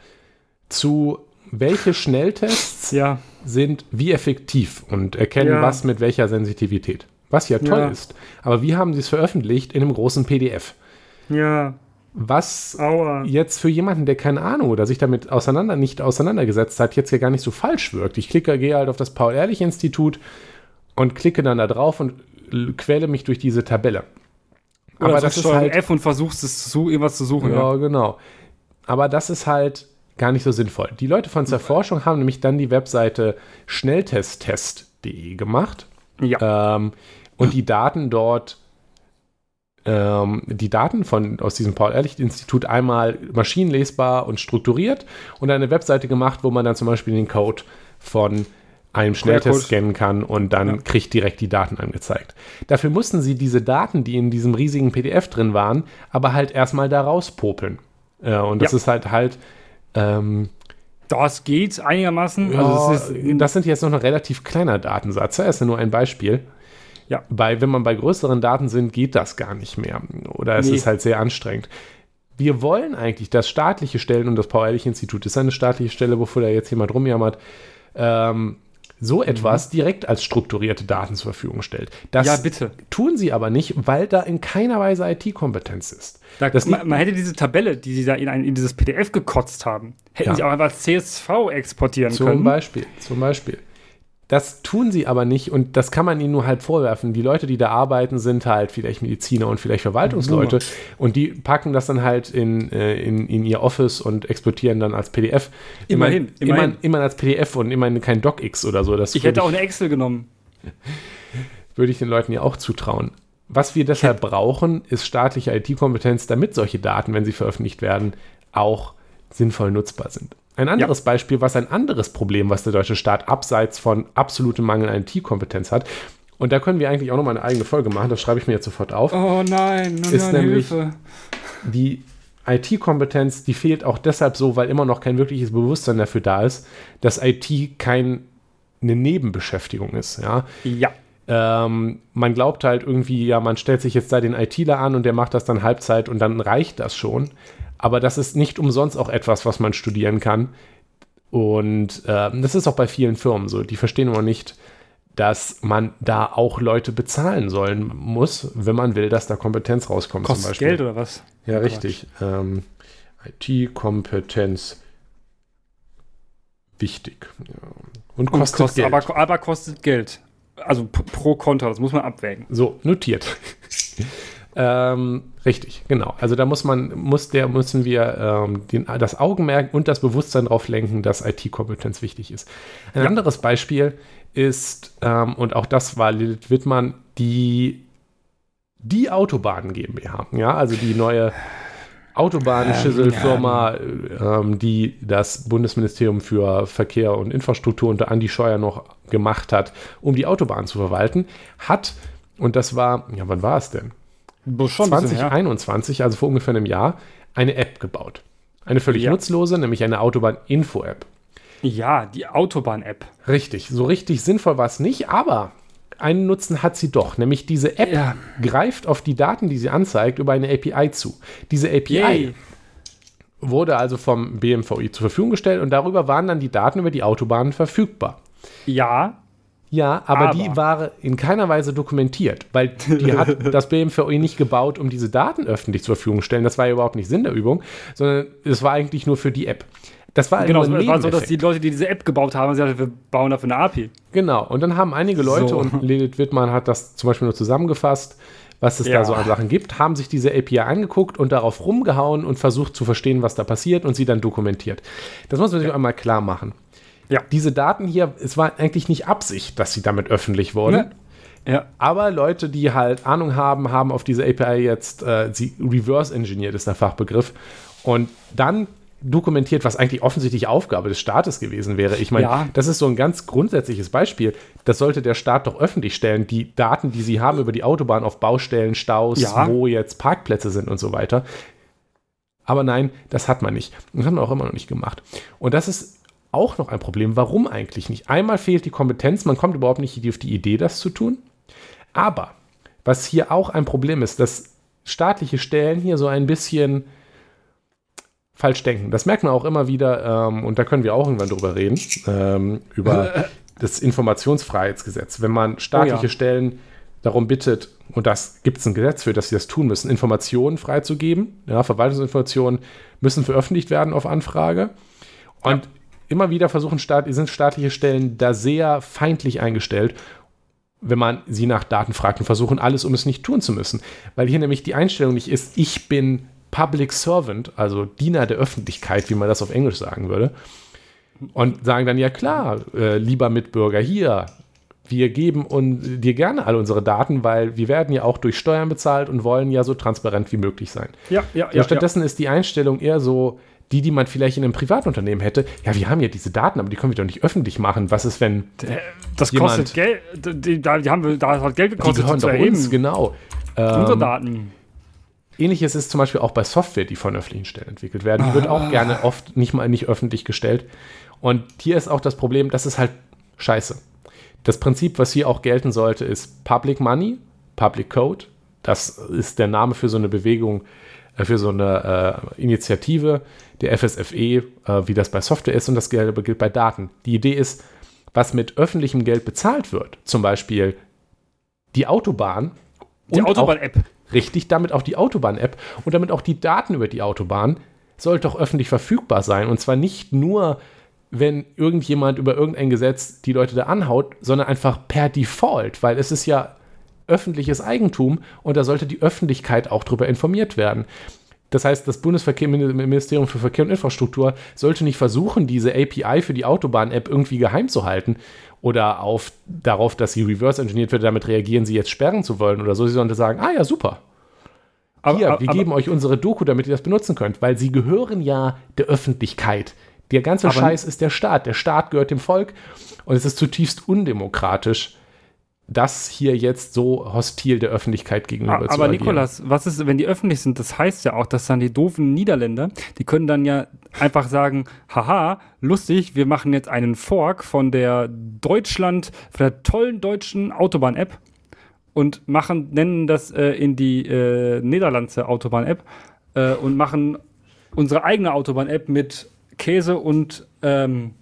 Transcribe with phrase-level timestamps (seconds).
[0.68, 1.18] zu
[1.50, 3.18] welche Schnelltests ja.
[3.44, 5.62] sind wie effektiv und erkennen ja.
[5.62, 7.06] was mit welcher Sensitivität.
[7.30, 7.88] Was ja toll ja.
[7.88, 8.14] ist.
[8.42, 10.74] Aber wie haben sie es veröffentlicht in einem großen PDF?
[11.28, 11.74] Ja.
[12.18, 13.24] Was Aua.
[13.24, 17.18] jetzt für jemanden, der keine Ahnung oder sich damit auseinander, nicht auseinandergesetzt hat, jetzt ja
[17.18, 18.16] gar nicht so falsch wirkt.
[18.16, 20.18] Ich klicke, gehe halt auf das Paul-Ehrlich-Institut
[20.94, 22.14] und klicke dann da drauf und
[22.78, 24.04] quäle mich durch diese Tabelle.
[24.98, 27.52] Oder Aber das ist halt F und versuchst es zu, irgendwas zu suchen.
[27.52, 28.18] Ja, ja, genau.
[28.86, 30.90] Aber das ist halt gar nicht so sinnvoll.
[30.98, 35.86] Die Leute von Zerforschung haben nämlich dann die Webseite schnelltesttest.de gemacht.
[36.20, 36.76] Ja.
[36.76, 36.92] Ähm,
[37.36, 38.58] und die Daten dort,
[39.84, 45.06] ähm, die Daten von, aus diesem Paul-Ehrlich-Institut einmal maschinenlesbar und strukturiert
[45.40, 47.62] und eine Webseite gemacht, wo man dann zum Beispiel den Code
[47.98, 48.46] von
[48.92, 50.76] einem Schnelltest scannen kann und dann ja.
[50.78, 52.34] kriegt direkt die Daten angezeigt.
[52.66, 56.88] Dafür mussten sie diese Daten, die in diesem riesigen PDF drin waren, aber halt erstmal
[56.88, 57.78] da rauspopeln.
[58.22, 58.76] Äh, und das ja.
[58.76, 59.38] ist halt halt
[59.94, 60.48] ähm,
[61.08, 62.52] das geht einigermaßen.
[62.52, 65.36] Ja, also ist, das sind jetzt noch ein relativ kleiner Datensatz.
[65.36, 66.40] Das ist ja nur ein Beispiel.
[67.08, 67.22] Ja.
[67.28, 70.02] Bei, wenn man bei größeren Daten sind, geht das gar nicht mehr.
[70.28, 70.76] Oder es nee.
[70.76, 71.68] ist halt sehr anstrengend.
[72.36, 76.48] Wir wollen eigentlich, dass staatliche Stellen, und das Paul-Ehrlich-Institut ist eine staatliche Stelle, wovor da
[76.48, 77.38] jetzt jemand rumjammert,
[77.94, 78.56] ähm,
[79.00, 79.76] so etwas mhm.
[79.76, 81.90] direkt als strukturierte Daten zur Verfügung stellt.
[82.10, 82.70] Das ja, bitte.
[82.90, 86.20] tun sie aber nicht, weil da in keiner Weise IT-Kompetenz ist.
[86.38, 89.66] Da, man, man, hätte diese Tabelle, die sie da in, ein, in dieses PDF gekotzt
[89.66, 90.36] haben, hätten ja.
[90.36, 92.38] sie auch einfach CSV exportieren zum können.
[92.38, 93.58] Zum Beispiel, zum Beispiel.
[94.28, 97.12] Das tun sie aber nicht und das kann man ihnen nur halt vorwerfen.
[97.12, 100.58] Die Leute, die da arbeiten, sind halt vielleicht Mediziner und vielleicht Verwaltungsleute
[100.98, 104.94] und die packen das dann halt in, äh, in, in ihr Office und exportieren dann
[104.94, 105.50] als PDF.
[105.86, 106.40] Immerhin, immerhin.
[106.40, 108.96] Immerhin, immerhin als PDF und immerhin kein DocX oder so.
[108.96, 110.28] Das ich hätte auch eine Excel genommen.
[111.76, 113.12] Würde ich den Leuten ja auch zutrauen.
[113.48, 118.14] Was wir deshalb brauchen, ist staatliche IT-Kompetenz, damit solche Daten, wenn sie veröffentlicht werden,
[118.50, 118.94] auch
[119.30, 120.34] sinnvoll nutzbar sind.
[120.56, 121.04] Ein anderes ja.
[121.04, 125.70] Beispiel, was ein anderes Problem, was der deutsche Staat abseits von absolutem Mangel an IT-Kompetenz
[125.70, 125.86] hat,
[126.38, 128.54] und da können wir eigentlich auch nochmal eine eigene Folge machen, das schreibe ich mir
[128.54, 129.12] jetzt sofort auf.
[129.12, 130.90] Oh nein, nein, ist nämlich Hilfe.
[131.64, 132.02] Die
[132.46, 136.66] IT-Kompetenz, die fehlt auch deshalb so, weil immer noch kein wirkliches Bewusstsein dafür da ist,
[137.00, 138.20] dass IT keine
[138.80, 140.22] Nebenbeschäftigung ist.
[140.22, 140.44] Ja.
[140.64, 140.90] ja.
[141.28, 145.02] Ähm, man glaubt halt irgendwie, ja, man stellt sich jetzt da den ITler an und
[145.02, 147.30] der macht das dann Halbzeit und dann reicht das schon.
[147.78, 150.50] Aber das ist nicht umsonst auch etwas, was man studieren kann.
[151.30, 153.62] Und äh, das ist auch bei vielen Firmen so.
[153.62, 154.56] Die verstehen immer nicht,
[155.16, 160.26] dass man da auch Leute bezahlen sollen muss, wenn man will, dass da Kompetenz rauskommt.
[160.26, 160.68] Kostet zum Beispiel.
[160.68, 161.22] Geld oder was?
[161.46, 162.06] Ja, richtig.
[162.20, 162.62] Ähm,
[163.24, 164.80] IT-Kompetenz
[166.78, 167.28] wichtig.
[167.48, 167.54] Ja.
[168.16, 168.94] Und kostet, Und kostet Geld.
[168.94, 170.20] Aber, aber, kostet Geld.
[170.56, 172.46] Also pro Konto, das muss man abwägen.
[172.48, 173.36] So, notiert.
[174.58, 176.14] Ähm, richtig, genau.
[176.18, 180.46] Also da muss man, muss der, müssen wir ähm, den, das Augenmerk und das Bewusstsein
[180.46, 182.48] darauf lenken, dass IT-Kompetenz wichtig ist.
[182.94, 183.08] Ein ja.
[183.08, 183.98] anderes Beispiel
[184.32, 187.84] ist, ähm, und auch das war Lilith Wittmann, die,
[188.78, 191.32] die Autobahn GmbH, ja, also die neue
[192.14, 199.74] Autobahnschüsselfirma, ähm, die das Bundesministerium für Verkehr und Infrastruktur unter Andi Scheuer noch gemacht hat,
[200.00, 201.26] um die Autobahn zu verwalten,
[201.58, 201.92] hat,
[202.38, 203.92] und das war, ja, wann war es denn?
[204.68, 206.98] Schon 2021, also vor ungefähr einem Jahr,
[207.34, 208.22] eine App gebaut.
[208.64, 209.10] Eine völlig ja.
[209.10, 211.06] nutzlose, nämlich eine Autobahn-Info-App.
[211.62, 213.06] Ja, die Autobahn-App.
[213.28, 215.52] Richtig, so richtig sinnvoll war es nicht, aber
[215.98, 218.14] einen Nutzen hat sie doch, nämlich diese App ja.
[218.42, 221.18] greift auf die Daten, die sie anzeigt, über eine API zu.
[221.50, 222.34] Diese API Yay.
[223.40, 227.02] wurde also vom BMVI zur Verfügung gestellt und darüber waren dann die Daten über die
[227.02, 228.20] Autobahnen verfügbar.
[228.66, 229.22] Ja,
[229.70, 234.36] ja, aber, aber, die war in keiner Weise dokumentiert, weil die hat das BMVI nicht
[234.36, 236.44] gebaut, um diese Daten öffentlich zur Verfügung zu stellen.
[236.44, 237.62] Das war ja überhaupt nicht Sinn der Übung,
[237.94, 239.64] sondern es war eigentlich nur für die App.
[240.14, 242.78] Das war genau, es war so, dass die Leute, die diese App gebaut haben, gesagt
[242.78, 243.90] wir bauen dafür eine API.
[244.12, 245.58] Genau, und dann haben einige Leute, so.
[245.58, 248.16] und Lilith Wittmann hat das zum Beispiel nur zusammengefasst,
[248.60, 248.94] was es ja.
[248.94, 252.74] da so an Sachen gibt, haben sich diese API angeguckt und darauf rumgehauen und versucht
[252.74, 254.82] zu verstehen, was da passiert und sie dann dokumentiert.
[255.28, 255.74] Das muss man sich ja.
[255.74, 256.54] einmal klar machen.
[257.08, 257.22] Ja.
[257.32, 260.90] Diese Daten hier, es war eigentlich nicht Absicht, dass sie damit öffentlich wurden.
[261.46, 261.52] Ja.
[261.52, 261.66] ja.
[261.78, 266.54] Aber Leute, die halt Ahnung haben, haben auf diese API jetzt, äh, sie reverse engineert
[266.54, 267.32] ist der Fachbegriff.
[267.82, 268.66] Und dann
[269.02, 271.96] dokumentiert, was eigentlich offensichtlich Aufgabe des Staates gewesen wäre.
[271.96, 272.48] Ich meine, ja.
[272.54, 274.34] das ist so ein ganz grundsätzliches Beispiel.
[274.64, 276.26] Das sollte der Staat doch öffentlich stellen.
[276.26, 279.46] Die Daten, die sie haben über die Autobahn auf Baustellen, Staus, ja.
[279.46, 281.24] wo jetzt Parkplätze sind und so weiter.
[282.44, 283.74] Aber nein, das hat man nicht.
[283.92, 285.02] Das hat man auch immer noch nicht gemacht.
[285.38, 285.98] Und das ist
[286.36, 287.16] auch noch ein Problem.
[287.16, 288.10] Warum eigentlich nicht?
[288.10, 291.18] Einmal fehlt die Kompetenz, man kommt überhaupt nicht auf die Idee, das zu tun.
[291.92, 292.32] Aber
[292.84, 294.50] was hier auch ein Problem ist, dass
[294.84, 296.84] staatliche Stellen hier so ein bisschen
[298.34, 298.90] falsch denken.
[298.90, 301.80] Das merkt man auch immer wieder, ähm, und da können wir auch irgendwann drüber reden,
[302.06, 303.24] ähm, über
[303.58, 305.22] das Informationsfreiheitsgesetz.
[305.22, 306.08] Wenn man staatliche oh ja.
[306.08, 306.58] Stellen
[307.02, 310.58] darum bittet, und das gibt es ein Gesetz für, dass sie das tun müssen, Informationen
[310.58, 312.60] freizugeben, ja, Verwaltungsinformationen
[313.00, 314.70] müssen veröffentlicht werden auf Anfrage.
[315.42, 315.70] Und ja
[316.08, 319.94] immer wieder versuchen, Staat, sind staatliche Stellen da sehr feindlich eingestellt,
[320.80, 323.80] wenn man sie nach Daten fragt und versuchen alles, um es nicht tun zu müssen.
[324.14, 329.10] Weil hier nämlich die Einstellung nicht ist, ich bin Public Servant, also Diener der Öffentlichkeit,
[329.10, 330.32] wie man das auf Englisch sagen würde.
[331.32, 334.26] Und sagen dann, ja klar, äh, lieber Mitbürger, hier,
[334.88, 338.68] wir geben un dir gerne all unsere Daten, weil wir werden ja auch durch Steuern
[338.68, 340.88] bezahlt und wollen ja so transparent wie möglich sein.
[341.10, 341.64] Ja, ja, ja.
[341.64, 342.06] Stattdessen ja.
[342.06, 343.40] ist die Einstellung eher so,
[343.72, 346.68] die, die man vielleicht in einem Privatunternehmen hätte, ja, wir haben ja diese Daten, aber
[346.68, 347.90] die können wir doch nicht öffentlich machen.
[347.90, 348.44] Was ist, wenn.
[349.16, 351.98] Das jemand, kostet Geld, die, die, haben wir, da hat Geld gekostet.
[351.98, 352.54] Die gehören doch erheben.
[352.54, 353.14] uns, genau.
[353.56, 354.52] Unsere ähm, Daten.
[355.38, 358.26] Ähnliches ist zum Beispiel auch bei Software, die von öffentlichen Stellen entwickelt werden.
[358.28, 358.70] Die wird auch ah.
[358.70, 360.64] gerne oft nicht mal nicht öffentlich gestellt.
[361.20, 362.92] Und hier ist auch das Problem, das ist halt
[363.36, 363.80] scheiße.
[364.44, 367.18] Das Prinzip, was hier auch gelten sollte, ist Public Money,
[367.56, 368.26] Public Code.
[368.62, 370.64] Das ist der Name für so eine Bewegung, äh,
[371.24, 373.22] für so eine äh, Initiative
[373.60, 374.42] der FSFE, äh,
[374.84, 376.90] wie das bei Software ist und das gilt bei Daten.
[377.06, 377.64] Die Idee ist,
[378.12, 380.76] was mit öffentlichem Geld bezahlt wird, zum Beispiel
[381.74, 382.52] die Autobahn.
[383.08, 383.76] Die Autobahn-App.
[384.12, 387.58] Richtig, damit auch die Autobahn-App und damit auch die Daten über die Autobahn
[387.96, 389.48] sollte auch öffentlich verfügbar sein.
[389.48, 390.60] Und zwar nicht nur,
[391.10, 396.12] wenn irgendjemand über irgendein Gesetz die Leute da anhaut, sondern einfach per Default, weil es
[396.12, 396.55] ist ja
[397.08, 400.84] öffentliches Eigentum und da sollte die Öffentlichkeit auch darüber informiert werden.
[401.50, 406.44] Das heißt, das Bundesministerium für Verkehr und Infrastruktur sollte nicht versuchen, diese API für die
[406.44, 408.16] Autobahn-App irgendwie geheim zu halten
[408.62, 412.60] oder auf, darauf, dass sie reverse engineert wird, damit reagieren, sie jetzt sperren zu wollen
[412.60, 412.86] oder so.
[412.86, 414.00] Sie sollte sagen, ah ja, super.
[415.02, 417.56] Aber, Hier, aber, wir aber, geben euch unsere Doku, damit ihr das benutzen könnt, weil
[417.56, 419.74] sie gehören ja der Öffentlichkeit.
[420.10, 421.46] Der ganze Scheiß ist der Staat.
[421.46, 422.54] Der Staat gehört dem Volk
[423.04, 424.96] und es ist zutiefst undemokratisch,
[425.68, 429.98] das hier jetzt so hostil der Öffentlichkeit gegenüber aber, zu Aber Nikolas, was ist, wenn
[429.98, 430.58] die öffentlich sind?
[430.58, 433.66] Das heißt ja auch, dass dann die doofen Niederländer, die können dann ja
[433.98, 440.00] einfach sagen, haha, lustig, wir machen jetzt einen Fork von der Deutschland, von der tollen
[440.00, 441.18] deutschen Autobahn-App
[441.94, 445.82] und machen, nennen das äh, in die äh, Niederlandse Autobahn-App
[446.34, 447.18] äh, und machen
[447.74, 451.14] unsere eigene Autobahn-App mit Käse und ähm,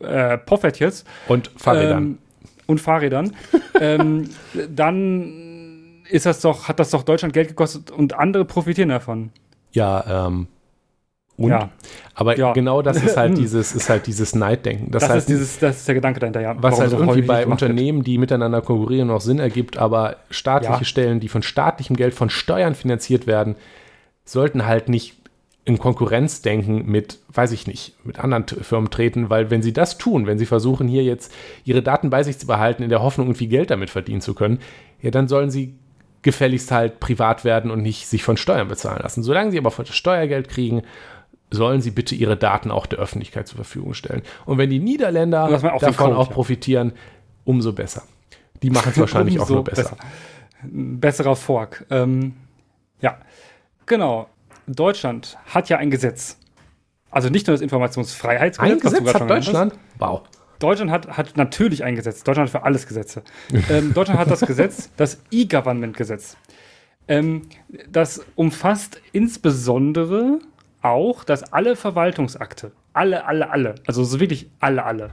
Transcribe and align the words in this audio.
äh, 0.00 0.38
Poffertjes. 0.38 1.04
Und 1.28 1.50
Fahrrädern. 1.56 2.04
Ähm, 2.04 2.18
und 2.68 2.80
Fahrrädern, 2.80 3.34
ähm, 3.80 4.30
dann 4.70 6.04
ist 6.08 6.26
das 6.26 6.40
doch, 6.40 6.68
hat 6.68 6.78
das 6.78 6.90
doch 6.90 7.02
Deutschland 7.02 7.34
Geld 7.34 7.48
gekostet 7.48 7.90
und 7.90 8.14
andere 8.14 8.44
profitieren 8.44 8.90
davon. 8.90 9.30
Ja, 9.72 10.26
ähm, 10.26 10.46
und? 11.36 11.50
Ja. 11.50 11.70
Aber 12.14 12.36
ja. 12.36 12.52
genau 12.52 12.82
das 12.82 13.02
ist 13.02 13.16
halt 13.16 13.38
dieses, 13.38 13.72
ist 13.72 13.88
halt 13.88 14.06
dieses 14.06 14.34
Neiddenken. 14.34 14.90
Das, 14.90 15.02
das 15.02 15.10
heißt, 15.10 15.18
ist 15.18 15.28
dieses, 15.28 15.58
das 15.58 15.76
ist 15.78 15.88
der 15.88 15.94
Gedanke 15.94 16.20
dahinter, 16.20 16.40
ja. 16.40 16.56
Was 16.60 16.80
halt 16.80 16.92
irgendwie 16.92 17.22
bei 17.22 17.46
Unternehmen, 17.46 18.02
die 18.02 18.18
miteinander 18.18 18.60
konkurrieren, 18.60 19.08
noch 19.08 19.20
Sinn 19.20 19.38
ergibt, 19.38 19.78
aber 19.78 20.16
staatliche 20.30 20.80
ja. 20.80 20.84
Stellen, 20.84 21.20
die 21.20 21.28
von 21.28 21.42
staatlichem 21.42 21.96
Geld, 21.96 22.14
von 22.14 22.28
Steuern 22.28 22.74
finanziert 22.74 23.26
werden, 23.26 23.56
sollten 24.24 24.66
halt 24.66 24.88
nicht 24.88 25.14
in 25.68 25.78
Konkurrenzdenken 25.78 26.86
mit, 26.86 27.18
weiß 27.30 27.52
ich 27.52 27.66
nicht, 27.66 27.94
mit 28.02 28.18
anderen 28.18 28.46
Firmen 28.46 28.90
treten, 28.90 29.28
weil 29.28 29.50
wenn 29.50 29.60
sie 29.60 29.74
das 29.74 29.98
tun, 29.98 30.26
wenn 30.26 30.38
sie 30.38 30.46
versuchen, 30.46 30.88
hier 30.88 31.04
jetzt 31.04 31.30
ihre 31.62 31.82
Daten 31.82 32.08
bei 32.08 32.22
sich 32.22 32.38
zu 32.38 32.46
behalten, 32.46 32.82
in 32.82 32.88
der 32.88 33.02
Hoffnung, 33.02 33.26
irgendwie 33.26 33.48
Geld 33.48 33.70
damit 33.70 33.90
verdienen 33.90 34.22
zu 34.22 34.32
können, 34.32 34.60
ja, 35.02 35.10
dann 35.10 35.28
sollen 35.28 35.50
sie 35.50 35.74
gefälligst 36.22 36.72
halt 36.72 37.00
privat 37.00 37.44
werden 37.44 37.70
und 37.70 37.82
nicht 37.82 38.06
sich 38.06 38.24
von 38.24 38.38
Steuern 38.38 38.68
bezahlen 38.68 39.00
lassen. 39.02 39.22
Solange 39.22 39.50
sie 39.50 39.58
aber 39.58 39.70
von 39.70 39.84
Steuergeld 39.84 40.48
kriegen, 40.48 40.84
sollen 41.50 41.82
sie 41.82 41.90
bitte 41.90 42.14
ihre 42.14 42.38
Daten 42.38 42.70
auch 42.70 42.86
der 42.86 42.98
Öffentlichkeit 42.98 43.46
zur 43.46 43.56
Verfügung 43.56 43.92
stellen. 43.92 44.22
Und 44.46 44.56
wenn 44.56 44.70
die 44.70 44.80
Niederländer 44.80 45.44
auch 45.44 45.80
davon 45.80 46.06
Code, 46.06 46.16
auch 46.16 46.30
profitieren, 46.30 46.94
umso 47.44 47.74
besser. 47.74 48.04
Die 48.62 48.70
machen 48.70 48.92
es 48.92 48.98
wahrscheinlich 48.98 49.38
auch 49.40 49.50
nur 49.50 49.64
besser. 49.64 49.82
besser. 49.82 49.96
Besserer 50.62 51.36
Fork. 51.36 51.84
Ähm, 51.90 52.36
ja, 53.02 53.18
genau. 53.84 54.28
Deutschland 54.68 55.38
hat 55.46 55.68
ja 55.68 55.78
ein 55.78 55.90
Gesetz. 55.90 56.38
Also 57.10 57.30
nicht 57.30 57.46
nur 57.46 57.54
das 57.54 57.62
Informationsfreiheitsgesetz. 57.62 58.72
Ein 58.72 58.80
Gesetz 58.80 59.14
hat 59.14 59.30
Deutschland? 59.30 59.74
Wow. 59.98 60.22
Deutschland 60.58 60.90
hat, 60.90 61.16
hat 61.16 61.36
natürlich 61.36 61.84
ein 61.84 61.94
Gesetz. 61.94 62.22
Deutschland 62.22 62.52
hat 62.52 62.60
für 62.60 62.66
alles 62.66 62.86
Gesetze. 62.86 63.22
ähm, 63.70 63.94
Deutschland 63.94 64.20
hat 64.20 64.30
das 64.30 64.40
Gesetz, 64.40 64.90
das 64.96 65.22
E-Government-Gesetz. 65.30 66.36
Ähm, 67.06 67.42
das 67.90 68.24
umfasst 68.34 69.00
insbesondere 69.12 70.40
auch, 70.82 71.24
dass 71.24 71.52
alle 71.52 71.76
Verwaltungsakte, 71.76 72.72
alle, 72.92 73.24
alle, 73.24 73.50
alle, 73.50 73.76
also 73.86 74.04
so 74.04 74.20
wirklich 74.20 74.50
alle, 74.60 74.84
alle 74.84 75.10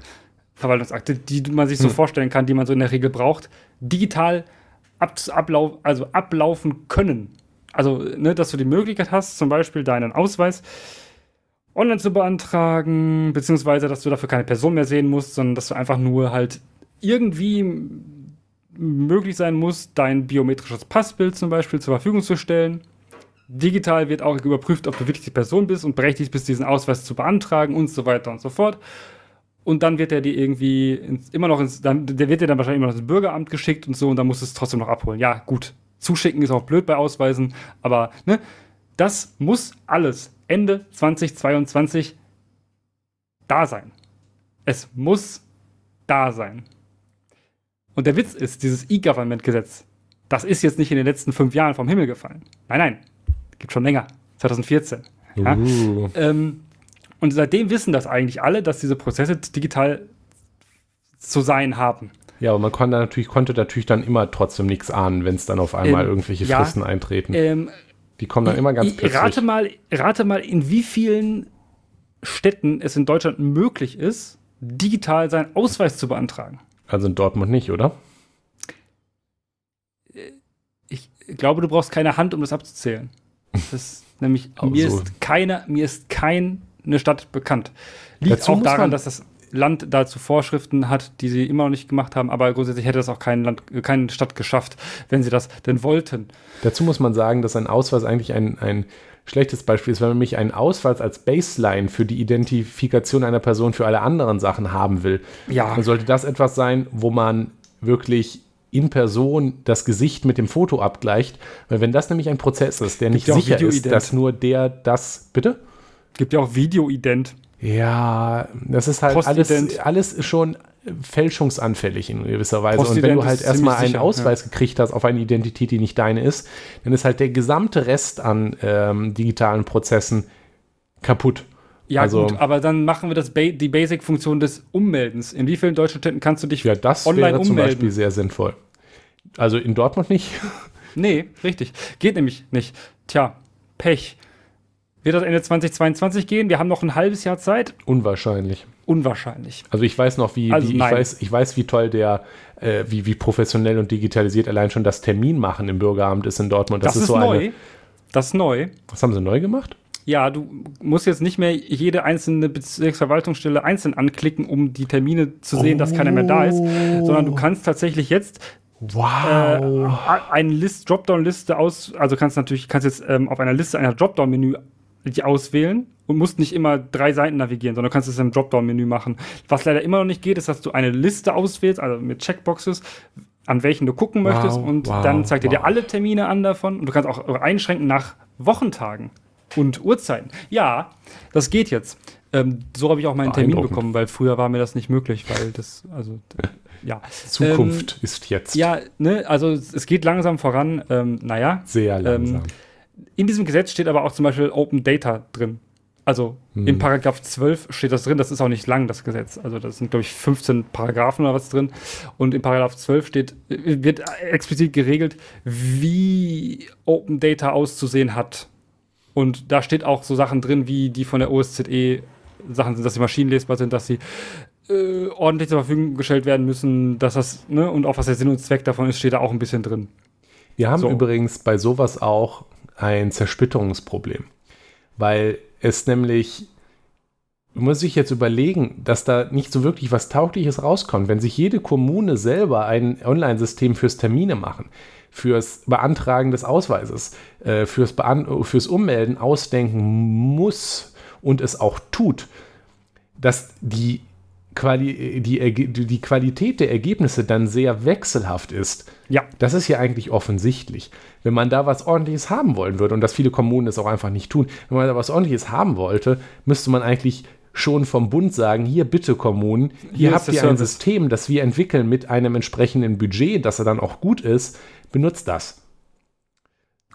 Verwaltungsakte, 0.56 1.16
die 1.16 1.50
man 1.52 1.68
sich 1.68 1.78
so 1.78 1.88
hm. 1.88 1.96
vorstellen 1.96 2.30
kann, 2.30 2.46
die 2.46 2.54
man 2.54 2.66
so 2.66 2.74
in 2.74 2.80
der 2.80 2.92
Regel 2.92 3.10
braucht, 3.10 3.50
digital 3.80 4.46
ab, 5.00 5.16
ablauf, 5.30 5.78
also 5.84 6.08
ablaufen 6.12 6.88
können. 6.88 7.34
Also, 7.76 7.98
ne, 7.98 8.34
dass 8.34 8.52
du 8.52 8.58
die 8.58 8.66
Möglichkeit 8.66 9.12
hast, 9.12 9.38
zum 9.38 9.50
Beispiel 9.50 9.84
deinen 9.84 10.14
Ausweis 10.14 10.64
online 11.76 12.00
zu 12.00 12.14
beantragen, 12.14 13.34
beziehungsweise, 13.34 13.88
dass 13.90 14.02
du 14.02 14.10
dafür 14.10 14.30
keine 14.30 14.46
Person 14.46 14.74
mehr 14.74 14.86
sehen 14.86 15.10
musst, 15.10 15.36
sondern 15.36 15.56
dass 15.56 15.68
du 15.68 15.76
einfach 15.76 15.98
nur 15.98 16.32
halt 16.32 16.62
irgendwie 17.02 17.64
möglich 18.78 19.36
sein 19.36 19.56
muss, 19.56 19.94
dein 19.94 20.28
biometrisches 20.28 20.86
Passbild 20.86 21.36
zum 21.36 21.50
Beispiel 21.50 21.82
zur 21.82 21.96
Verfügung 21.96 22.22
zu 22.22 22.38
stellen. 22.38 22.82
Digital 23.48 24.10
wird 24.10 24.22
auch 24.22 24.40
überprüft, 24.44 24.88
ob 24.88 24.98
du 24.98 25.08
wirklich 25.08 25.26
die 25.26 25.32
Person 25.32 25.68
bist 25.68 25.86
und 25.86 25.96
berechtigt 25.96 26.32
bist, 26.32 26.48
diesen 26.48 26.66
Ausweis 26.66 27.04
zu 27.04 27.14
beantragen 27.14 27.76
und 27.76 27.90
so 27.90 28.06
weiter 28.06 28.32
und 28.32 28.42
so 28.42 28.50
fort. 28.50 28.80
Und 29.66 29.84
dann 29.84 29.98
wird 29.98 30.12
er 30.12 30.22
dir 30.22 30.36
irgendwie 30.36 30.94
ins, 30.94 31.30
immer 31.30 31.48
noch 31.48 31.60
ins, 31.60 31.82
dann, 31.82 32.06
der 32.06 32.30
wird 32.30 32.42
dir 32.42 32.48
dann 32.48 32.58
wahrscheinlich 32.58 32.78
immer 32.78 32.88
noch 32.88 32.96
ins 32.96 33.06
Bürgeramt 33.06 33.50
geschickt 33.50 33.88
und 33.88 33.98
so 33.98 34.10
und 34.10 34.16
dann 34.16 34.28
musst 34.28 34.42
du 34.42 34.46
es 34.46 34.54
trotzdem 34.54 34.80
noch 34.80 34.88
abholen. 34.88 35.20
Ja, 35.20 35.42
gut, 35.46 35.74
Zuschicken 36.00 36.42
ist 36.42 36.52
auch 36.52 36.64
blöd 36.64 36.86
bei 36.86 36.96
Ausweisen, 36.96 37.54
aber 37.82 38.12
ne, 38.26 38.40
das 38.98 39.36
muss 39.40 39.74
alles 39.88 40.34
Ende 40.48 40.86
2022 40.92 42.18
da 43.48 43.66
sein. 43.66 43.92
Es 44.66 44.90
muss 44.94 45.42
da 46.08 46.32
sein. 46.32 46.64
Und 47.96 48.08
der 48.08 48.16
Witz 48.16 48.34
ist, 48.34 48.64
dieses 48.64 48.90
E-Government-Gesetz, 48.90 49.86
das 50.30 50.44
ist 50.44 50.62
jetzt 50.64 50.80
nicht 50.80 50.92
in 50.92 50.98
den 50.98 51.06
letzten 51.06 51.34
fünf 51.34 51.54
Jahren 51.54 51.76
vom 51.76 51.88
Himmel 51.88 52.08
gefallen. 52.08 52.44
Nein, 52.68 52.80
nein, 52.80 53.00
gibt 53.60 53.72
schon 53.72 53.84
länger, 53.84 54.08
2014. 54.38 55.02
Ja? 55.36 55.56
Uh. 55.56 56.10
Ähm, 56.16 56.62
und 57.20 57.32
seitdem 57.32 57.70
wissen 57.70 57.94
das 57.94 58.08
eigentlich 58.08 58.42
alle, 58.42 58.62
dass 58.62 58.80
diese 58.80 58.96
Prozesse 58.96 59.38
digital 59.38 60.08
zu 61.18 61.42
sein 61.42 61.78
haben. 61.78 62.12
Ja, 62.40 62.52
aber 62.52 62.60
man 62.60 62.72
konnte 62.72 62.98
natürlich, 62.98 63.28
konnte 63.28 63.54
natürlich 63.54 63.86
dann 63.86 64.04
immer 64.04 64.30
trotzdem 64.30 64.66
nichts 64.66 64.92
ahnen, 64.92 65.26
wenn 65.26 65.36
es 65.36 65.46
dann 65.46 65.60
auf 65.60 65.74
einmal 65.74 66.04
ähm, 66.04 66.10
irgendwelche 66.10 66.46
Fristen 66.46 66.82
ja, 66.82 66.86
eintreten. 66.86 67.34
Ähm, 67.34 67.70
die 68.20 68.28
kommen 68.28 68.46
dann 68.46 68.58
immer 68.58 68.74
ganz 68.74 68.92
ich, 68.92 68.98
plötzlich. 68.98 69.22
Rate 69.22 69.42
mal, 69.42 69.70
rate 69.92 70.24
mal, 70.26 70.40
in 70.40 70.70
wie 70.70 70.84
vielen 70.84 71.48
Städten 72.24 72.82
es 72.82 72.96
in 72.96 73.06
Deutschland 73.06 73.40
möglich 73.40 74.00
ist, 74.00 74.38
digital 74.60 75.30
seinen 75.30 75.56
Ausweis 75.56 75.98
zu 75.98 76.08
beantragen. 76.08 76.60
Also 76.88 77.08
in 77.08 77.16
Dortmund 77.16 77.52
nicht, 77.52 77.72
oder? 77.72 77.96
Äh, 80.14 80.32
ich 80.90 81.10
glaube, 81.38 81.62
du 81.62 81.68
brauchst 81.68 81.92
keine 81.92 82.18
Hand, 82.18 82.34
um 82.34 82.42
das 82.42 82.54
abzuzählen. 82.54 83.10
Das 83.52 83.74
ist 83.74 84.06
nämlich, 84.20 84.52
mir, 84.62 84.90
so. 84.90 85.00
ist 85.00 85.22
keine, 85.22 85.64
mir 85.68 85.86
ist 85.86 86.10
keine 86.10 86.60
Stadt 86.98 87.32
bekannt. 87.32 87.72
Liegt 88.20 88.40
Dazu 88.40 88.54
auch 88.54 88.62
daran, 88.62 88.92
dass 88.92 89.06
das 89.06 89.26
Land 89.52 89.88
dazu 89.90 90.20
Vorschriften 90.20 90.90
hat, 90.90 91.12
die 91.22 91.30
sie 91.30 91.46
immer 91.46 91.64
noch 91.64 91.70
nicht 91.70 91.90
gemacht 91.90 92.16
haben, 92.16 92.30
aber 92.30 92.54
grundsätzlich 92.54 92.86
hätte 92.86 93.00
das 93.00 93.10
auch 93.10 93.20
kein 93.20 93.44
Land, 93.44 93.64
keine 93.84 94.10
Stadt 94.10 94.36
geschafft, 94.36 94.78
wenn 95.10 95.24
sie 95.24 95.30
das 95.30 95.50
denn 95.66 95.84
wollten. 95.84 96.28
Dazu 96.62 96.84
muss 96.84 97.00
man 97.00 97.14
sagen, 97.14 97.42
dass 97.42 97.56
ein 97.56 97.68
Ausweis 97.68 98.04
eigentlich 98.04 98.34
ein, 98.34 98.58
ein 98.60 98.86
schlechtes 99.26 99.64
Beispiel 99.64 99.92
ist, 99.92 100.02
wenn 100.02 100.10
man 100.10 100.18
nämlich 100.18 100.38
einen 100.38 100.52
Ausweis 100.52 101.02
als 101.02 101.20
Baseline 101.20 101.90
für 101.90 102.06
die 102.06 102.20
Identifikation 102.22 103.24
einer 103.24 103.40
Person 103.40 103.74
für 103.74 103.86
alle 103.86 104.02
anderen 104.02 104.40
Sachen 104.40 104.72
haben 104.72 105.04
will. 105.04 105.22
Ja. 105.48 105.74
Dann 105.74 105.84
sollte 105.84 106.06
das 106.06 106.24
etwas 106.24 106.56
sein, 106.56 106.88
wo 106.92 107.10
man 107.10 107.52
wirklich 107.82 108.42
in 108.72 108.90
Person 108.90 109.60
das 109.64 109.86
Gesicht 109.86 110.26
mit 110.26 110.38
dem 110.38 110.48
Foto 110.48 110.82
abgleicht, 110.82 111.40
weil 111.70 111.82
wenn 111.82 111.92
das 111.92 112.10
nämlich 112.10 112.30
ein 112.30 112.38
Prozess 112.38 112.82
ist, 112.82 113.00
der 113.02 113.10
nicht 113.10 113.26
sicher 113.26 113.60
ist, 113.62 113.86
dass 113.86 114.12
nur 114.12 114.34
der 114.34 114.70
das, 114.70 115.30
bitte? 115.32 115.60
Gibt 116.18 116.34
ja 116.34 116.40
auch 116.40 116.56
Videoident. 116.56 117.36
Ja, 117.60 118.50
das 118.66 118.88
ist 118.88 119.02
halt 119.02 119.26
alles, 119.26 119.80
alles 119.80 120.26
schon 120.26 120.58
fälschungsanfällig 121.02 122.10
in 122.10 122.24
gewisser 122.24 122.62
Weise. 122.62 122.80
Und 122.80 123.02
wenn 123.02 123.16
du 123.16 123.26
halt 123.26 123.42
erstmal 123.42 123.78
einen 123.78 123.96
Ausweis 123.96 124.42
ja. 124.42 124.50
gekriegt 124.50 124.80
hast 124.80 124.92
auf 124.92 125.06
eine 125.06 125.20
Identität, 125.20 125.72
die 125.72 125.80
nicht 125.80 125.98
deine 125.98 126.22
ist, 126.22 126.48
dann 126.84 126.94
ist 126.94 127.06
halt 127.06 127.20
der 127.20 127.30
gesamte 127.30 127.88
Rest 127.88 128.20
an 128.20 128.56
ähm, 128.62 129.14
digitalen 129.14 129.66
Prozessen 129.66 130.26
kaputt. 131.02 131.44
Ja, 131.88 132.02
also, 132.02 132.28
gut, 132.28 132.40
aber 132.40 132.60
dann 132.60 132.84
machen 132.84 133.10
wir 133.10 133.16
das 133.16 133.32
ba 133.32 133.50
die 133.50 133.70
Basic-Funktion 133.70 134.40
des 134.40 134.66
Ummeldens. 134.72 135.34
In 135.34 135.48
wie 135.48 135.56
vielen 135.56 135.76
deutschen 135.76 136.00
Städten 136.00 136.20
kannst 136.20 136.44
du 136.44 136.48
dich 136.48 136.64
ja, 136.64 136.76
das 136.76 137.06
online 137.06 137.28
wäre 137.28 137.40
ummelden? 137.40 137.48
zum 137.48 137.56
Beispiel 137.56 137.92
sehr 137.92 138.12
sinnvoll. 138.12 138.56
Also 139.38 139.58
in 139.58 139.76
Dortmund 139.76 140.10
nicht. 140.10 140.32
Nee, 140.96 141.26
richtig. 141.44 141.74
Geht 142.00 142.16
nämlich 142.16 142.46
nicht. 142.52 142.76
Tja, 143.08 143.36
Pech 143.78 144.18
Wird 145.06 145.14
das 145.14 145.22
Ende 145.22 145.40
2022 145.40 146.26
gehen? 146.26 146.50
Wir 146.50 146.58
haben 146.58 146.68
noch 146.68 146.82
ein 146.82 146.96
halbes 146.96 147.24
Jahr 147.26 147.38
Zeit. 147.38 147.76
Unwahrscheinlich. 147.86 148.66
Unwahrscheinlich. 148.88 149.64
Also 149.70 149.86
ich 149.86 149.96
weiß 149.96 150.18
noch, 150.18 150.36
wie, 150.36 150.52
Also 150.52 150.68
wie 150.68 150.74
ich, 150.74 150.80
weiß, 150.80 151.22
ich 151.22 151.32
weiß, 151.32 151.56
wie 151.58 151.66
toll 151.66 151.92
der, 151.92 152.24
äh, 152.60 152.86
wie, 152.88 153.06
wie 153.06 153.14
professionell 153.14 153.78
und 153.78 153.92
digitalisiert 153.92 154.48
allein 154.48 154.72
schon 154.72 154.84
das 154.84 155.02
Termin 155.02 155.38
machen 155.38 155.70
im 155.70 155.78
Bürgeramt 155.78 156.26
ist 156.26 156.40
in 156.40 156.50
Dortmund. 156.50 156.84
Das, 156.84 156.96
ist, 156.96 157.06
so 157.06 157.20
neu. 157.20 157.38
eine. 157.38 157.54
Das 158.14 158.28
ist 158.28 158.34
neu. 158.34 158.70
Was 158.88 159.04
haben 159.04 159.14
sie 159.14 159.22
neu 159.22 159.40
gemacht? 159.40 159.78
Ja, 160.06 160.32
du 160.32 160.48
musst 160.82 161.06
jetzt 161.06 161.22
nicht 161.22 161.38
mehr 161.38 161.56
jede 161.56 162.04
einzelne 162.04 162.50
Bezirksverwaltungsstelle 162.50 163.64
einzeln 163.64 163.94
anklicken, 163.94 164.46
um 164.46 164.74
die 164.74 164.88
Termine 164.88 165.40
zu 165.42 165.60
sehen, 165.60 165.78
dass 165.78 165.94
keiner 165.94 166.12
mehr 166.12 166.24
da 166.24 166.46
ist, 166.46 166.58
sondern 166.58 167.28
du 167.28 167.36
kannst 167.36 167.64
tatsächlich 167.64 168.10
jetzt 168.10 168.40
Wow. 168.80 169.90
äh, 169.94 170.32
eine 170.32 170.50
List, 170.50 170.90
Dropdown-Liste 170.90 171.58
aus, 171.58 171.94
also 171.98 172.16
kannst 172.16 172.38
natürlich, 172.38 172.68
kannst 172.68 172.86
jetzt 172.86 173.04
ähm, 173.08 173.30
auf 173.30 173.40
einer 173.40 173.54
Liste 173.54 173.80
einer 173.80 173.94
Dropdown-Menü 173.94 174.56
die 175.06 175.24
auswählen 175.24 175.88
und 176.08 176.18
musst 176.18 176.40
nicht 176.40 176.54
immer 176.54 176.78
drei 176.78 177.14
Seiten 177.14 177.38
navigieren, 177.38 177.76
sondern 177.76 177.92
kannst 177.92 178.08
es 178.08 178.20
im 178.20 178.32
Dropdown-Menü 178.32 178.86
machen. 178.86 179.18
Was 179.48 179.66
leider 179.66 179.82
immer 179.82 180.00
noch 180.00 180.06
nicht 180.06 180.22
geht, 180.22 180.38
ist, 180.38 180.48
dass 180.48 180.62
du 180.62 180.72
eine 180.72 180.90
Liste 180.90 181.34
auswählst, 181.34 181.80
also 181.80 182.02
mit 182.02 182.20
Checkboxes, 182.20 182.82
an 183.46 183.64
welchen 183.64 183.86
du 183.86 183.94
gucken 183.94 184.24
Wow, 184.24 184.34
möchtest 184.34 184.58
und 184.58 184.88
wow, 184.88 185.04
dann 185.04 185.26
zeigt 185.26 185.44
er 185.44 185.50
dir 185.50 185.60
wow. 185.60 185.66
alle 185.66 185.88
Termine 185.88 186.28
an 186.28 186.44
davon 186.44 186.80
und 186.80 186.86
du 186.88 186.92
kannst 186.92 187.08
auch 187.08 187.28
einschränken 187.28 187.88
nach 187.88 188.16
Wochentagen 188.38 189.12
und 189.56 189.84
Uhrzeiten. 189.84 190.32
Ja, 190.50 190.92
das 191.32 191.50
geht 191.50 191.70
jetzt. 191.70 191.98
Ähm, 192.34 192.60
so 192.76 192.90
habe 192.90 193.00
ich 193.00 193.08
auch 193.08 193.16
meinen 193.16 193.34
Termin 193.34 193.62
bekommen, 193.62 193.94
weil 193.94 194.08
früher 194.08 194.38
war 194.38 194.50
mir 194.50 194.58
das 194.58 194.76
nicht 194.76 194.90
möglich, 194.90 195.26
weil 195.30 195.52
das, 195.52 195.84
also, 195.96 196.20
ja. 196.84 197.02
Zukunft 197.10 198.00
ist 198.02 198.30
jetzt 198.30 198.56
Ähm, 198.56 198.60
Ja, 198.60 198.80
ne, 198.98 199.24
also 199.28 199.52
es 199.52 199.86
geht 199.86 200.04
langsam 200.04 200.38
voran. 200.38 200.84
Ähm, 200.90 201.20
naja, 201.22 201.62
sehr 201.66 202.02
langsam. 202.02 202.44
In 203.16 203.28
diesem 203.28 203.46
Gesetz 203.46 203.72
steht 203.72 203.88
aber 203.88 204.04
auch 204.04 204.12
zum 204.12 204.24
Beispiel 204.24 204.50
Open 204.50 204.84
Data 204.84 205.26
drin. 205.32 205.60
Also 206.08 206.38
Hm. 206.54 206.68
in 206.68 206.78
Paragraph 206.80 207.20
12 207.22 207.68
steht 207.72 207.92
das 207.92 208.04
drin, 208.04 208.18
das 208.18 208.32
ist 208.32 208.40
auch 208.40 208.48
nicht 208.48 208.68
lang, 208.68 208.88
das 208.88 209.04
Gesetz. 209.04 209.40
Also 209.42 209.58
das 209.58 209.80
sind, 209.80 209.90
glaube 209.90 210.02
ich, 210.02 210.12
15 210.12 210.66
Paragraphen 210.66 211.26
oder 211.26 211.34
was 211.34 211.50
drin. 211.50 211.72
Und 212.18 212.34
in 212.36 212.42
Paragraph 212.44 212.76
12 212.76 213.08
steht, 213.08 213.36
wird 213.50 214.04
explizit 214.22 214.72
geregelt, 214.74 215.18
wie 215.44 216.68
Open 216.86 217.20
Data 217.20 217.52
auszusehen 217.52 218.14
hat. 218.16 218.48
Und 219.16 219.52
da 219.52 219.62
steht 219.62 219.84
auch 219.84 220.04
so 220.04 220.14
Sachen 220.16 220.42
drin, 220.42 220.68
wie 220.68 220.90
die 220.90 221.06
von 221.06 221.20
der 221.22 221.32
OSZE 221.32 222.02
Sachen 222.52 222.76
sind, 222.76 222.84
dass 222.86 222.94
sie 222.94 223.00
maschinenlesbar 223.00 223.58
sind, 223.58 223.74
dass 223.74 223.88
sie 223.88 223.98
äh, 224.70 225.08
ordentlich 225.08 225.50
zur 225.50 225.60
Verfügung 225.64 225.96
gestellt 225.96 226.26
werden 226.26 226.46
müssen, 226.46 227.00
dass 227.00 227.16
das, 227.16 227.46
ne, 227.48 227.72
und 227.72 227.86
auch 227.88 227.98
was 227.98 228.06
der 228.08 228.16
Sinn 228.16 228.28
und 228.28 228.40
Zweck 228.40 228.64
davon 228.66 228.90
ist, 228.90 229.00
steht 229.00 229.14
da 229.14 229.20
auch 229.20 229.32
ein 229.32 229.40
bisschen 229.40 229.64
drin. 229.64 229.88
Wir 230.58 230.70
haben 230.70 230.82
So. 230.82 230.90
übrigens 230.92 231.40
bei 231.40 231.58
sowas 231.58 232.02
auch 232.02 232.46
ein 232.76 233.12
Zersplitterungsproblem, 233.12 234.26
weil 234.98 235.40
es 235.62 235.88
nämlich, 235.88 236.48
muss 237.54 237.80
sich 237.80 237.96
jetzt 237.96 238.12
überlegen, 238.12 238.82
dass 238.84 239.04
da 239.04 239.26
nicht 239.32 239.52
so 239.52 239.64
wirklich 239.64 239.92
was 239.92 240.10
Taugliches 240.10 240.62
rauskommt, 240.62 241.08
wenn 241.08 241.20
sich 241.20 241.38
jede 241.38 241.60
Kommune 241.60 242.18
selber 242.18 242.66
ein 242.66 243.00
Online-System 243.04 243.76
fürs 243.76 243.98
Termine 243.98 244.36
machen, 244.36 244.70
fürs 245.10 245.64
Beantragen 245.66 246.32
des 246.32 246.44
Ausweises, 246.44 247.16
äh, 247.44 247.66
fürs, 247.66 247.94
Bean 247.94 248.44
fürs 248.44 248.68
Ummelden 248.68 249.18
ausdenken 249.18 249.80
muss 250.36 250.94
und 251.22 251.40
es 251.40 251.60
auch 251.60 251.80
tut, 251.92 252.28
dass 253.18 253.54
die, 253.62 254.02
Quali 254.56 255.22
die, 255.22 255.64
die 255.66 256.02
Qualität 256.02 256.60
der 256.60 256.72
Ergebnisse 256.72 257.24
dann 257.26 257.46
sehr 257.48 257.86
wechselhaft 257.86 258.52
ist. 258.52 258.90
Ja, 259.10 259.24
Das 259.38 259.54
ist 259.54 259.68
ja 259.68 259.80
eigentlich 259.80 260.10
offensichtlich. 260.12 260.92
Wenn 261.24 261.34
man 261.34 261.50
da 261.50 261.66
was 261.66 261.86
Ordentliches 261.86 262.30
haben 262.30 262.56
wollen 262.56 262.80
würde, 262.80 262.96
und 262.96 263.02
dass 263.02 263.14
viele 263.14 263.32
Kommunen 263.32 263.66
das 263.66 263.78
auch 263.78 263.86
einfach 263.86 264.10
nicht 264.10 264.32
tun, 264.32 264.48
wenn 264.70 264.78
man 264.78 264.88
da 264.88 264.96
was 264.96 265.10
Ordentliches 265.10 265.50
haben 265.52 265.76
wollte, 265.76 266.20
müsste 266.46 266.70
man 266.70 266.82
eigentlich 266.82 267.26
schon 267.54 267.86
vom 267.86 268.10
Bund 268.10 268.34
sagen, 268.34 268.66
hier 268.66 268.84
bitte 268.86 269.16
Kommunen, 269.16 269.72
hier, 269.92 270.10
Hier 270.10 270.12
habt 270.14 270.28
ihr 270.28 270.44
ein. 270.44 270.58
System, 270.58 271.10
das 271.10 271.30
wir 271.30 271.42
entwickeln 271.44 271.88
mit 271.88 272.10
einem 272.10 272.36
entsprechenden 272.36 272.98
Budget, 272.98 273.46
das 273.46 273.60
er 273.60 273.66
dann 273.66 273.80
auch 273.80 274.02
gut 274.02 274.22
ist, 274.22 274.60
benutzt 274.92 275.28
das. 275.28 275.62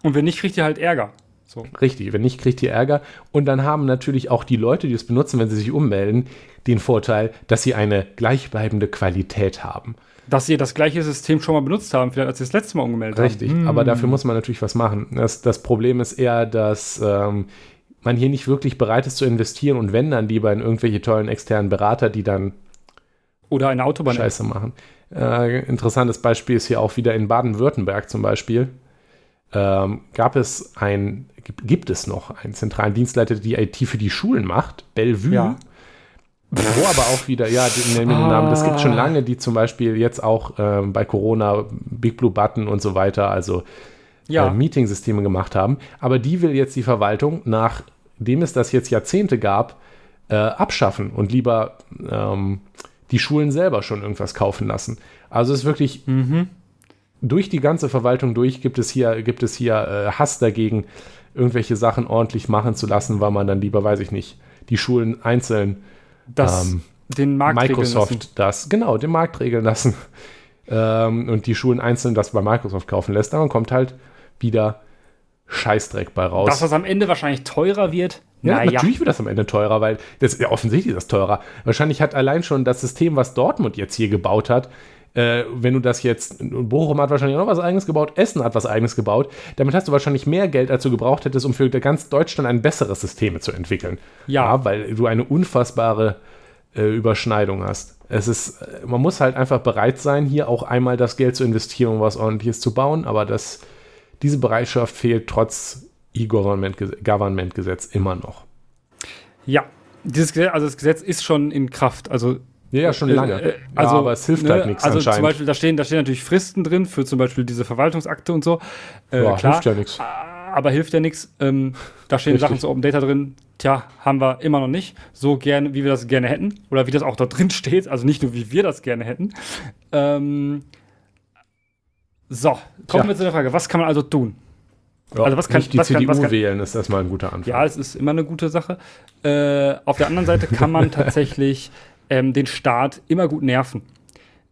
und 0.02 0.14
wenn 0.14 0.24
nicht, 0.24 0.38
kriegt 0.38 0.56
ihr 0.56 0.64
halt 0.64 0.78
Ärger. 0.78 1.12
So. 1.52 1.66
Richtig, 1.80 2.12
wenn 2.12 2.20
nicht, 2.20 2.40
kriegt 2.40 2.62
ihr 2.62 2.70
Ärger. 2.70 3.02
Und 3.32 3.44
dann 3.46 3.64
haben 3.64 3.84
natürlich 3.84 4.30
auch 4.30 4.44
die 4.44 4.54
Leute, 4.54 4.86
die 4.86 4.94
es 4.94 5.04
benutzen, 5.04 5.40
wenn 5.40 5.48
sie 5.48 5.56
sich 5.56 5.72
ummelden, 5.72 6.28
den 6.68 6.78
Vorteil, 6.78 7.32
dass 7.48 7.64
sie 7.64 7.74
eine 7.74 8.06
gleichbleibende 8.14 8.86
Qualität 8.86 9.64
haben. 9.64 9.96
Dass 10.28 10.48
ihr 10.48 10.58
das 10.58 10.74
gleiche 10.74 11.02
System 11.02 11.42
schon 11.42 11.56
mal 11.56 11.60
benutzt 11.60 11.92
haben, 11.92 12.12
vielleicht 12.12 12.28
als 12.28 12.40
ihr 12.40 12.46
das 12.46 12.52
letzte 12.52 12.76
Mal 12.76 12.84
umgemeldet 12.84 13.18
Richtig, 13.18 13.50
habt. 13.50 13.66
aber 13.66 13.82
dafür 13.82 14.08
muss 14.08 14.22
man 14.22 14.36
natürlich 14.36 14.62
was 14.62 14.76
machen. 14.76 15.08
Das, 15.10 15.42
das 15.42 15.60
Problem 15.64 15.98
ist 15.98 16.12
eher, 16.12 16.46
dass 16.46 17.02
ähm, 17.04 17.46
man 18.02 18.16
hier 18.16 18.28
nicht 18.28 18.46
wirklich 18.46 18.78
bereit 18.78 19.08
ist 19.08 19.16
zu 19.16 19.24
investieren 19.24 19.76
und 19.76 19.92
wenn 19.92 20.12
dann 20.12 20.28
lieber 20.28 20.52
in 20.52 20.60
irgendwelche 20.60 21.00
tollen 21.00 21.26
externen 21.26 21.68
Berater, 21.68 22.10
die 22.10 22.22
dann 22.22 22.52
Oder 23.48 23.70
eine 23.70 23.84
Autobahn. 23.84 24.14
Scheiße 24.14 24.44
machen. 24.44 24.72
Äh, 25.12 25.64
interessantes 25.64 26.22
Beispiel 26.22 26.54
ist 26.54 26.66
hier 26.66 26.80
auch 26.80 26.96
wieder 26.96 27.12
in 27.12 27.26
Baden-Württemberg 27.26 28.08
zum 28.08 28.22
Beispiel. 28.22 28.68
Ähm, 29.52 30.00
gab 30.14 30.36
es 30.36 30.72
ein, 30.76 31.28
gibt, 31.64 31.90
es 31.90 32.06
noch 32.06 32.30
einen 32.44 32.54
zentralen 32.54 32.94
Dienstleiter, 32.94 33.34
der 33.34 33.42
die 33.42 33.54
IT 33.54 33.76
für 33.88 33.98
die 33.98 34.10
Schulen 34.10 34.44
macht, 34.44 34.84
Bellevue. 34.94 35.32
Ja. 35.34 35.56
Wo 36.52 36.84
aber 36.86 37.02
auch 37.14 37.28
wieder, 37.28 37.48
ja, 37.48 37.66
mir 37.92 38.00
den 38.00 38.08
Namen. 38.08 38.50
Das 38.50 38.64
gibt 38.64 38.80
schon 38.80 38.92
lange, 38.92 39.22
die 39.22 39.36
zum 39.36 39.54
Beispiel 39.54 39.96
jetzt 39.96 40.20
auch 40.22 40.54
ähm, 40.58 40.92
bei 40.92 41.04
Corona 41.04 41.64
Big 41.70 42.16
Blue 42.16 42.30
Button 42.32 42.66
und 42.66 42.82
so 42.82 42.96
weiter, 42.96 43.30
also 43.30 43.62
Ja. 44.26 44.48
äh, 44.48 44.50
Meeting-Systeme 44.50 45.22
gemacht 45.22 45.54
haben. 45.54 45.78
Aber 46.00 46.18
die 46.18 46.42
will 46.42 46.50
jetzt 46.50 46.74
die 46.74 46.82
Verwaltung, 46.82 47.42
nachdem 47.44 48.42
es 48.42 48.52
das 48.52 48.72
jetzt 48.72 48.90
Jahrzehnte 48.90 49.38
gab, 49.38 49.76
äh, 50.28 50.34
abschaffen 50.34 51.10
und 51.10 51.30
lieber 51.30 51.78
ähm, 52.08 52.60
die 53.12 53.18
Schulen 53.20 53.52
selber 53.52 53.82
schon 53.82 54.02
irgendwas 54.02 54.34
kaufen 54.34 54.66
lassen. 54.66 54.98
Also 55.28 55.52
es 55.52 55.60
ist 55.60 55.64
wirklich 55.66 56.02
durch 57.22 57.48
die 57.48 57.60
ganze 57.60 57.88
Verwaltung 57.88 58.34
durch 58.34 58.60
gibt 58.60 58.78
es 58.78 58.90
hier, 58.90 59.22
gibt 59.22 59.42
es 59.42 59.54
hier 59.54 59.74
äh, 59.74 60.12
Hass 60.12 60.38
dagegen, 60.38 60.84
irgendwelche 61.34 61.76
Sachen 61.76 62.06
ordentlich 62.06 62.48
machen 62.48 62.74
zu 62.74 62.86
lassen, 62.86 63.20
weil 63.20 63.30
man 63.30 63.46
dann 63.46 63.60
lieber, 63.60 63.84
weiß 63.84 64.00
ich 64.00 64.10
nicht, 64.10 64.38
die 64.68 64.78
Schulen 64.78 65.22
einzeln 65.22 65.82
das 66.26 66.70
ähm, 66.70 66.82
den 67.08 67.36
Markt 67.36 67.60
regeln 67.60 67.78
Microsoft 67.78 68.38
das, 68.38 68.68
genau, 68.68 68.96
den 68.96 69.10
Markt 69.10 69.40
regeln 69.40 69.64
lassen 69.64 69.94
ähm, 70.68 71.28
und 71.28 71.46
die 71.46 71.54
Schulen 71.54 71.80
einzeln 71.80 72.14
das 72.14 72.30
bei 72.30 72.42
Microsoft 72.42 72.88
kaufen 72.88 73.14
lässt, 73.14 73.32
dann 73.32 73.48
kommt 73.48 73.72
halt 73.72 73.94
wieder 74.38 74.80
Scheißdreck 75.46 76.14
bei 76.14 76.26
raus. 76.26 76.48
Dass 76.48 76.60
das 76.60 76.72
am 76.72 76.84
Ende 76.84 77.08
wahrscheinlich 77.08 77.42
teurer 77.42 77.90
wird. 77.90 78.22
ja, 78.42 78.56
naja. 78.56 78.72
natürlich 78.72 79.00
wird 79.00 79.08
das 79.08 79.18
am 79.18 79.26
Ende 79.26 79.46
teurer, 79.46 79.80
weil 79.80 79.98
das 80.20 80.38
ja 80.38 80.50
offensichtlich 80.50 80.94
ist 80.94 80.96
das 80.96 81.08
teurer. 81.08 81.40
Wahrscheinlich 81.64 82.00
hat 82.00 82.14
allein 82.14 82.44
schon 82.44 82.64
das 82.64 82.80
System, 82.80 83.16
was 83.16 83.34
Dortmund 83.34 83.76
jetzt 83.76 83.96
hier 83.96 84.08
gebaut 84.08 84.48
hat, 84.48 84.70
äh, 85.14 85.44
wenn 85.52 85.74
du 85.74 85.80
das 85.80 86.02
jetzt, 86.02 86.36
Bochum 86.40 87.00
hat 87.00 87.10
wahrscheinlich 87.10 87.36
auch 87.36 87.42
noch 87.42 87.50
was 87.50 87.58
eigenes 87.58 87.86
gebaut, 87.86 88.12
Essen 88.16 88.44
hat 88.44 88.54
was 88.54 88.66
eigenes 88.66 88.96
gebaut, 88.96 89.30
damit 89.56 89.74
hast 89.74 89.88
du 89.88 89.92
wahrscheinlich 89.92 90.26
mehr 90.26 90.48
Geld, 90.48 90.70
als 90.70 90.82
du 90.82 90.90
gebraucht 90.90 91.24
hättest, 91.24 91.44
um 91.46 91.54
für 91.54 91.68
ganz 91.68 92.08
Deutschland 92.08 92.48
ein 92.48 92.62
besseres 92.62 93.00
System 93.00 93.40
zu 93.40 93.52
entwickeln. 93.52 93.98
Ja. 94.26 94.64
weil 94.64 94.94
du 94.94 95.06
eine 95.06 95.24
unfassbare 95.24 96.16
äh, 96.74 96.82
Überschneidung 96.82 97.64
hast. 97.64 97.98
Es 98.08 98.28
ist, 98.28 98.62
äh, 98.62 98.86
man 98.86 99.00
muss 99.00 99.20
halt 99.20 99.36
einfach 99.36 99.60
bereit 99.60 99.98
sein, 99.98 100.26
hier 100.26 100.48
auch 100.48 100.62
einmal 100.62 100.96
das 100.96 101.16
Geld 101.16 101.34
zu 101.36 101.44
investieren, 101.44 101.94
um 101.94 102.00
was 102.00 102.16
ordentliches 102.16 102.60
zu 102.60 102.72
bauen, 102.72 103.04
aber 103.04 103.26
das, 103.26 103.60
diese 104.22 104.38
Bereitschaft 104.38 104.94
fehlt 104.94 105.26
trotz 105.26 105.86
E-Government-Gesetz 106.12 107.86
immer 107.86 108.14
noch. 108.14 108.44
Ja. 109.46 109.64
Dieses 110.02 110.32
Gesetz, 110.32 110.50
also 110.54 110.66
das 110.66 110.76
Gesetz 110.76 111.02
ist 111.02 111.22
schon 111.24 111.50
in 111.50 111.68
Kraft. 111.68 112.10
Also 112.10 112.38
Ja, 112.72 112.82
ja, 112.82 112.92
schon 112.92 113.08
Äh, 113.10 113.14
lange. 113.14 113.32
äh, 113.42 113.54
also, 113.74 113.94
ja, 113.94 113.98
aber 113.98 114.12
es 114.12 114.26
hilft 114.26 114.44
ne, 114.44 114.50
halt 114.52 114.66
nichts 114.66 114.84
Also 114.84 115.00
zum. 115.00 115.22
Beispiel, 115.22 115.44
da 115.46 115.54
stehen, 115.54 115.76
da 115.76 115.84
stehen 115.84 115.98
natürlich 115.98 116.22
Fristen 116.22 116.62
drin 116.62 116.86
für 116.86 117.04
zum 117.04 117.18
Beispiel 117.18 117.44
diese 117.44 117.64
Verwaltungsakte 117.64 118.32
und 118.32 118.44
so. 118.44 118.60
Äh, 119.10 119.24
ja, 119.24 119.34
klar, 119.36 119.52
hilft 119.54 119.64
ja 119.66 119.74
nichts. 119.74 119.98
aber 120.52 120.70
hilft 120.70 120.92
ja 120.92 121.00
nichts. 121.00 121.34
Ähm, 121.40 121.74
da 122.08 122.18
stehen 122.18 122.34
Richtig. 122.34 122.48
Sachen 122.48 122.60
zu 122.60 122.68
Open 122.68 122.82
Data 122.82 123.00
drin. 123.00 123.34
Tja, 123.58 123.84
haben 124.00 124.20
wir 124.20 124.40
immer 124.40 124.60
noch 124.60 124.68
nicht. 124.68 124.96
So 125.12 125.36
gerne, 125.36 125.74
wie 125.74 125.82
wir 125.84 125.90
das 125.90 126.06
gerne 126.06 126.28
hätten. 126.28 126.54
Oder 126.70 126.86
wie 126.86 126.90
das 126.92 127.02
auch 127.02 127.16
da 127.16 127.26
drin 127.26 127.50
steht. 127.50 127.88
Also 127.88 128.06
nicht 128.06 128.22
nur, 128.22 128.32
wie 128.34 128.52
wir 128.52 128.62
das 128.62 128.82
gerne 128.82 129.04
hätten. 129.04 129.34
Ähm, 129.92 130.62
so, 132.28 132.50
kommen 132.52 133.02
Tja. 133.02 133.08
wir 133.08 133.16
zu 133.16 133.22
der 133.24 133.32
Frage, 133.32 133.52
was 133.52 133.68
kann 133.68 133.80
man 133.80 133.88
also 133.88 134.02
tun? 134.02 134.36
Ja, 135.16 135.24
also 135.24 135.36
was 135.36 135.48
kann- 135.48 135.58
nicht 135.58 135.72
die 135.72 135.78
was 135.78 135.88
kann- 135.88 135.96
CDU 135.96 136.08
was 136.08 136.20
kann- 136.22 136.30
wählen, 136.30 136.60
ist 136.60 136.74
erstmal 136.76 137.00
ein 137.02 137.08
guter 137.10 137.32
Anfang. 137.32 137.50
Ja, 137.52 137.64
es 137.64 137.76
ist 137.76 137.96
immer 137.96 138.12
eine 138.12 138.24
gute 138.24 138.48
Sache. 138.48 138.78
Äh, 139.24 139.74
auf 139.84 139.96
der 139.98 140.06
anderen 140.06 140.26
Seite 140.26 140.46
kann 140.46 140.70
man 140.70 140.90
tatsächlich 140.92 141.72
ähm, 142.10 142.32
den 142.32 142.46
Staat 142.46 143.00
immer 143.08 143.26
gut 143.28 143.42
nerven. 143.42 143.82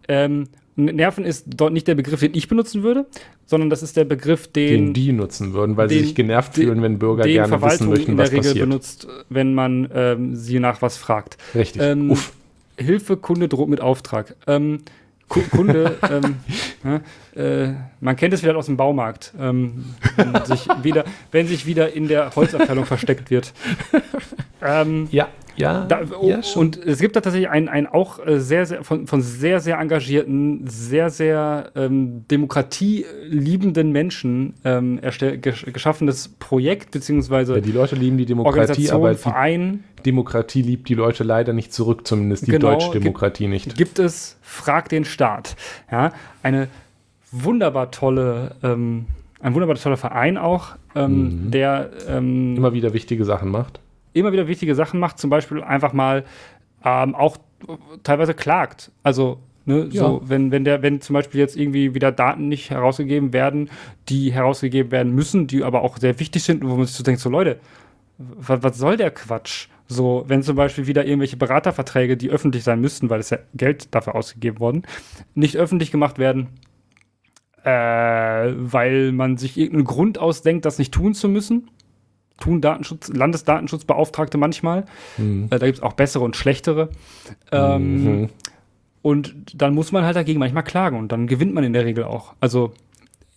Ähm, 0.08 0.44
nerven 0.76 1.24
ist 1.24 1.44
dort 1.48 1.72
nicht 1.72 1.86
der 1.88 1.94
Begriff, 1.96 2.20
den 2.20 2.34
ich 2.34 2.48
benutzen 2.48 2.82
würde, 2.82 3.06
sondern 3.46 3.68
das 3.68 3.82
ist 3.82 3.96
der 3.96 4.04
Begriff, 4.04 4.46
den 4.48 4.86
den, 4.86 4.94
die 4.94 5.12
nutzen 5.12 5.52
würden, 5.52 5.76
weil 5.76 5.88
sie 5.88 5.96
den- 5.96 6.04
sich 6.04 6.14
genervt 6.14 6.56
den- 6.56 6.64
fühlen, 6.64 6.82
wenn 6.82 6.98
Bürger 6.98 7.24
gerne 7.24 7.50
wissen 7.50 7.58
Verwaltung 7.58 7.88
möchten, 7.90 8.10
in 8.12 8.16
der 8.16 8.26
was 8.26 8.32
Regel 8.32 8.44
passiert. 8.44 8.64
benutzt, 8.68 9.08
wenn 9.28 9.54
man 9.54 9.88
ähm, 9.92 10.36
sie 10.36 10.60
nach 10.60 10.80
was 10.80 10.96
fragt. 10.96 11.36
Richtig. 11.54 11.82
Ähm, 11.82 12.10
Uff. 12.12 12.32
Hilfe, 12.78 13.16
Kunde 13.16 13.48
droht 13.48 13.68
mit 13.68 13.80
Auftrag. 13.80 14.36
Ähm, 14.46 14.78
Kunde, 15.28 15.96
ähm, 16.10 17.00
äh, 17.34 17.74
man 18.00 18.16
kennt 18.16 18.32
es 18.32 18.40
vielleicht 18.40 18.56
aus 18.56 18.64
dem 18.66 18.76
Baumarkt, 18.78 19.34
ähm, 19.38 19.84
wenn, 20.16 20.44
sich 20.46 20.66
wieder, 20.82 21.04
wenn 21.32 21.46
sich 21.48 21.66
wieder 21.66 21.92
in 21.92 22.08
der 22.08 22.34
Holzabteilung 22.34 22.86
versteckt 22.86 23.30
wird. 23.30 23.52
Ähm, 24.60 25.06
ja, 25.12 25.28
ja, 25.58 25.84
da, 25.86 26.00
oh, 26.18 26.28
ja 26.28 26.40
und 26.54 26.76
es 26.84 27.00
gibt 27.00 27.16
da 27.16 27.20
tatsächlich 27.20 27.50
ein, 27.50 27.68
ein 27.68 27.86
auch 27.86 28.24
äh, 28.24 28.38
sehr, 28.38 28.66
sehr 28.66 28.84
von, 28.84 29.06
von 29.06 29.20
sehr, 29.20 29.60
sehr 29.60 29.78
engagierten, 29.78 30.66
sehr, 30.66 31.10
sehr 31.10 31.72
ähm, 31.74 32.24
demokratieliebenden 32.28 33.90
Menschen 33.90 34.54
ähm, 34.64 35.00
gesch 35.40 35.66
geschaffenes 35.66 36.28
Projekt, 36.28 36.92
beziehungsweise 36.92 37.54
ja, 37.54 37.60
die 37.60 37.72
Leute 37.72 37.96
lieben 37.96 38.18
die 38.18 38.26
Demokratie, 38.26 38.90
aber 38.90 39.14
Verein. 39.14 39.84
Demokratie 40.06 40.62
liebt 40.62 40.88
die 40.88 40.94
Leute 40.94 41.24
leider 41.24 41.52
nicht 41.52 41.72
zurück, 41.72 42.06
zumindest 42.06 42.46
die 42.46 42.52
genau, 42.52 42.70
deutsche 42.70 42.90
Demokratie 42.90 43.44
gibt, 43.44 43.52
nicht. 43.52 43.76
Gibt 43.76 43.98
es 43.98 44.38
Frag 44.42 44.88
den 44.88 45.04
Staat. 45.04 45.56
Ja, 45.90 46.12
eine 46.42 46.68
wunderbar 47.32 47.90
tolle 47.90 48.52
ähm, 48.62 49.06
ein 49.40 49.54
wunderbar 49.54 49.76
toller 49.76 49.96
Verein 49.96 50.36
auch, 50.36 50.76
ähm, 50.94 51.46
mhm. 51.46 51.50
der 51.50 51.90
ähm, 52.08 52.56
immer 52.56 52.72
wieder 52.72 52.92
wichtige 52.92 53.24
Sachen 53.24 53.50
macht 53.50 53.80
immer 54.18 54.32
wieder 54.32 54.48
wichtige 54.48 54.74
Sachen 54.74 55.00
macht, 55.00 55.18
zum 55.18 55.30
Beispiel 55.30 55.62
einfach 55.62 55.92
mal 55.92 56.24
ähm, 56.84 57.14
auch 57.14 57.36
teilweise 58.02 58.34
klagt. 58.34 58.92
Also 59.02 59.38
Ne, 59.68 59.86
ja. 59.92 60.00
so, 60.00 60.22
wenn, 60.24 60.50
wenn 60.50 60.64
der, 60.64 60.80
wenn 60.80 61.02
zum 61.02 61.12
Beispiel 61.12 61.40
jetzt 61.40 61.54
irgendwie 61.54 61.94
wieder 61.94 62.10
Daten 62.10 62.48
nicht 62.48 62.70
herausgegeben 62.70 63.34
werden, 63.34 63.68
die 64.08 64.32
herausgegeben 64.32 64.90
werden 64.90 65.14
müssen, 65.14 65.46
die 65.46 65.62
aber 65.62 65.82
auch 65.82 65.98
sehr 65.98 66.18
wichtig 66.20 66.42
sind, 66.42 66.64
wo 66.66 66.74
man 66.74 66.86
sich 66.86 66.96
so 66.96 67.04
denkt, 67.04 67.20
so 67.20 67.28
Leute, 67.28 67.60
was, 68.16 68.62
was 68.62 68.78
soll 68.78 68.96
der 68.96 69.10
Quatsch? 69.10 69.68
So, 69.86 70.24
wenn 70.26 70.42
zum 70.42 70.56
Beispiel 70.56 70.86
wieder 70.86 71.04
irgendwelche 71.04 71.36
Beraterverträge, 71.36 72.16
die 72.16 72.30
öffentlich 72.30 72.64
sein 72.64 72.80
müssten, 72.80 73.10
weil 73.10 73.20
es 73.20 73.28
ja 73.28 73.40
Geld 73.52 73.94
dafür 73.94 74.14
ausgegeben 74.14 74.58
worden, 74.58 74.86
nicht 75.34 75.58
öffentlich 75.58 75.90
gemacht 75.90 76.18
werden, 76.18 76.48
äh, 77.62 77.70
weil 77.70 79.12
man 79.12 79.36
sich 79.36 79.58
irgendeinen 79.58 79.84
Grund 79.84 80.16
ausdenkt, 80.16 80.64
das 80.64 80.78
nicht 80.78 80.94
tun 80.94 81.12
zu 81.12 81.28
müssen, 81.28 81.70
tun 82.38 82.60
Datenschutz, 82.60 83.08
Landesdatenschutzbeauftragte 83.08 84.38
manchmal. 84.38 84.84
Mhm. 85.16 85.48
Äh, 85.50 85.58
da 85.58 85.66
gibt 85.66 85.78
es 85.78 85.82
auch 85.82 85.92
bessere 85.94 86.24
und 86.24 86.36
schlechtere. 86.36 86.90
Ähm, 87.52 88.04
mhm. 88.04 88.28
Und 89.02 89.34
dann 89.54 89.74
muss 89.74 89.92
man 89.92 90.04
halt 90.04 90.16
dagegen 90.16 90.38
manchmal 90.38 90.64
klagen 90.64 90.98
und 90.98 91.12
dann 91.12 91.26
gewinnt 91.26 91.54
man 91.54 91.64
in 91.64 91.72
der 91.72 91.84
Regel 91.84 92.04
auch. 92.04 92.34
Also 92.40 92.72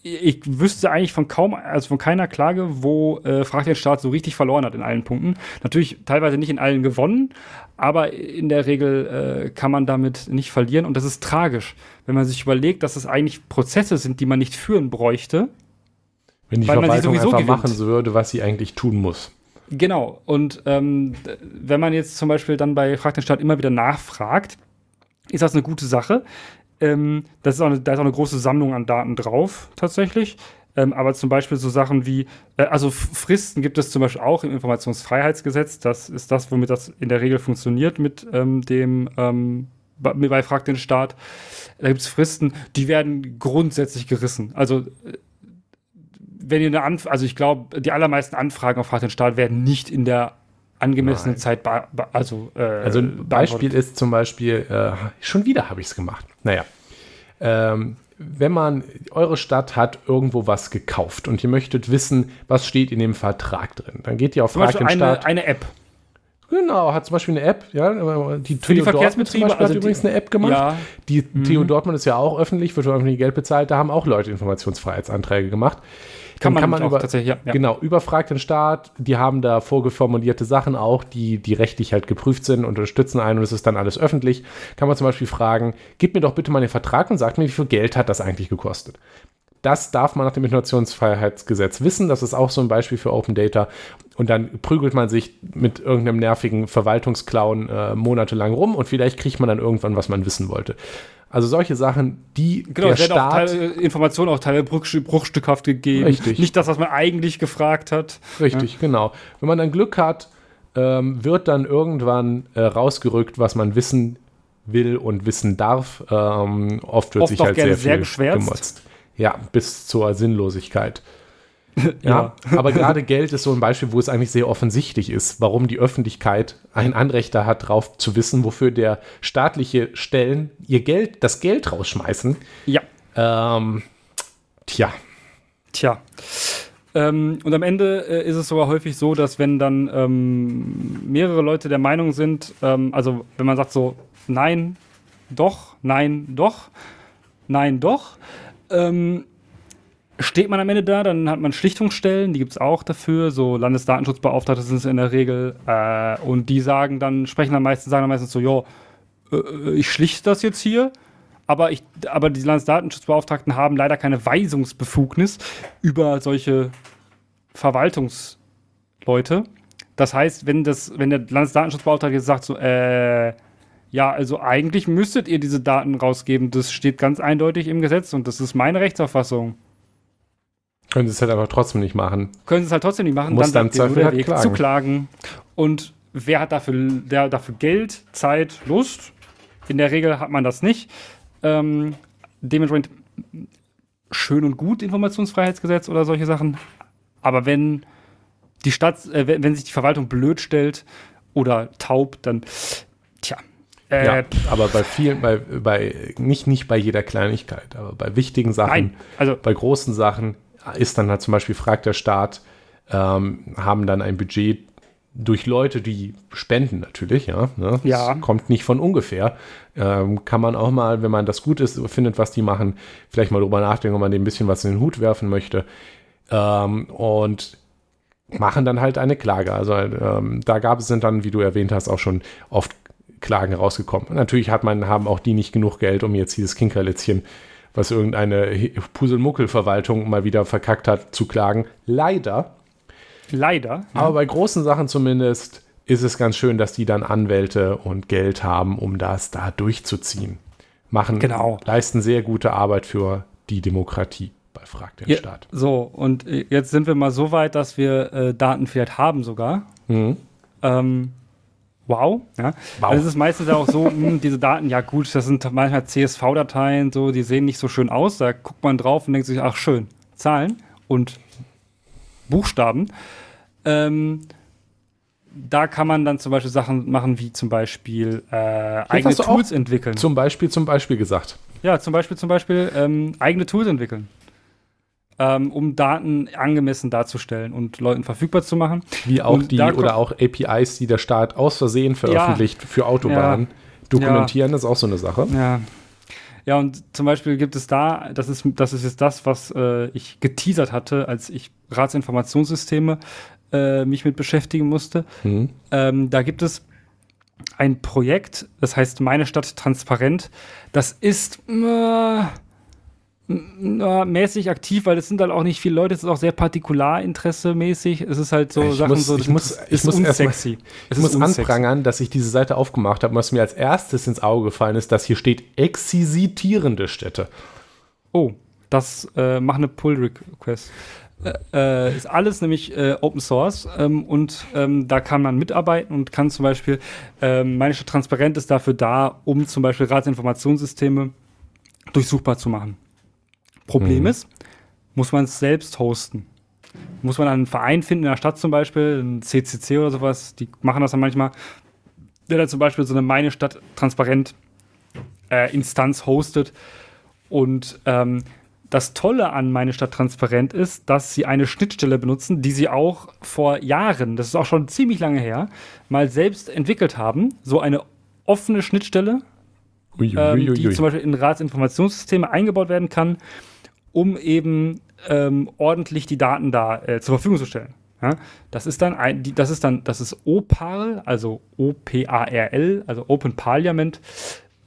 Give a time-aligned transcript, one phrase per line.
[0.04, 4.10] ich wüsste eigentlich von kaum, also von keiner Klage, wo äh, Fragt den Staat so
[4.10, 5.36] richtig verloren hat in allen Punkten.
[5.64, 7.30] Natürlich teilweise nicht in allen gewonnen,
[7.78, 11.76] aber in der Regel äh, kann man damit nicht verlieren und das ist tragisch,
[12.06, 15.50] wenn man sich überlegt, dass es eigentlich Prozesse sind, die man nicht führen bräuchte,
[16.52, 17.48] wenn die Weil Verwaltung einfach gewinnt.
[17.48, 19.32] machen würde, was sie eigentlich tun muss.
[19.72, 20.22] Genau.
[20.26, 24.58] Und ähm, wenn man jetzt zum Beispiel dann bei Frag den Staat immer wieder nachfragt,
[25.30, 26.24] ist das eine gute Sache.
[26.82, 30.38] Ähm, das ist auch eine, da ist auch eine große Sammlung an Daten drauf, tatsächlich.
[30.76, 34.44] Ähm, aber zum Beispiel so Sachen wie, äh, also Fristen gibt es zum Beispiel auch
[34.44, 35.80] im Informationsfreiheitsgesetz.
[35.80, 39.68] Das ist das, womit das in der Regel funktioniert mit ähm, dem ähm,
[39.98, 41.16] bei Frag den Staat.
[41.78, 44.52] Da gibt es Fristen, die werden grundsätzlich gerissen.
[44.56, 45.18] Also äh,
[46.52, 49.64] wenn ihr eine Anfrage, also ich glaube, die allermeisten Anfragen auf Rat den Staat werden
[49.64, 50.34] nicht in der
[50.80, 51.40] angemessenen Nein.
[51.40, 51.62] Zeit,
[52.14, 56.26] also äh, Also ein Beispiel ist zum Beispiel, äh, schon wieder habe ich es gemacht.
[56.44, 56.66] Naja,
[57.40, 62.92] ähm, wenn man, eure Stadt hat irgendwo was gekauft und ihr möchtet wissen, was steht
[62.92, 65.26] in dem Vertrag drin, dann geht ihr auf Frag den eine, Staat.
[65.26, 65.66] eine App.
[66.50, 68.38] Genau, hat zum Beispiel eine App, ja.
[68.38, 70.52] Die Für Theo die Dortmund zum Beispiel also hat übrigens eine App gemacht.
[70.52, 70.78] Ja.
[71.08, 71.46] Die mhm.
[71.46, 75.50] Theo Dortmund ist ja auch öffentlich, wird öffentlich Geld bezahlt, da haben auch Leute Informationsfreiheitsanträge
[75.50, 75.78] gemacht.
[76.42, 77.52] Kann man, kann man über, tatsächlich, ja, ja.
[77.52, 82.46] Genau, überfragt den Staat, die haben da vorgeformulierte Sachen auch, die, die rechtlich halt geprüft
[82.46, 84.44] sind, unterstützen einen und es ist dann alles öffentlich.
[84.76, 87.46] Kann man zum Beispiel fragen, gib mir doch bitte mal den Vertrag und sag mir,
[87.46, 88.98] wie viel Geld hat das eigentlich gekostet.
[89.62, 92.10] Das darf man nach dem Informationsfreiheitsgesetz wissen.
[92.10, 93.68] Das ist auch so ein Beispiel für Open Data.
[94.16, 99.40] Und dann prügelt man sich mit irgendeinem nervigen Verwaltungsclown äh, monatelang rum und vielleicht kriegt
[99.40, 100.76] man dann irgendwann, was man wissen wollte.
[101.30, 103.50] Also solche Sachen, die genau, der Staat...
[103.50, 104.64] Auch Teile, Informationen auch teilweise
[105.02, 106.06] bruchstückhaft gegeben.
[106.06, 106.40] Richtig.
[106.40, 108.20] Nicht das, was man eigentlich gefragt hat.
[108.40, 108.80] Richtig, ja.
[108.82, 109.14] genau.
[109.40, 110.30] Wenn man dann Glück hat,
[110.76, 114.18] ähm, wird dann irgendwann äh, rausgerückt, was man wissen
[114.66, 116.04] will und wissen darf.
[116.12, 118.84] Ähm, oft wird oft sich halt sehr viel sehr gemotzt.
[119.22, 121.04] Ja, bis zur Sinnlosigkeit.
[122.02, 125.68] ja, aber gerade Geld ist so ein Beispiel, wo es eigentlich sehr offensichtlich ist, warum
[125.68, 131.24] die Öffentlichkeit ein Anrecht da hat, darauf zu wissen, wofür der staatliche Stellen ihr Geld,
[131.24, 132.36] das Geld rausschmeißen.
[132.66, 132.82] Ja.
[133.16, 133.84] Ähm,
[134.66, 134.92] tja.
[135.72, 136.02] Tja.
[136.96, 141.44] Ähm, und am Ende äh, ist es sogar häufig so, dass wenn dann ähm, mehrere
[141.44, 143.96] Leute der Meinung sind, ähm, also wenn man sagt so,
[144.28, 144.78] nein,
[145.30, 146.70] doch, nein, doch,
[147.48, 148.18] nein, doch,
[148.72, 149.26] ähm,
[150.20, 153.58] steht man am Ende da, dann hat man Schlichtungsstellen, die gibt es auch dafür, so
[153.58, 158.04] Landesdatenschutzbeauftragte sind es in der Regel, äh, und die sagen dann, sprechen dann meistens, sagen
[158.04, 158.64] dann meistens so, ja,
[159.32, 160.92] äh, ich schlichte das jetzt hier,
[161.48, 165.38] aber, ich, aber die Landesdatenschutzbeauftragten haben leider keine Weisungsbefugnis
[165.82, 166.72] über solche
[167.54, 169.44] Verwaltungsleute.
[169.96, 173.34] Das heißt, wenn, das, wenn der Landesdatenschutzbeauftragte jetzt sagt, so, äh,
[173.92, 178.28] ja, also eigentlich müsstet ihr diese Daten rausgeben, das steht ganz eindeutig im Gesetz und
[178.28, 179.56] das ist meine Rechtsauffassung.
[180.90, 182.30] Können sie es halt aber trotzdem nicht machen.
[182.46, 184.42] Können sie es halt trotzdem nicht machen, Muss dann, bleibt der halt Weg klagen.
[184.42, 185.08] zu klagen.
[185.56, 189.14] Und wer hat dafür, der, dafür Geld, Zeit, Lust?
[189.68, 190.90] In der Regel hat man das nicht.
[191.44, 191.96] Ähm,
[192.42, 192.90] dementsprechend
[194.10, 196.58] schön und gut Informationsfreiheitsgesetz oder solche Sachen.
[197.22, 197.86] Aber wenn
[198.66, 200.86] die Stadt, äh, wenn sich die Verwaltung blöd stellt
[201.34, 202.42] oder taub, dann
[203.22, 203.38] tja.
[203.92, 208.54] Äh, ja, aber bei vielen, bei, bei nicht, nicht bei jeder Kleinigkeit, aber bei wichtigen
[208.54, 210.36] Sachen, nein, also, bei großen Sachen
[210.76, 212.42] ist dann halt zum Beispiel, fragt der Staat,
[212.90, 214.60] ähm, haben dann ein Budget
[215.14, 217.50] durch Leute, die spenden natürlich, ja.
[217.58, 217.80] Ne?
[217.84, 218.14] Ja.
[218.14, 219.36] Das kommt nicht von ungefähr.
[219.76, 222.78] Ähm, kann man auch mal, wenn man das gut ist, findet, was die machen,
[223.10, 225.66] vielleicht mal drüber nachdenken, ob man dem ein bisschen was in den Hut werfen möchte.
[226.30, 227.58] Ähm, und
[228.40, 229.54] machen dann halt eine Klage.
[229.54, 232.72] Also ähm, da gab es dann, wie du erwähnt hast, auch schon oft
[233.22, 234.08] Klagen rausgekommen.
[234.14, 237.24] Natürlich hat man, haben auch die nicht genug Geld, um jetzt dieses Kinkerlitzchen,
[237.74, 238.48] was irgendeine
[238.94, 241.66] Puselmuckel-Verwaltung mal wieder verkackt hat, zu klagen.
[241.86, 242.56] Leider.
[243.32, 243.86] Leider.
[243.94, 248.44] Aber bei großen Sachen zumindest ist es ganz schön, dass die dann Anwälte und Geld
[248.44, 250.38] haben, um das da durchzuziehen.
[250.90, 251.60] Machen, Genau.
[251.66, 255.48] leisten sehr gute Arbeit für die Demokratie bei Frag den Ja, Staat.
[255.52, 259.64] so, und jetzt sind wir mal so weit, dass wir äh, Daten vielleicht haben sogar.
[259.88, 260.18] Mhm.
[260.62, 261.12] Ähm,
[261.88, 262.22] wow.
[262.38, 262.54] Ja.
[262.80, 262.90] Wow.
[262.92, 266.92] Also es ist meistens auch so, mh, diese Daten, ja gut, das sind manchmal CSV-Dateien,
[266.92, 268.18] so, die sehen nicht so schön aus.
[268.18, 271.20] Da guckt man drauf und denkt sich, ach schön, Zahlen und
[272.30, 272.88] Buchstaben.
[273.66, 274.22] Ähm,
[275.34, 278.36] da kann man dann zum Beispiel Sachen machen, wie zum Beispiel äh,
[278.90, 279.96] eigene Tools entwickeln.
[279.98, 281.38] Zum Beispiel, zum Beispiel gesagt.
[281.64, 284.08] Ja, zum Beispiel, zum Beispiel ähm, eigene Tools entwickeln.
[285.24, 288.82] Ähm, um Daten angemessen darzustellen und Leuten verfügbar zu machen.
[289.06, 293.48] Wie auch Und die oder auch APIs, die der Staat aus Versehen veröffentlicht für Autobahnen.
[293.90, 295.28] Dokumentieren ist auch so eine Sache.
[295.32, 295.60] Ja.
[296.48, 299.90] Ja, und zum Beispiel gibt es da, das ist, das ist jetzt das, was äh,
[299.90, 302.98] ich geteasert hatte, als ich Ratsinformationssysteme
[303.52, 305.06] äh, mich mit beschäftigen musste.
[305.24, 305.50] Mhm.
[305.70, 306.66] Ähm, da gibt es
[307.58, 310.32] ein Projekt, das heißt Meine Stadt transparent.
[310.72, 312.24] Das ist äh,
[313.82, 316.32] äh, mäßig aktiv, weil es sind halt auch nicht viele Leute, es ist auch sehr
[316.32, 318.02] Partikularinteresse mäßig.
[318.02, 320.58] Es ist halt so Ich Sachen muss- so, ich muss- ich ist muss mal- unsexy.
[320.90, 321.42] Es Ich muss unsexy.
[321.42, 324.76] anprangern, dass ich diese Seite aufgemacht habe und was mir als erstes ins Auge gefallen
[324.76, 327.28] ist, dass hier steht exisitierende Städte.
[328.12, 328.32] Oh,
[328.70, 330.72] das äh, mach eine Pull-Request.
[331.24, 331.34] Äh,
[331.92, 336.12] äh, ist alles nämlich äh, Open Source ähm, und ähm, da kann man mitarbeiten und
[336.12, 336.80] kann zum Beispiel,
[337.22, 341.12] ähm, meine Stadt Transparent ist dafür da, um zum Beispiel Ratsinformationssysteme
[341.94, 342.76] durchsuchbar zu machen.
[343.68, 344.08] Problem Mhm.
[344.08, 344.28] ist,
[344.96, 346.26] muss man es selbst hosten.
[347.02, 350.50] Muss man einen Verein finden in der Stadt zum Beispiel, ein CCC oder sowas, die
[350.62, 351.32] machen das dann manchmal,
[352.30, 354.36] der dann zum Beispiel so eine Meine Stadt Transparent
[355.30, 356.54] äh, Instanz hostet
[357.30, 358.24] und ähm,
[358.70, 363.10] das Tolle an Meine Stadt Transparent ist, dass sie eine Schnittstelle benutzen, die sie auch
[363.22, 365.50] vor Jahren, das ist auch schon ziemlich lange her,
[365.90, 367.36] mal selbst entwickelt haben.
[367.44, 367.84] So eine
[368.26, 369.24] offene Schnittstelle,
[370.00, 373.18] ähm, die zum Beispiel in Ratsinformationssysteme eingebaut werden kann,
[373.92, 377.74] um eben ähm, ordentlich die Daten da äh, zur Verfügung zu stellen.
[378.02, 378.16] Ja?
[378.50, 384.00] Das ist dann ein, das ist dann, das ist OPARL, also O-P-A-R-L, also Open Parliament.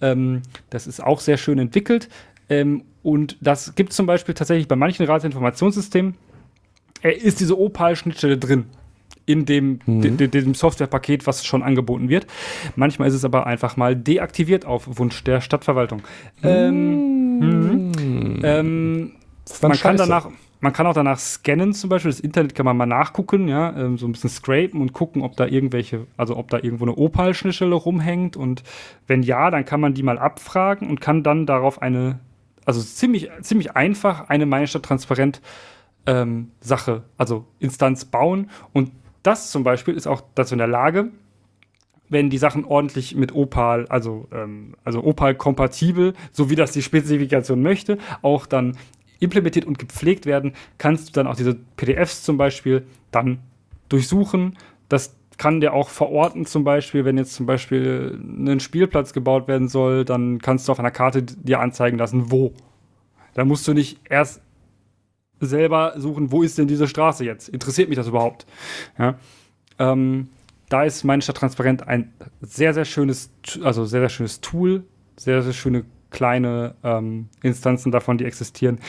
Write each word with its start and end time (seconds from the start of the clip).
Ähm, 0.01 0.43
das 0.71 0.87
ist 0.87 1.03
auch 1.03 1.21
sehr 1.21 1.37
schön 1.37 1.59
entwickelt. 1.59 2.09
Ähm, 2.49 2.85
und 3.03 3.37
das 3.41 3.75
gibt 3.75 3.93
zum 3.93 4.07
Beispiel 4.07 4.35
tatsächlich 4.35 4.69
bei 4.69 4.77
manchen 4.77 5.07
Ratsinformationssystemen, 5.07 6.15
äh, 7.03 7.13
ist 7.13 7.41
diese 7.41 7.59
OPAL-Schnittstelle 7.59 8.39
drin 8.39 8.67
in 9.27 9.47
dem, 9.47 9.81
de, 9.87 10.11
de, 10.11 10.29
dem 10.29 10.55
Softwarepaket, 10.55 11.27
was 11.27 11.47
schon 11.47 11.63
angeboten 11.63 12.09
wird. 12.09 12.27
Manchmal 12.77 13.09
ist 13.09 13.15
es 13.15 13.25
aber 13.25 13.47
einfach 13.47 13.77
mal 13.77 13.97
deaktiviert 13.97 14.67
auf 14.67 14.99
Wunsch 14.99 15.25
der 15.25 15.41
Stadtverwaltung. 15.41 16.03
Ähm, 16.43 17.39
mhm. 17.39 17.43
ähm, 17.43 17.74
Dann 19.61 19.71
man 19.71 19.79
kann 19.79 19.99
scheiße. 19.99 20.09
danach, 20.09 20.29
man 20.61 20.73
kann 20.73 20.87
auch 20.87 20.95
danach 20.95 21.19
scannen, 21.19 21.75
zum 21.75 21.91
Beispiel. 21.91 22.11
Das 22.11 22.21
Internet 22.21 22.55
kann 22.55 22.65
man 22.65 22.77
mal 22.77 22.87
nachgucken, 22.87 23.49
ja, 23.49 23.77
ähm, 23.77 23.99
so 23.99 24.07
ein 24.07 24.13
bisschen 24.13 24.31
scrapen 24.31 24.81
und 24.81 24.93
gucken, 24.93 25.23
ob 25.23 25.37
da 25.37 25.47
irgendwelche, 25.47 26.07
also 26.17 26.37
ob 26.37 26.49
da 26.51 26.59
irgendwo 26.59 26.85
eine 26.85 26.97
Opal-Schnittstelle 26.97 27.75
rumhängt. 27.75 28.37
Und 28.37 28.63
wenn 29.07 29.23
ja, 29.23 29.51
dann 29.51 29.65
kann 29.65 29.81
man 29.81 29.95
die 29.95 30.03
mal 30.03 30.19
abfragen 30.19 30.89
und 30.89 31.01
kann 31.01 31.23
dann 31.23 31.47
darauf 31.47 31.83
eine, 31.83 32.19
also 32.65 32.81
ziemlich, 32.81 33.31
ziemlich 33.43 33.77
einfach 33.77 34.29
eine 34.29 34.47
Meine 34.47 34.67
Stadt 34.67 34.85
transparent 34.85 35.43
ähm, 36.07 36.51
Sache, 36.61 37.03
also 37.19 37.45
Instanz 37.59 38.05
bauen. 38.07 38.51
Und 38.73 38.91
das 39.23 39.51
zum 39.51 39.65
Beispiel 39.65 39.95
ist 39.95 40.07
auch 40.07 40.23
dazu 40.35 40.55
in 40.55 40.59
der 40.59 40.67
Lage, 40.69 41.11
wenn 42.09 42.31
die 42.31 42.39
Sachen 42.39 42.65
ordentlich 42.65 43.15
mit 43.15 43.35
Opal, 43.35 43.87
also, 43.89 44.29
ähm, 44.33 44.75
also 44.85 45.03
Opal-kompatibel, 45.03 46.15
so 46.33 46.51
wie 46.51 46.57
das 46.57 46.73
die 46.73 46.83
Spezifikation 46.83 47.63
möchte, 47.63 47.99
auch 48.23 48.47
dann 48.47 48.77
implementiert 49.21 49.65
und 49.65 49.79
gepflegt 49.79 50.27
werden, 50.27 50.53
kannst 50.79 51.09
du 51.09 51.13
dann 51.13 51.27
auch 51.27 51.37
diese 51.37 51.55
PDFs 51.77 52.23
zum 52.23 52.37
Beispiel 52.37 52.87
dann 53.11 53.39
durchsuchen. 53.89 54.59
Das 54.89 55.17
kann 55.39 55.61
der 55.61 55.73
auch 55.73 55.89
verorten, 55.89 56.47
zum 56.47 56.65
Beispiel, 56.65 57.05
wenn 57.05 57.19
jetzt 57.19 57.35
zum 57.35 57.47
Beispiel 57.47 58.19
ein 58.23 58.61
Spielplatz 58.61 59.13
gebaut 59.13 59.49
werden 59.49 59.69
soll, 59.69 60.05
dann 60.05 60.39
kannst 60.39 60.69
du 60.69 60.73
auf 60.73 60.79
einer 60.79 60.91
Karte 60.91 61.23
dir 61.23 61.61
anzeigen 61.61 61.99
lassen, 61.99 62.31
wo. 62.31 62.53
Da 63.35 63.45
musst 63.45 63.67
du 63.67 63.73
nicht 63.73 63.99
erst 64.09 64.43
selber 65.41 65.95
suchen, 65.97 66.31
wo 66.31 66.43
ist 66.43 66.59
denn 66.59 66.69
diese 66.69 66.87
Straße 66.87 67.25
jetzt? 67.25 67.49
Interessiert 67.49 67.89
mich 67.89 67.97
das 67.97 68.07
überhaupt? 68.07 68.47
Ja. 68.99 69.17
Ähm, 69.79 70.29
da 70.75 70.83
ist 70.83 71.05
meine 71.05 71.23
Stadt 71.23 71.37
transparent 71.37 71.87
ein 71.87 72.13
sehr, 72.41 72.75
sehr 72.75 72.85
schönes, 72.85 73.31
also 73.63 73.85
sehr, 73.85 74.01
sehr 74.01 74.09
schönes 74.09 74.41
Tool, 74.41 74.83
sehr, 75.17 75.41
sehr 75.41 75.53
schöne 75.53 75.85
kleine 76.11 76.75
ähm, 76.83 77.29
Instanzen 77.45 77.93
davon, 77.93 78.19
die 78.19 78.25
existieren, 78.25 78.81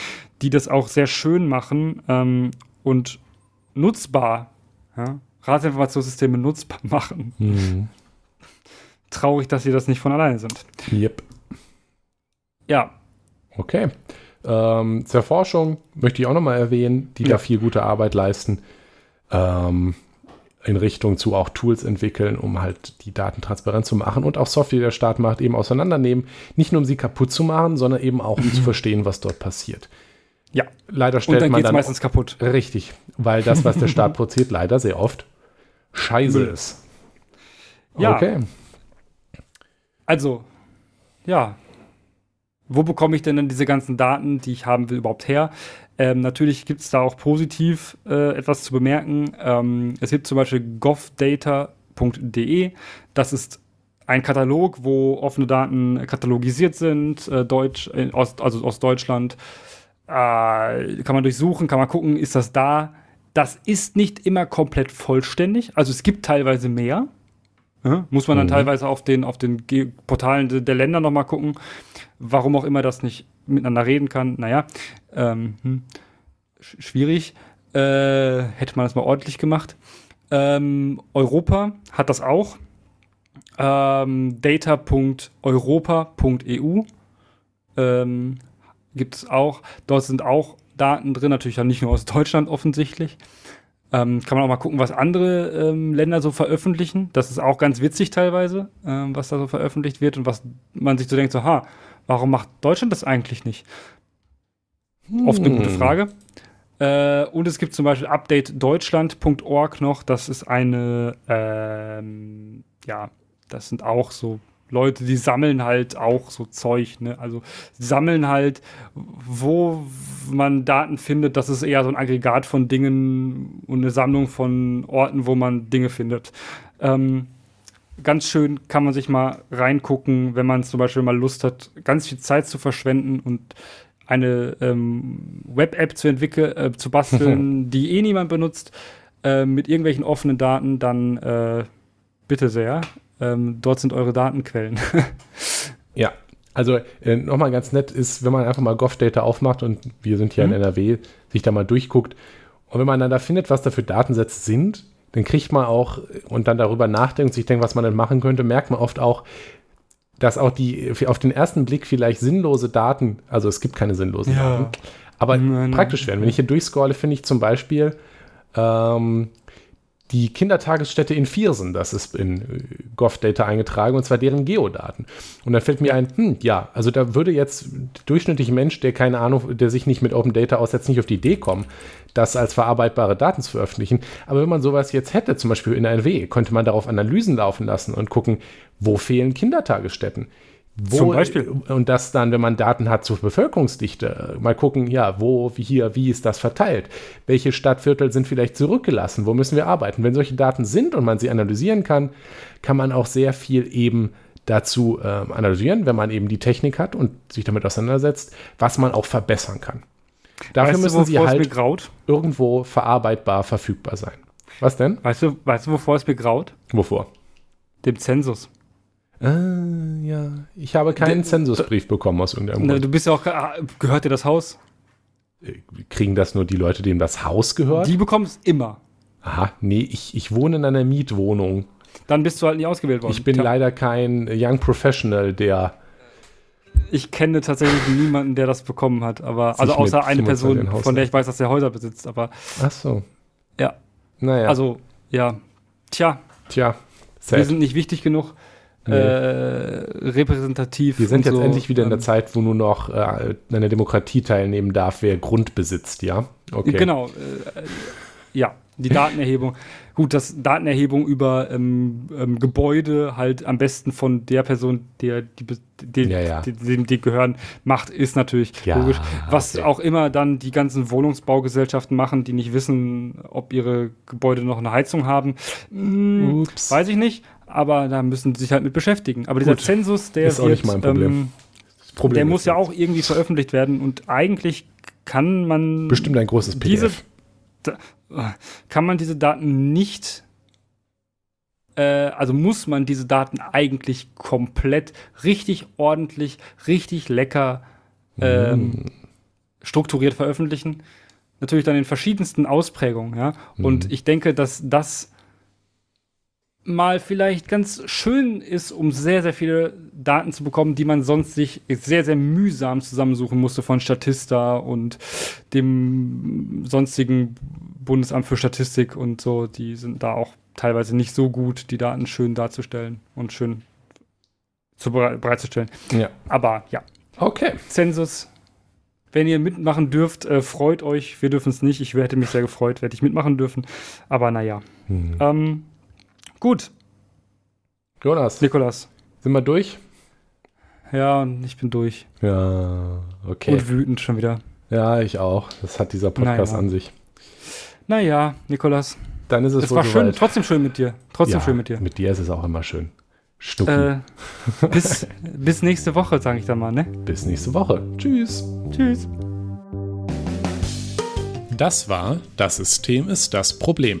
die 0.42 0.50
das 0.50 0.66
auch 0.66 0.88
sehr 0.88 1.06
schön 1.06 1.46
machen 1.46 2.02
ähm, 2.08 2.50
und 2.82 3.20
nutzbar, 3.74 4.50
ja, 4.96 5.20
Ratsinformationssysteme 5.42 6.36
nutzbar 6.36 6.80
machen. 6.82 7.34
Mhm. 7.38 7.86
Traurig, 9.10 9.46
dass 9.46 9.62
sie 9.62 9.70
das 9.70 9.86
nicht 9.86 10.00
von 10.00 10.10
alleine 10.10 10.40
sind. 10.40 10.66
Yep. 10.90 11.22
Ja, 12.66 12.90
Okay. 13.58 13.90
Ähm, 14.44 15.06
zur 15.06 15.22
Forschung 15.22 15.76
möchte 15.94 16.20
ich 16.20 16.26
auch 16.26 16.34
nochmal 16.34 16.58
erwähnen, 16.58 17.12
die 17.16 17.22
Ja. 17.22 17.28
da 17.30 17.38
viel 17.38 17.58
gute 17.58 17.84
Arbeit 17.84 18.14
leisten. 18.14 18.58
Ähm, 19.30 19.94
in 20.66 20.76
Richtung 20.76 21.16
zu 21.16 21.34
auch 21.34 21.48
Tools 21.48 21.84
entwickeln, 21.84 22.36
um 22.36 22.60
halt 22.60 23.04
die 23.04 23.14
Daten 23.14 23.40
transparent 23.40 23.86
zu 23.86 23.96
machen 23.96 24.24
und 24.24 24.36
auch 24.36 24.46
Software, 24.46 24.78
die 24.78 24.84
der 24.84 24.90
Staat 24.90 25.18
macht, 25.18 25.40
eben 25.40 25.54
auseinandernehmen. 25.54 26.26
Nicht 26.56 26.72
nur 26.72 26.80
um 26.80 26.84
sie 26.84 26.96
kaputt 26.96 27.30
zu 27.30 27.44
machen, 27.44 27.76
sondern 27.76 28.00
eben 28.00 28.20
auch 28.20 28.38
um 28.38 28.52
zu 28.52 28.62
verstehen, 28.62 29.04
was 29.04 29.20
dort 29.20 29.38
passiert. 29.38 29.88
ja. 30.52 30.64
Leider 30.88 31.16
Und 31.16 31.22
stellt 31.22 31.42
dann 31.42 31.50
man 31.52 31.62
dann 31.62 31.74
meistens 31.74 32.00
kaputt. 32.00 32.36
richtig, 32.40 32.92
weil 33.16 33.42
das, 33.42 33.64
was 33.64 33.78
der 33.78 33.88
Staat 33.88 34.12
produziert, 34.16 34.50
leider 34.50 34.78
sehr 34.78 34.98
oft 34.98 35.26
Scheiße 35.92 36.38
Müll. 36.38 36.48
ist. 36.48 36.84
Ja. 37.98 38.14
Okay. 38.16 38.40
Also, 40.04 40.44
ja. 41.24 41.56
wo 42.68 42.82
bekomme 42.82 43.16
ich 43.16 43.22
denn 43.22 43.36
dann 43.36 43.48
diese 43.48 43.64
ganzen 43.64 43.96
Daten, 43.96 44.40
die 44.40 44.52
ich 44.52 44.66
haben 44.66 44.90
will, 44.90 44.98
überhaupt 44.98 45.26
her? 45.28 45.50
Ähm, 45.98 46.20
natürlich 46.20 46.66
gibt 46.66 46.80
es 46.80 46.90
da 46.90 47.00
auch 47.00 47.16
positiv 47.16 47.96
äh, 48.06 48.36
etwas 48.36 48.62
zu 48.62 48.72
bemerken. 48.72 49.32
Ähm, 49.38 49.94
es 50.00 50.10
gibt 50.10 50.26
zum 50.26 50.36
Beispiel 50.36 50.60
govdata.de. 50.78 52.72
Das 53.14 53.32
ist 53.32 53.60
ein 54.06 54.22
Katalog, 54.22 54.84
wo 54.84 55.18
offene 55.18 55.46
Daten 55.46 56.06
katalogisiert 56.06 56.74
sind, 56.74 57.28
äh, 57.28 57.44
Deutsch, 57.44 57.88
äh, 57.94 58.10
Ost, 58.12 58.40
also 58.40 58.64
aus 58.64 58.78
Deutschland. 58.78 59.36
Äh, 60.06 61.02
kann 61.02 61.14
man 61.14 61.22
durchsuchen, 61.22 61.66
kann 61.66 61.78
man 61.78 61.88
gucken, 61.88 62.16
ist 62.16 62.34
das 62.34 62.52
da? 62.52 62.94
Das 63.34 63.58
ist 63.66 63.96
nicht 63.96 64.26
immer 64.26 64.46
komplett 64.46 64.92
vollständig. 64.92 65.72
Also 65.76 65.90
es 65.90 66.02
gibt 66.02 66.24
teilweise 66.24 66.68
mehr. 66.68 67.08
Muss 68.10 68.26
man 68.26 68.36
dann 68.36 68.46
mhm. 68.46 68.50
teilweise 68.50 68.88
auf 68.88 69.04
den, 69.04 69.22
auf 69.22 69.38
den 69.38 69.62
Portalen 70.08 70.48
de, 70.48 70.60
der 70.60 70.74
Länder 70.74 70.98
nochmal 70.98 71.24
gucken, 71.24 71.52
warum 72.18 72.56
auch 72.56 72.64
immer 72.64 72.82
das 72.82 73.04
nicht 73.04 73.26
miteinander 73.46 73.86
reden 73.86 74.08
kann. 74.08 74.34
Naja, 74.38 74.66
ähm, 75.12 75.54
hm, 75.62 75.82
schwierig. 76.60 77.34
Äh, 77.72 78.42
hätte 78.42 78.76
man 78.76 78.86
das 78.86 78.94
mal 78.94 79.02
ordentlich 79.02 79.38
gemacht. 79.38 79.76
Ähm, 80.30 81.00
Europa 81.14 81.72
hat 81.92 82.10
das 82.10 82.20
auch 82.20 82.58
ähm, 83.58 84.40
data.europa.eu 84.40 86.82
ähm, 87.76 88.38
gibt 88.94 89.14
es 89.14 89.28
auch. 89.28 89.62
Dort 89.86 90.04
sind 90.04 90.22
auch 90.22 90.56
Daten 90.76 91.14
drin, 91.14 91.30
natürlich 91.30 91.56
dann 91.56 91.66
nicht 91.66 91.82
nur 91.82 91.92
aus 91.92 92.04
Deutschland 92.04 92.48
offensichtlich. 92.48 93.18
Ähm, 93.92 94.20
kann 94.20 94.36
man 94.36 94.44
auch 94.44 94.48
mal 94.48 94.56
gucken, 94.56 94.78
was 94.78 94.90
andere 94.90 95.50
ähm, 95.50 95.94
Länder 95.94 96.20
so 96.20 96.32
veröffentlichen. 96.32 97.10
Das 97.12 97.30
ist 97.30 97.38
auch 97.38 97.56
ganz 97.56 97.80
witzig 97.80 98.10
teilweise, 98.10 98.68
ähm, 98.84 99.14
was 99.14 99.28
da 99.28 99.38
so 99.38 99.46
veröffentlicht 99.46 100.00
wird 100.00 100.16
und 100.16 100.26
was 100.26 100.42
man 100.74 100.98
sich 100.98 101.08
so 101.08 101.14
denkt, 101.14 101.32
so, 101.32 101.44
ha, 101.44 101.66
warum 102.06 102.30
macht 102.30 102.48
Deutschland 102.60 102.92
das 102.92 103.04
eigentlich 103.04 103.44
nicht? 103.44 103.66
Hm. 105.08 105.28
Oft 105.28 105.40
eine 105.40 105.50
gute 105.50 105.70
hm. 105.70 105.76
Frage. 105.76 106.08
Äh, 106.78 107.24
und 107.26 107.48
es 107.48 107.58
gibt 107.58 107.74
zum 107.74 107.84
Beispiel 107.84 108.06
updatedeutschland.org 108.06 109.80
noch. 109.80 110.02
Das 110.02 110.28
ist 110.28 110.44
eine, 110.44 111.16
ähm, 111.28 112.64
ja, 112.86 113.10
das 113.48 113.68
sind 113.68 113.82
auch 113.82 114.10
so 114.10 114.40
Leute, 114.68 115.04
die 115.04 115.16
sammeln 115.16 115.62
halt 115.62 115.96
auch 115.96 116.30
so 116.30 116.44
Zeug, 116.44 117.00
ne? 117.00 117.18
Also 117.18 117.42
sammeln 117.78 118.26
halt, 118.26 118.60
wo 118.94 119.86
man 120.28 120.64
Daten 120.64 120.98
findet, 120.98 121.36
das 121.36 121.48
ist 121.48 121.62
eher 121.62 121.84
so 121.84 121.88
ein 121.88 121.96
Aggregat 121.96 122.46
von 122.46 122.66
Dingen 122.66 123.62
und 123.66 123.82
eine 123.82 123.90
Sammlung 123.90 124.26
von 124.26 124.84
Orten, 124.86 125.26
wo 125.26 125.36
man 125.36 125.70
Dinge 125.70 125.88
findet. 125.88 126.32
Ähm, 126.80 127.28
ganz 128.02 128.28
schön 128.28 128.68
kann 128.68 128.84
man 128.84 128.92
sich 128.92 129.08
mal 129.08 129.42
reingucken, 129.50 130.34
wenn 130.34 130.46
man 130.46 130.62
zum 130.62 130.78
Beispiel 130.78 131.02
mal 131.02 131.16
Lust 131.16 131.44
hat, 131.44 131.70
ganz 131.84 132.06
viel 132.08 132.18
Zeit 132.18 132.46
zu 132.46 132.58
verschwenden 132.58 133.20
und 133.20 133.54
eine 134.06 134.56
ähm, 134.60 135.42
Web-App 135.44 135.96
zu 135.96 136.08
entwickeln, 136.08 136.56
äh, 136.56 136.72
zu 136.72 136.90
basteln, 136.90 137.70
die 137.70 137.96
eh 137.96 138.02
niemand 138.02 138.28
benutzt, 138.28 138.72
äh, 139.24 139.44
mit 139.44 139.68
irgendwelchen 139.68 140.04
offenen 140.04 140.38
Daten, 140.38 140.78
dann 140.78 141.16
äh, 141.16 141.64
bitte 142.28 142.48
sehr 142.48 142.82
ähm, 143.20 143.58
dort 143.60 143.80
sind 143.80 143.92
eure 143.92 144.12
Datenquellen. 144.12 144.78
ja, 145.94 146.12
also 146.54 146.78
äh, 147.02 147.16
nochmal 147.16 147.50
ganz 147.50 147.72
nett 147.72 147.90
ist, 147.90 148.24
wenn 148.24 148.32
man 148.32 148.46
einfach 148.46 148.62
mal 148.62 148.76
GovData 148.76 149.20
aufmacht 149.20 149.62
und 149.62 149.90
wir 150.02 150.18
sind 150.18 150.32
hier 150.32 150.46
mhm. 150.46 150.52
in 150.52 150.62
NRW, 150.62 150.98
sich 151.30 151.42
da 151.42 151.50
mal 151.50 151.64
durchguckt 151.64 152.16
und 152.68 152.80
wenn 152.80 152.86
man 152.86 153.00
dann 153.00 153.10
da 153.10 153.18
findet, 153.18 153.50
was 153.50 153.62
da 153.62 153.70
für 153.70 153.82
Datensätze 153.82 154.40
sind, 154.40 154.84
dann 155.12 155.24
kriegt 155.24 155.52
man 155.52 155.64
auch 155.64 155.98
und 156.28 156.48
dann 156.48 156.58
darüber 156.58 156.88
nachdenkt 156.88 157.34
sich 157.34 157.46
denkt, 157.46 157.64
was 157.64 157.74
man 157.74 157.84
denn 157.84 157.94
machen 157.94 158.20
könnte, 158.20 158.42
merkt 158.42 158.70
man 158.70 158.80
oft 158.80 158.98
auch, 158.98 159.24
dass 160.18 160.38
auch 160.38 160.50
die 160.50 160.92
auf 161.06 161.18
den 161.18 161.30
ersten 161.30 161.64
Blick 161.64 161.86
vielleicht 161.86 162.20
sinnlose 162.20 162.68
Daten, 162.68 163.18
also 163.28 163.48
es 163.48 163.60
gibt 163.60 163.76
keine 163.76 163.94
sinnlosen 163.94 164.34
ja. 164.34 164.58
Daten, 164.58 164.72
aber 165.18 165.36
nein, 165.36 165.70
praktisch 165.70 166.06
werden. 166.06 166.20
Wenn 166.20 166.28
ich 166.28 166.36
hier 166.36 166.46
durchscrolle, 166.46 166.94
finde 166.94 167.14
ich 167.14 167.24
zum 167.24 167.40
Beispiel 167.40 167.96
ähm, 168.54 169.28
die 170.12 170.32
Kindertagesstätte 170.32 171.14
in 171.14 171.26
Viersen, 171.26 171.72
das 171.72 171.92
ist 171.92 172.14
in 172.14 172.36
äh, 172.36 172.44
GovData 172.94 173.44
eingetragen, 173.44 173.96
und 173.96 174.04
zwar 174.04 174.18
deren 174.18 174.44
Geodaten. 174.44 175.06
Und 175.44 175.52
dann 175.52 175.62
fällt 175.62 175.80
mir 175.80 175.94
ein, 175.94 176.08
hm, 176.14 176.36
ja, 176.42 176.68
also 176.74 176.90
da 176.90 177.14
würde 177.14 177.32
jetzt 177.32 177.72
der 177.72 178.02
durchschnittliche 178.06 178.52
Mensch, 178.52 178.78
der 178.80 178.92
keine 178.92 179.18
Ahnung, 179.18 179.56
der 179.56 179.70
sich 179.70 179.86
nicht 179.86 180.02
mit 180.02 180.12
Open 180.12 180.32
Data 180.32 180.56
aussetzt, 180.56 180.88
nicht 180.88 181.00
auf 181.00 181.06
die 181.06 181.14
Idee 181.14 181.36
kommen, 181.36 181.66
das 182.14 182.36
als 182.36 182.54
verarbeitbare 182.54 183.16
Daten 183.16 183.42
zu 183.42 183.50
veröffentlichen. 183.52 184.00
Aber 184.26 184.42
wenn 184.42 184.48
man 184.48 184.62
sowas 184.62 184.92
jetzt 184.92 185.12
hätte, 185.12 185.36
zum 185.36 185.48
Beispiel 185.48 185.72
in 185.72 185.84
NRW, 185.84 186.28
könnte 186.28 186.54
man 186.54 186.64
darauf 186.64 186.86
Analysen 186.88 187.36
laufen 187.36 187.66
lassen 187.66 187.92
und 187.92 188.08
gucken, 188.08 188.38
wo 188.78 188.96
fehlen 188.96 189.34
Kindertagesstätten? 189.34 190.28
Wo, 190.78 190.98
Zum 190.98 191.08
Beispiel. 191.12 191.48
Und 191.68 191.88
das 191.88 192.12
dann, 192.12 192.32
wenn 192.32 192.40
man 192.40 192.56
Daten 192.56 192.90
hat 192.90 193.04
zur 193.04 193.16
Bevölkerungsdichte, 193.16 194.36
mal 194.40 194.54
gucken, 194.54 194.88
ja, 194.88 195.18
wo, 195.18 195.50
wie 195.54 195.62
hier, 195.62 195.94
wie 195.96 196.10
ist 196.10 196.26
das 196.26 196.38
verteilt? 196.38 196.90
Welche 197.26 197.52
Stadtviertel 197.52 198.12
sind 198.12 198.28
vielleicht 198.28 198.56
zurückgelassen? 198.58 199.24
Wo 199.24 199.32
müssen 199.32 199.56
wir 199.56 199.66
arbeiten? 199.66 200.02
Wenn 200.02 200.12
solche 200.12 200.34
Daten 200.34 200.66
sind 200.66 200.94
und 200.94 201.04
man 201.04 201.18
sie 201.18 201.30
analysieren 201.30 201.82
kann, 201.82 202.10
kann 202.60 202.76
man 202.76 202.92
auch 202.92 203.06
sehr 203.06 203.32
viel 203.32 203.66
eben 203.74 204.12
dazu 204.44 205.00
äh, 205.02 205.06
analysieren, 205.06 205.86
wenn 205.86 205.96
man 205.96 206.10
eben 206.10 206.28
die 206.28 206.38
Technik 206.38 206.78
hat 206.78 206.94
und 206.94 207.10
sich 207.32 207.44
damit 207.44 207.64
auseinandersetzt, 207.64 208.34
was 208.58 208.76
man 208.76 208.92
auch 208.92 209.06
verbessern 209.06 209.62
kann. 209.62 209.82
Dafür 210.52 210.74
weißt 210.74 210.82
müssen 210.82 210.98
du, 210.98 211.04
sie 211.04 211.18
halt 211.18 211.50
irgendwo 212.06 212.64
verarbeitbar 212.64 213.42
verfügbar 213.44 213.96
sein. 213.96 214.14
Was 214.60 214.76
denn? 214.76 214.98
Weißt 215.02 215.22
du, 215.22 215.38
weißt 215.44 215.66
du, 215.66 215.72
wovor 215.72 215.96
es 215.96 216.06
mir 216.06 216.14
graut? 216.14 216.52
Wovor? 216.70 217.06
Dem 217.84 217.98
Zensus. 217.98 218.50
Ah, 219.20 220.02
ja. 220.02 220.30
Ich 220.56 220.76
habe 220.76 220.92
keinen 220.92 221.24
Zensusbrief 221.24 221.88
bekommen 221.88 222.20
aus 222.20 222.34
irgendeinem 222.34 222.68
Grund. 222.68 222.84
Du 222.84 222.88
bist 222.88 223.06
ja 223.06 223.12
auch, 223.12 223.24
gehört 223.78 224.04
dir 224.04 224.10
das 224.10 224.24
Haus? 224.24 224.58
Äh, 225.40 225.54
kriegen 225.88 226.14
das 226.14 226.34
nur 226.34 226.44
die 226.44 226.56
Leute, 226.56 226.82
denen 226.82 226.98
das 226.98 227.24
Haus 227.24 227.54
gehört? 227.54 227.86
Die 227.86 227.96
bekommen 227.96 228.26
es 228.26 228.38
immer. 228.44 228.80
Aha, 229.22 229.52
nee, 229.60 229.80
ich, 229.80 230.14
ich 230.14 230.34
wohne 230.34 230.56
in 230.56 230.64
einer 230.64 230.84
Mietwohnung. 230.84 231.66
Dann 232.06 232.22
bist 232.22 232.40
du 232.40 232.46
halt 232.46 232.58
nicht 232.58 232.66
ausgewählt 232.66 233.02
worden. 233.02 233.12
Ich 233.12 233.24
bin 233.24 233.34
Tja. 233.34 233.42
leider 233.42 233.72
kein 233.72 234.28
Young 234.30 234.58
Professional, 234.58 235.32
der. 235.32 235.74
Ich 236.90 237.10
kenne 237.10 237.40
tatsächlich 237.40 237.88
niemanden, 237.88 238.34
der 238.34 238.46
das 238.46 238.62
bekommen 238.62 239.02
hat, 239.02 239.22
aber 239.22 239.58
also 239.58 239.72
außer 239.74 240.04
eine 240.04 240.22
Person, 240.22 240.68
von 240.82 240.94
der 240.94 241.04
ich 241.04 241.12
weiß, 241.12 241.26
dass 241.26 241.40
er 241.40 241.48
Häuser 241.48 241.70
besitzt, 241.70 242.06
aber. 242.06 242.30
Ach 242.62 242.70
so. 242.70 243.02
Ja. 243.58 243.74
Naja. 244.20 244.48
Also, 244.48 244.78
ja. 245.10 245.40
Tja. 245.90 246.20
Tja. 246.48 246.76
Sad. 247.18 247.38
Wir 247.38 247.44
sind 247.46 247.58
nicht 247.58 247.74
wichtig 247.74 248.02
genug 248.02 248.34
nee. 248.86 248.94
äh, 248.94 250.08
repräsentativ. 250.08 250.98
Wir 250.98 251.08
sind 251.08 251.24
jetzt 251.24 251.34
so, 251.34 251.40
endlich 251.40 251.68
wieder 251.68 251.82
in 251.82 251.90
der 251.90 251.98
ähm, 251.98 252.02
Zeit, 252.02 252.34
wo 252.34 252.40
nur 252.40 252.54
noch 252.54 252.88
äh, 252.88 253.34
eine 253.52 253.68
Demokratie 253.68 254.22
teilnehmen 254.22 254.72
darf, 254.72 255.02
wer 255.02 255.16
Grund 255.16 255.54
besitzt, 255.54 256.02
ja? 256.02 256.28
Okay. 256.52 256.72
Genau. 256.72 257.06
Äh, 257.06 257.62
ja, 258.32 258.54
die 258.76 258.90
Datenerhebung. 258.90 259.56
Gut, 259.94 260.12
dass 260.12 260.42
Datenerhebung 260.42 261.06
über 261.06 261.50
ähm, 261.50 262.08
ähm, 262.14 262.38
Gebäude 262.38 263.16
halt 263.16 263.46
am 263.46 263.56
besten 263.56 263.92
von 263.92 264.26
der 264.26 264.42
Person, 264.42 264.84
der 265.00 265.22
die, 265.22 265.46
die, 265.82 266.02
ja, 266.02 266.20
ja. 266.20 266.42
die, 266.42 266.52
die, 266.52 266.82
die 266.84 267.00
gehören, 267.00 267.36
macht, 267.64 267.88
ist 267.88 268.14
natürlich 268.14 268.52
ja, 268.66 268.76
logisch. 268.76 269.00
Was 269.30 269.56
okay. 269.56 269.64
auch 269.64 269.80
immer 269.80 270.10
dann 270.10 270.38
die 270.38 270.50
ganzen 270.50 270.90
Wohnungsbaugesellschaften 270.90 271.96
machen, 271.96 272.24
die 272.24 272.34
nicht 272.34 272.52
wissen, 272.52 273.22
ob 273.26 273.54
ihre 273.54 273.90
Gebäude 274.04 274.42
noch 274.42 274.58
eine 274.58 274.70
Heizung 274.70 275.06
haben, 275.06 275.36
hm, 275.70 276.46
weiß 276.68 276.88
ich 276.88 276.96
nicht 276.96 277.24
aber 277.56 277.88
da 277.88 278.02
müssen 278.02 278.34
sie 278.34 278.42
sich 278.42 278.52
halt 278.52 278.62
mit 278.62 278.72
beschäftigen. 278.72 279.26
Aber 279.28 279.40
dieser 279.40 279.52
Gut, 279.52 279.62
Zensus, 279.62 280.12
der 280.12 280.28
ist 280.28 280.40
auch 280.40 280.46
wird, 280.46 280.58
nicht 280.58 280.66
mein 280.66 280.80
Problem. 280.80 281.12
Ähm, 281.12 281.28
Problem 281.94 282.14
der 282.14 282.24
muss 282.26 282.44
ja 282.44 282.54
auch 282.54 282.72
irgendwie 282.72 283.02
veröffentlicht 283.02 283.52
werden 283.52 283.80
und 283.80 284.08
eigentlich 284.08 284.66
kann 285.06 285.46
man 285.46 285.88
bestimmt 285.88 286.16
ein 286.18 286.26
großes 286.26 286.58
PDF. 286.58 287.04
Diese, 287.64 287.78
kann 288.68 288.84
man 288.84 288.98
diese 288.98 289.16
Daten 289.16 289.72
nicht 289.72 290.24
äh, 291.76 291.82
also 291.82 292.32
muss 292.32 292.66
man 292.66 292.86
diese 292.86 293.06
Daten 293.06 293.38
eigentlich 293.40 294.14
komplett 294.14 294.92
richtig 295.24 295.66
ordentlich, 295.76 296.38
richtig 296.66 297.08
lecker 297.08 297.62
ähm, 298.18 298.68
mm. 298.68 298.84
strukturiert 299.62 300.14
veröffentlichen. 300.14 300.82
Natürlich 301.40 301.64
dann 301.64 301.76
in 301.76 301.84
verschiedensten 301.84 302.46
Ausprägungen, 302.46 303.18
ja. 303.18 303.34
Mm. 303.56 303.64
Und 303.64 303.92
ich 303.92 304.04
denke, 304.04 304.32
dass 304.32 304.62
das 304.64 305.12
mal 306.66 307.00
vielleicht 307.00 307.48
ganz 307.48 307.82
schön 307.86 308.40
ist, 308.40 308.72
um 308.72 308.92
sehr, 308.92 309.22
sehr 309.22 309.32
viele 309.32 309.74
Daten 309.92 310.32
zu 310.32 310.44
bekommen, 310.44 310.74
die 310.74 310.84
man 310.84 311.02
sonst 311.02 311.34
sich 311.34 311.62
sehr, 311.68 312.04
sehr 312.04 312.16
mühsam 312.16 312.80
zusammensuchen 312.80 313.38
musste 313.38 313.62
von 313.62 313.80
Statista 313.80 314.56
und 314.56 314.98
dem 315.54 316.64
sonstigen 316.66 317.36
Bundesamt 317.78 318.26
für 318.26 318.36
Statistik 318.36 318.96
und 318.96 319.20
so. 319.20 319.46
Die 319.46 319.76
sind 319.76 320.02
da 320.02 320.12
auch 320.12 320.34
teilweise 320.56 320.96
nicht 320.96 321.14
so 321.14 321.30
gut, 321.30 321.70
die 321.70 321.78
Daten 321.78 322.06
schön 322.06 322.34
darzustellen 322.34 323.00
und 323.14 323.32
schön 323.32 323.62
zu 324.76 324.90
bereitzustellen. 324.90 325.70
Ja. 325.92 326.10
Aber 326.28 326.64
ja. 326.70 326.82
Okay. 327.16 327.52
Zensus. 327.68 328.28
Wenn 329.12 329.26
ihr 329.26 329.38
mitmachen 329.38 329.90
dürft, 329.90 330.26
äh, 330.26 330.42
freut 330.42 330.82
euch. 330.82 331.22
Wir 331.22 331.30
dürfen 331.30 331.48
es 331.48 331.62
nicht. 331.62 331.80
Ich 331.80 331.94
hätte 331.94 332.16
mich 332.16 332.28
sehr 332.28 332.42
gefreut, 332.42 332.82
hätte 332.82 332.94
ich 332.94 333.02
mitmachen 333.02 333.38
dürfen. 333.38 333.66
Aber 334.10 334.30
naja. 334.30 334.60
Hm. 334.88 335.16
Ähm, 335.20 335.62
Gut. 336.40 336.70
Jonas. 338.02 338.40
Nikolas. 338.40 338.88
Sind 339.20 339.32
wir 339.32 339.40
durch? 339.40 339.78
Ja, 340.92 341.22
und 341.22 341.42
ich 341.44 341.56
bin 341.56 341.70
durch. 341.70 342.06
Ja, 342.22 343.00
okay. 343.26 343.52
Und 343.52 343.68
wütend 343.68 344.00
schon 344.00 344.16
wieder. 344.16 344.38
Ja, 344.70 345.00
ich 345.00 345.18
auch. 345.18 345.48
Das 345.62 345.80
hat 345.80 345.92
dieser 345.92 346.10
Podcast 346.10 346.52
Naja. 346.52 346.58
an 346.64 346.70
sich. 346.70 346.92
Naja, 347.88 348.34
Nikolas. 348.48 348.96
Dann 349.28 349.44
ist 349.44 349.54
es 349.54 349.64
Es 349.64 349.70
wohl 349.70 349.76
war 349.78 349.84
schön, 349.84 349.92
soweit. 350.06 350.16
trotzdem 350.16 350.42
schön 350.44 350.62
mit 350.62 350.78
dir. 350.78 350.94
Trotzdem 351.12 351.40
ja, 351.40 351.44
schön 351.44 351.56
mit 351.56 351.68
dir. 351.68 351.80
Mit 351.80 351.98
dir 351.98 352.12
ist 352.12 352.18
es 352.20 352.30
auch 352.30 352.44
immer 352.44 352.62
schön. 352.62 352.90
Stucken. 353.38 354.02
Äh, 354.62 354.66
bis, 354.68 355.06
bis 355.22 355.62
nächste 355.62 355.94
Woche, 355.94 356.20
sage 356.22 356.38
ich 356.38 356.46
dann 356.46 356.58
mal, 356.58 356.72
ne? 356.72 356.84
Bis 356.84 357.26
nächste 357.26 357.52
Woche. 357.54 357.82
Tschüss. 357.98 358.44
Tschüss. 358.70 359.08
Das 361.56 361.88
war 361.88 362.18
Das 362.36 362.56
System 362.56 363.08
ist 363.08 363.34
das 363.34 363.58
Problem. 363.58 364.00